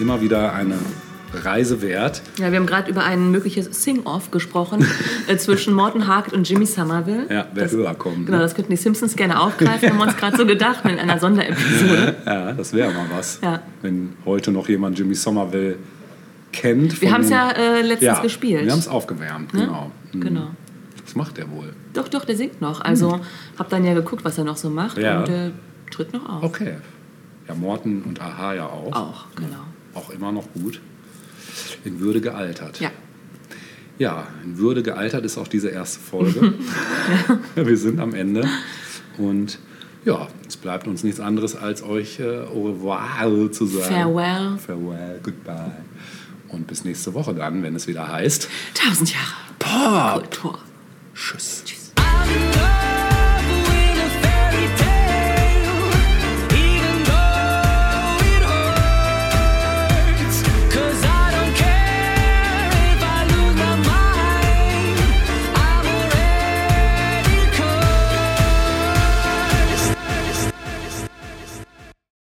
[0.00, 0.76] Immer wieder eine
[1.34, 2.22] Reise wert.
[2.38, 4.86] Ja, wir haben gerade über ein mögliches Sing-Off gesprochen
[5.28, 7.26] äh, zwischen Morton Harket und Jimmy Somerville.
[7.28, 8.24] Ja, wer das, höher kommt.
[8.24, 8.42] Genau, ne?
[8.44, 12.16] das könnten die Simpsons gerne aufgreifen, haben wir uns gerade so gedacht in einer Sonderepisode.
[12.24, 13.40] Ja, das wäre mal was.
[13.42, 13.60] Ja.
[13.82, 15.76] Wenn heute noch jemand Jimmy Somerville
[16.52, 17.02] kennt.
[17.02, 18.64] Wir haben es ja äh, letztens ja, gespielt.
[18.64, 19.66] Wir haben es aufgewärmt, Ne?
[19.66, 19.92] genau.
[20.14, 20.20] Mhm.
[20.22, 20.50] Genau.
[21.18, 21.72] Macht der wohl?
[21.94, 22.80] Doch, doch, der singt noch.
[22.80, 23.18] Also
[23.58, 25.18] hab dann ja geguckt, was er noch so macht Ja.
[25.18, 25.50] und der
[25.90, 26.44] tritt noch auf.
[26.44, 26.76] Okay.
[27.48, 28.92] Ja, Morten und Aha ja auch.
[28.94, 29.64] Auch, genau.
[29.94, 30.80] Auch immer noch gut.
[31.84, 32.78] In Würde gealtert.
[32.78, 32.92] Ja.
[33.98, 36.54] Ja, in Würde gealtert ist auch diese erste Folge.
[37.56, 38.46] Wir sind am Ende.
[39.16, 39.58] Und
[40.04, 43.92] ja, es bleibt uns nichts anderes, als euch äh, au revoir zu sagen.
[43.92, 44.58] Farewell.
[44.58, 45.72] Farewell, goodbye.
[46.46, 48.48] Und bis nächste Woche dann, wenn es wieder heißt.
[48.74, 50.60] Tausend Jahre Pop!
[51.18, 51.64] Tschüss.
[51.64, 52.77] Tschüss.